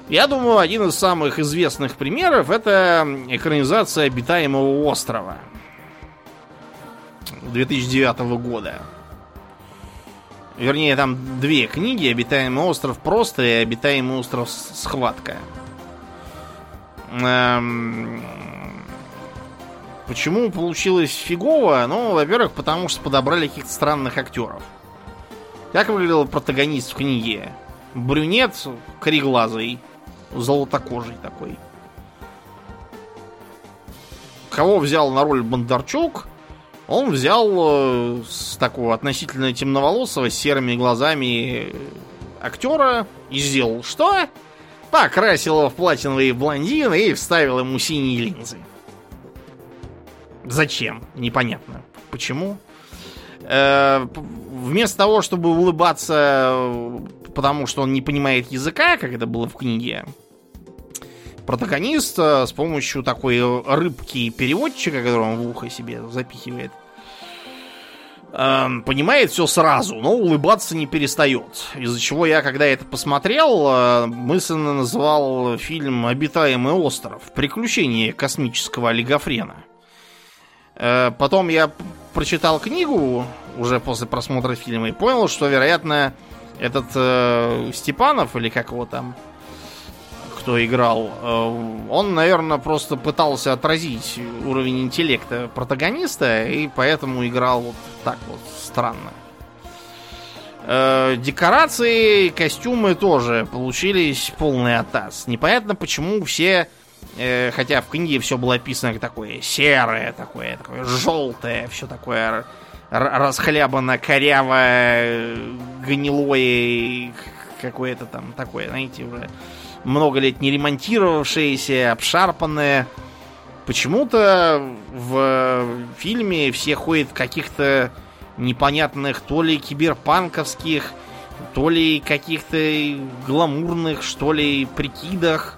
Я 0.10 0.28
думаю, 0.28 0.58
один 0.58 0.90
из 0.90 0.96
самых 0.96 1.40
известных 1.40 1.96
примеров 1.96 2.50
это 2.50 3.08
экранизация 3.30 4.08
обитаемого 4.08 4.84
острова. 4.84 5.38
2009 7.42 8.20
года. 8.42 8.82
Вернее, 10.58 10.96
там 10.98 11.40
две 11.40 11.66
книги. 11.68 12.08
Обитаемый 12.08 12.66
остров 12.66 13.00
просто 13.00 13.42
и 13.42 13.52
Обитаемый 13.64 14.18
остров 14.18 14.50
схватка. 14.50 15.38
Эм... 17.12 18.24
Почему 20.08 20.52
получилось 20.52 21.16
фигово? 21.16 21.86
Ну, 21.88 22.14
во-первых, 22.14 22.52
потому 22.52 22.90
что 22.90 23.02
подобрали 23.02 23.48
каких-то 23.48 23.72
странных 23.72 24.18
актеров. 24.18 24.62
Как 25.72 25.88
выглядел 25.88 26.28
протагонист 26.28 26.92
в 26.92 26.96
книге? 26.96 27.54
Брюнет, 27.94 28.54
кореглазый, 29.00 29.80
золотокожий 30.36 31.16
такой. 31.22 31.58
Кого 34.50 34.80
взял 34.80 35.12
на 35.12 35.24
роль 35.24 35.44
Бондарчук? 35.44 36.28
Он 36.88 37.10
взял 37.10 37.50
э, 37.58 38.24
с 38.30 38.58
такого 38.58 38.94
относительно 38.94 39.54
темноволосого, 39.54 40.30
с 40.30 40.34
серыми 40.34 40.76
глазами 40.76 41.74
актера 42.42 43.08
и 43.30 43.40
сделал 43.40 43.82
что? 43.82 44.28
Покрасил 44.92 45.60
его 45.60 45.70
в 45.70 45.74
платиновый 45.74 46.32
блондин 46.34 46.94
и 46.94 47.14
вставил 47.14 47.60
ему 47.60 47.80
синие 47.80 48.20
линзы. 48.20 48.58
Зачем? 50.46 51.04
Непонятно. 51.16 51.82
Почему? 52.10 52.58
Э, 53.44 54.08
вместо 54.14 54.98
того, 54.98 55.22
чтобы 55.22 55.50
улыбаться, 55.50 56.72
потому 57.34 57.68
что 57.68 57.84
он 57.84 57.94
не 57.94 58.02
понимает 58.02 58.52
языка, 58.52 58.98
как 58.98 59.14
это 59.14 59.26
было 59.26 59.48
в 59.48 59.56
книге, 59.56 60.06
протагонист 61.46 62.20
э, 62.20 62.46
с 62.46 62.52
помощью 62.52 63.04
такой 63.04 63.42
рыбки 63.64 64.30
переводчика, 64.30 65.02
который 65.02 65.20
он 65.20 65.38
в 65.38 65.50
ухо 65.50 65.70
себе 65.70 66.02
запихивает, 66.10 66.72
Эм, 68.34 68.84
понимает 68.84 69.30
все 69.30 69.46
сразу, 69.46 69.96
но 69.96 70.14
улыбаться 70.14 70.76
не 70.76 70.86
перестает. 70.86 71.66
Из-за 71.76 72.00
чего 72.00 72.26
я, 72.26 72.42
когда 72.42 72.66
это 72.66 72.86
посмотрел, 72.86 73.68
э, 73.68 74.06
мысленно 74.06 74.74
назвал 74.74 75.58
фильм 75.58 76.06
«Обитаемый 76.06 76.72
остров. 76.72 77.24
Приключения 77.36 78.14
космического 78.14 78.92
олигофрена». 78.92 79.58
Э, 80.76 81.12
потом 81.18 81.50
я 81.50 81.72
прочитал 82.14 82.60
книгу 82.60 83.26
уже 83.58 83.82
после 83.82 84.08
просмотра 84.08 84.56
фильма 84.56 84.88
и 84.88 84.94
понял, 84.94 85.28
что, 85.28 85.50
вероятно, 85.50 86.14
этот 86.58 86.86
э, 86.96 87.72
Степанов, 87.74 88.38
или 88.38 88.48
как 88.48 88.72
его 88.72 88.86
там, 88.86 89.14
кто 90.42 90.64
играл, 90.64 91.12
э, 91.22 91.86
он, 91.90 92.16
наверное, 92.16 92.58
просто 92.58 92.96
пытался 92.96 93.54
отразить 93.54 94.20
уровень 94.44 94.82
интеллекта 94.82 95.50
протагониста, 95.54 96.46
и 96.46 96.68
поэтому 96.68 97.28
играл 97.28 97.62
вот 97.62 97.76
так 98.04 98.18
вот 98.28 98.40
странно. 98.60 99.12
Э, 100.64 101.16
декорации, 101.16 102.30
костюмы 102.30 102.96
тоже 102.96 103.48
получились 103.52 104.32
полный 104.40 104.78
атас. 104.78 105.28
Непонятно, 105.28 105.76
почему 105.76 106.24
все, 106.26 106.68
э, 107.18 107.52
хотя 107.52 107.82
в 107.82 107.90
книге 107.90 108.18
все 108.18 108.40
было 108.40 108.56
описано 108.56 108.98
такое 108.98 109.42
серое, 109.42 110.12
такое, 110.12 110.58
такое 110.58 110.84
желтое, 110.86 111.68
все 111.68 111.86
такое 111.86 112.46
расхлябано, 112.90 114.00
корявое, 114.00 115.38
гнилое, 115.86 117.14
какое-то 117.62 118.08
там 118.08 118.34
такое, 118.36 118.70
знаете, 118.70 119.04
уже 119.04 119.30
много 119.84 120.20
лет 120.20 120.42
не 120.42 120.52
ремонтировавшиеся, 120.52 121.92
обшарпанные. 121.92 122.88
Почему-то 123.66 124.76
в 124.92 125.66
фильме 125.98 126.52
все 126.52 126.76
ходят 126.76 127.10
в 127.10 127.14
каких-то 127.14 127.92
непонятных 128.38 129.22
то 129.22 129.42
ли 129.42 129.58
киберпанковских, 129.58 130.92
то 131.54 131.70
ли 131.70 132.00
каких-то 132.00 132.58
гламурных, 133.28 134.04
что 134.04 134.34
ли, 134.34 134.66
прикидах. 134.66 135.58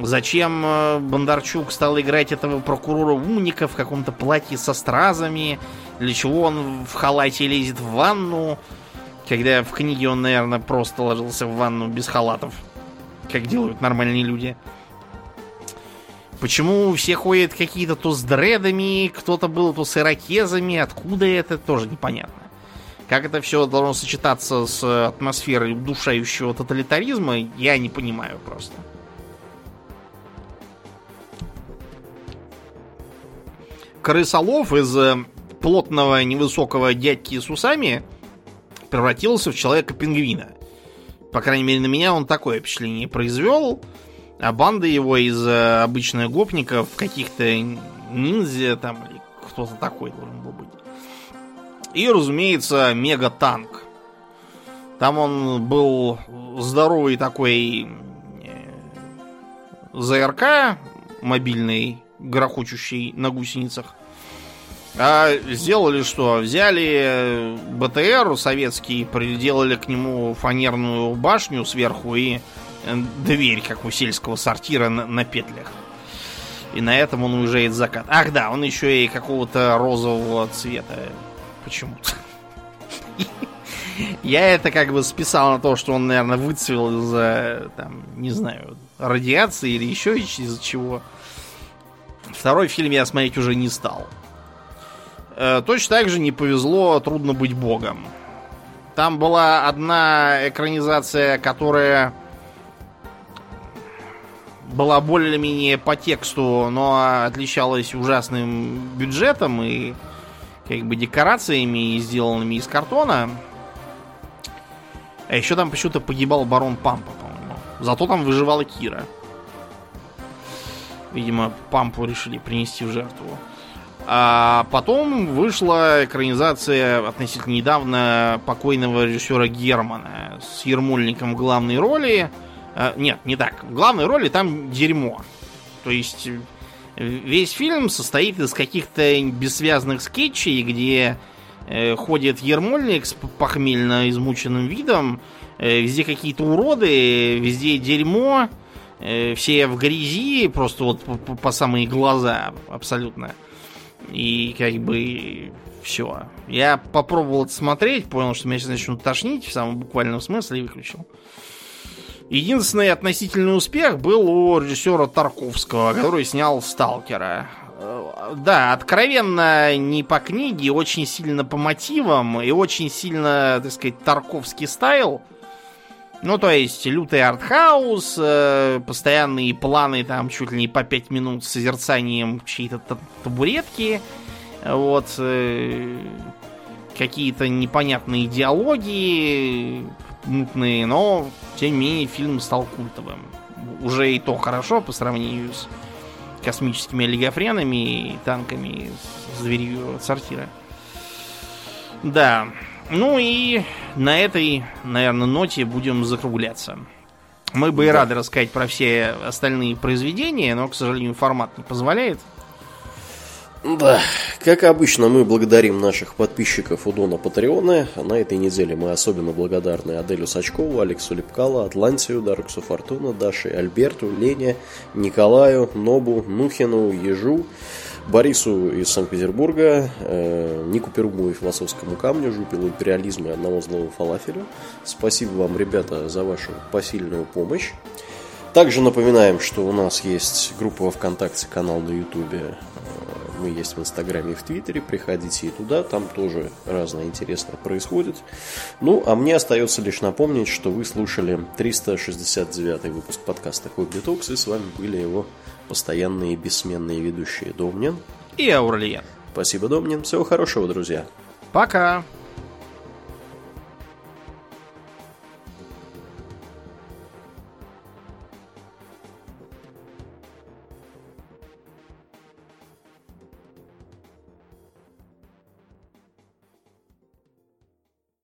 Зачем 0.00 0.62
э, 0.64 0.98
Бондарчук 0.98 1.72
стал 1.72 1.98
играть 2.00 2.32
этого 2.32 2.60
прокурора 2.60 3.12
умника 3.12 3.68
в 3.68 3.74
каком-то 3.74 4.12
платье 4.12 4.56
со 4.56 4.72
стразами? 4.72 5.58
Для 5.98 6.14
чего 6.14 6.42
он 6.42 6.86
в 6.86 6.94
халате 6.94 7.46
лезет 7.46 7.80
в 7.80 7.90
ванну? 7.90 8.58
Когда 9.28 9.62
в 9.62 9.70
книге 9.70 10.08
он, 10.08 10.22
наверное, 10.22 10.58
просто 10.58 11.02
ложился 11.02 11.46
в 11.46 11.56
ванну 11.56 11.88
без 11.88 12.06
халатов 12.08 12.54
как 13.30 13.46
делают 13.46 13.80
нормальные 13.80 14.22
люди. 14.22 14.56
Почему 16.40 16.94
все 16.94 17.16
ходят 17.16 17.52
какие-то 17.52 17.96
то 17.96 18.12
с 18.12 18.22
дредами, 18.22 19.08
кто-то 19.08 19.46
был 19.46 19.74
то 19.74 19.84
с 19.84 19.96
ирокезами, 19.96 20.76
откуда 20.76 21.26
это, 21.26 21.58
тоже 21.58 21.86
непонятно. 21.86 22.42
Как 23.08 23.24
это 23.24 23.40
все 23.40 23.66
должно 23.66 23.92
сочетаться 23.92 24.66
с 24.66 25.08
атмосферой 25.08 25.72
удушающего 25.72 26.54
тоталитаризма, 26.54 27.38
я 27.58 27.76
не 27.76 27.90
понимаю 27.90 28.38
просто. 28.38 28.72
Крысолов 34.00 34.72
из 34.72 34.96
э, 34.96 35.16
плотного 35.60 36.22
невысокого 36.24 36.94
дядьки 36.94 37.38
с 37.38 37.50
усами 37.50 38.02
превратился 38.88 39.52
в 39.52 39.54
человека-пингвина. 39.54 40.54
По 41.32 41.40
крайней 41.40 41.64
мере, 41.64 41.80
на 41.80 41.86
меня 41.86 42.12
он 42.12 42.26
такое 42.26 42.60
впечатление 42.60 43.08
произвел. 43.08 43.80
А 44.40 44.52
банда 44.52 44.86
его 44.86 45.16
из 45.18 45.46
э, 45.46 45.82
обычных 45.82 46.30
гопников, 46.30 46.88
каких-то 46.96 47.44
ниндзя 47.54 48.76
там, 48.76 49.04
или 49.10 49.20
кто-то 49.46 49.74
такой 49.74 50.12
должен 50.12 50.40
был 50.40 50.52
быть. 50.52 50.68
И, 51.92 52.08
разумеется, 52.08 52.94
мега-танк. 52.94 53.84
Там 54.98 55.18
он 55.18 55.66
был 55.66 56.18
здоровый 56.58 57.16
такой 57.16 57.88
э, 58.42 58.70
ЗРК 59.92 60.78
мобильный, 61.20 62.02
грохочущий 62.18 63.12
на 63.14 63.30
гусеницах. 63.30 63.94
А 64.98 65.36
сделали 65.48 66.02
что? 66.02 66.38
Взяли 66.38 67.00
э, 67.02 67.56
БТР 67.72 68.36
советский, 68.36 69.04
приделали 69.04 69.76
к 69.76 69.88
нему 69.88 70.34
фанерную 70.34 71.14
башню 71.14 71.64
сверху 71.64 72.16
и 72.16 72.40
э, 72.84 72.96
дверь, 73.24 73.62
как 73.66 73.84
у 73.84 73.90
сельского 73.90 74.36
сортира 74.36 74.88
на, 74.88 75.06
на 75.06 75.24
петлях. 75.24 75.70
И 76.74 76.80
на 76.80 76.98
этом 76.98 77.24
он 77.24 77.34
уезжает 77.34 77.72
в 77.72 77.74
закат. 77.74 78.06
Ах 78.08 78.32
да, 78.32 78.50
он 78.50 78.62
еще 78.62 79.04
и 79.04 79.08
какого-то 79.08 79.76
розового 79.78 80.48
цвета. 80.48 80.94
Почему-то. 81.64 82.10
Я 84.22 84.48
это 84.48 84.70
как 84.70 84.92
бы 84.92 85.02
списал 85.02 85.52
на 85.52 85.60
то, 85.60 85.76
что 85.76 85.92
он, 85.92 86.06
наверное, 86.06 86.36
выцвел 86.36 87.00
из-за, 87.00 87.70
там, 87.76 88.02
не 88.16 88.30
знаю, 88.30 88.76
радиации 88.98 89.70
или 89.70 89.84
еще 89.84 90.18
из-за 90.18 90.62
чего. 90.62 91.02
Второй 92.32 92.68
фильм 92.68 92.92
я 92.92 93.04
смотреть 93.04 93.36
уже 93.36 93.54
не 93.54 93.68
стал. 93.68 94.06
Э, 95.42 95.62
точно 95.64 95.96
так 95.96 96.10
же 96.10 96.18
не 96.18 96.32
повезло 96.32 97.00
«Трудно 97.00 97.32
быть 97.32 97.54
богом». 97.54 98.06
Там 98.94 99.18
была 99.18 99.66
одна 99.66 100.46
экранизация, 100.48 101.38
которая 101.38 102.12
была 104.70 105.00
более-менее 105.00 105.78
по 105.78 105.96
тексту, 105.96 106.68
но 106.70 107.24
отличалась 107.24 107.94
ужасным 107.94 108.90
бюджетом 108.98 109.62
и 109.62 109.94
как 110.68 110.82
бы 110.82 110.94
декорациями, 110.94 111.96
сделанными 111.96 112.56
из 112.56 112.66
картона. 112.66 113.30
А 115.26 115.36
еще 115.36 115.56
там 115.56 115.70
почему-то 115.70 116.00
погибал 116.00 116.44
барон 116.44 116.76
Пампа, 116.76 117.12
по-моему. 117.12 117.54
Зато 117.80 118.06
там 118.06 118.24
выживала 118.24 118.66
Кира. 118.66 119.06
Видимо, 121.14 121.50
Пампу 121.70 122.04
решили 122.04 122.36
принести 122.36 122.84
в 122.84 122.92
жертву. 122.92 123.38
А 124.12 124.66
потом 124.72 125.36
вышла 125.36 126.04
экранизация 126.04 127.06
относительно 127.06 127.52
недавно 127.52 128.40
покойного 128.44 129.04
режиссера 129.04 129.46
Германа 129.46 130.40
с 130.42 130.66
Ермольником 130.66 131.34
в 131.34 131.36
главной 131.36 131.78
роли. 131.78 132.28
А, 132.74 132.92
нет, 132.96 133.20
не 133.24 133.36
так. 133.36 133.62
В 133.62 133.72
главной 133.72 134.06
роли 134.06 134.28
там 134.28 134.72
дерьмо. 134.72 135.22
То 135.84 135.90
есть 135.90 136.28
весь 136.96 137.52
фильм 137.52 137.88
состоит 137.88 138.40
из 138.40 138.52
каких-то 138.52 139.22
бессвязных 139.30 140.02
скетчей, 140.02 140.60
где 140.64 141.16
э, 141.68 141.94
ходит 141.94 142.40
Ермольник 142.40 143.06
с 143.06 143.12
похмельно 143.12 144.10
измученным 144.10 144.66
видом, 144.66 145.20
э, 145.58 145.82
везде 145.82 146.02
какие-то 146.02 146.42
уроды, 146.42 147.38
везде 147.38 147.78
дерьмо, 147.78 148.48
э, 148.98 149.36
все 149.36 149.68
в 149.68 149.76
грязи, 149.76 150.48
просто 150.48 150.82
вот 150.82 151.00
по, 151.00 151.14
по 151.36 151.52
самые 151.52 151.86
глаза 151.86 152.52
абсолютно. 152.68 153.36
И 154.12 154.54
как 154.58 154.74
бы 154.74 155.52
все. 155.82 156.22
Я 156.48 156.78
попробовал 156.78 157.44
это 157.44 157.52
смотреть, 157.52 158.06
понял, 158.06 158.34
что 158.34 158.48
меня 158.48 158.58
сейчас 158.58 158.70
начнут 158.70 159.02
тошнить 159.02 159.46
в 159.46 159.52
самом 159.52 159.78
буквальном 159.78 160.20
смысле 160.20 160.60
и 160.60 160.62
выключил. 160.62 161.06
Единственный 162.28 162.90
относительный 162.90 163.56
успех 163.56 163.98
был 163.98 164.28
у 164.30 164.58
режиссера 164.60 165.06
Тарковского, 165.06 165.94
который 165.94 166.24
снял 166.24 166.62
Сталкера. 166.62 167.48
Э, 167.80 168.34
да, 168.36 168.72
откровенно 168.72 169.76
не 169.76 170.04
по 170.04 170.20
книге, 170.20 170.70
очень 170.70 171.06
сильно 171.06 171.44
по 171.44 171.56
мотивам 171.56 172.40
и 172.40 172.50
очень 172.52 172.90
сильно, 172.90 173.58
так 173.62 173.72
сказать, 173.72 173.98
Тарковский 174.04 174.68
стайл. 174.68 175.22
Ну, 176.22 176.36
то 176.36 176.50
есть, 176.50 176.84
лютый 176.84 177.22
артхаус, 177.22 178.16
э, 178.18 178.80
постоянные 178.86 179.54
планы 179.54 180.04
там 180.04 180.28
чуть 180.28 180.52
ли 180.52 180.58
не 180.58 180.68
по 180.68 180.84
5 180.84 181.10
минут 181.10 181.44
с 181.44 181.48
созерцанием 181.48 182.42
чьей-то 182.44 182.80
табуретки. 183.24 184.02
Вот. 184.64 185.06
Э, 185.16 185.98
какие-то 186.98 187.48
непонятные 187.48 188.26
диалоги, 188.26 189.86
мутные, 190.24 190.84
но, 190.84 191.30
тем 191.56 191.72
не 191.72 191.78
менее, 191.78 192.06
фильм 192.06 192.38
стал 192.40 192.64
культовым. 192.76 193.20
Уже 193.80 194.12
и 194.12 194.18
то 194.18 194.36
хорошо 194.36 194.82
по 194.82 194.92
сравнению 194.92 195.54
с 195.54 195.66
космическими 196.44 197.06
олигофренами 197.06 198.12
и 198.12 198.18
танками 198.26 198.90
с 199.34 199.40
зверью 199.40 199.98
сортира. 200.00 200.48
Да, 202.02 202.48
ну 202.90 203.18
и 203.18 203.62
на 203.96 204.20
этой, 204.20 204.64
наверное, 204.84 205.26
ноте 205.26 205.64
будем 205.64 206.04
закругляться. 206.04 206.78
Мы 207.52 207.72
бы 207.72 207.84
да. 207.84 207.88
и 207.88 207.92
рады 207.92 208.14
рассказать 208.14 208.50
про 208.50 208.66
все 208.66 209.14
остальные 209.26 209.76
произведения, 209.76 210.54
но, 210.54 210.68
к 210.68 210.74
сожалению, 210.74 211.14
формат 211.14 211.56
не 211.58 211.64
позволяет. 211.64 212.18
Да, 213.62 214.00
как 214.42 214.64
обычно, 214.64 215.08
мы 215.08 215.22
благодарим 215.22 215.80
наших 215.80 216.14
подписчиков 216.14 216.86
у 216.86 216.92
Дона 216.92 217.18
Патреона. 217.18 217.88
На 217.94 218.14
этой 218.14 218.38
неделе 218.38 218.74
мы 218.74 218.90
особенно 218.90 219.32
благодарны 219.32 219.92
Аделю 219.92 220.26
Сачкову, 220.26 220.80
Алексу 220.80 221.14
Лепкало, 221.14 221.66
Атлантию, 221.66 222.22
Дарксу 222.22 222.62
Фортуна, 222.62 223.12
Даше 223.12 223.50
Альберту, 223.50 224.10
Лене, 224.10 224.56
Николаю, 224.94 225.68
Нобу, 225.74 226.22
Нухину, 226.22 226.90
Ежу, 226.90 227.44
Борису 228.10 228.70
из 228.70 228.90
Санкт-Петербурга, 228.90 229.88
э, 230.00 230.64
Нику 230.66 230.90
Перуму 230.90 231.30
и 231.30 231.32
философскому 231.32 231.94
камню, 231.94 232.32
жупилу 232.32 232.66
империализма 232.66 233.28
и 233.28 233.32
одного 233.32 233.60
злого 233.60 233.90
фалафеля. 233.90 234.44
Спасибо 234.84 235.30
вам, 235.32 235.56
ребята, 235.56 236.08
за 236.08 236.24
вашу 236.24 236.50
посильную 236.72 237.24
помощь. 237.24 237.70
Также 238.52 238.80
напоминаем, 238.80 239.38
что 239.38 239.64
у 239.64 239.70
нас 239.70 240.00
есть 240.00 240.54
группа 240.58 240.84
во 240.84 240.90
ВКонтакте, 240.90 241.46
канал 241.48 241.78
на 241.78 241.90
Ютубе. 241.90 242.40
Э, 242.40 243.20
мы 243.40 243.48
есть 243.48 243.76
в 243.76 243.80
Инстаграме 243.80 244.32
и 244.32 244.34
в 244.34 244.42
Твиттере. 244.42 244.82
Приходите 244.82 245.46
и 245.46 245.50
туда, 245.50 245.84
там 245.84 246.08
тоже 246.12 246.50
разное 246.66 247.04
интересное 247.04 247.56
происходит. 247.56 248.16
Ну, 248.80 249.04
а 249.06 249.14
мне 249.14 249.36
остается 249.36 249.82
лишь 249.82 250.00
напомнить, 250.00 250.48
что 250.48 250.72
вы 250.72 250.84
слушали 250.84 251.38
369 251.56 252.86
выпуск 252.92 253.20
подкаста 253.20 253.68
Хобби 253.68 253.98
Токс, 253.98 254.30
и 254.30 254.36
с 254.36 254.48
вами 254.48 254.64
были 254.78 254.96
его 254.96 255.26
постоянные 255.70 256.34
бессменные 256.34 257.00
ведущие 257.00 257.52
Домнин 257.52 257.96
и 258.36 258.50
Аурлиен. 258.50 259.04
Спасибо, 259.32 259.68
Домнин. 259.68 260.02
Всего 260.02 260.24
хорошего, 260.24 260.66
друзья. 260.66 261.06
Пока. 261.52 262.02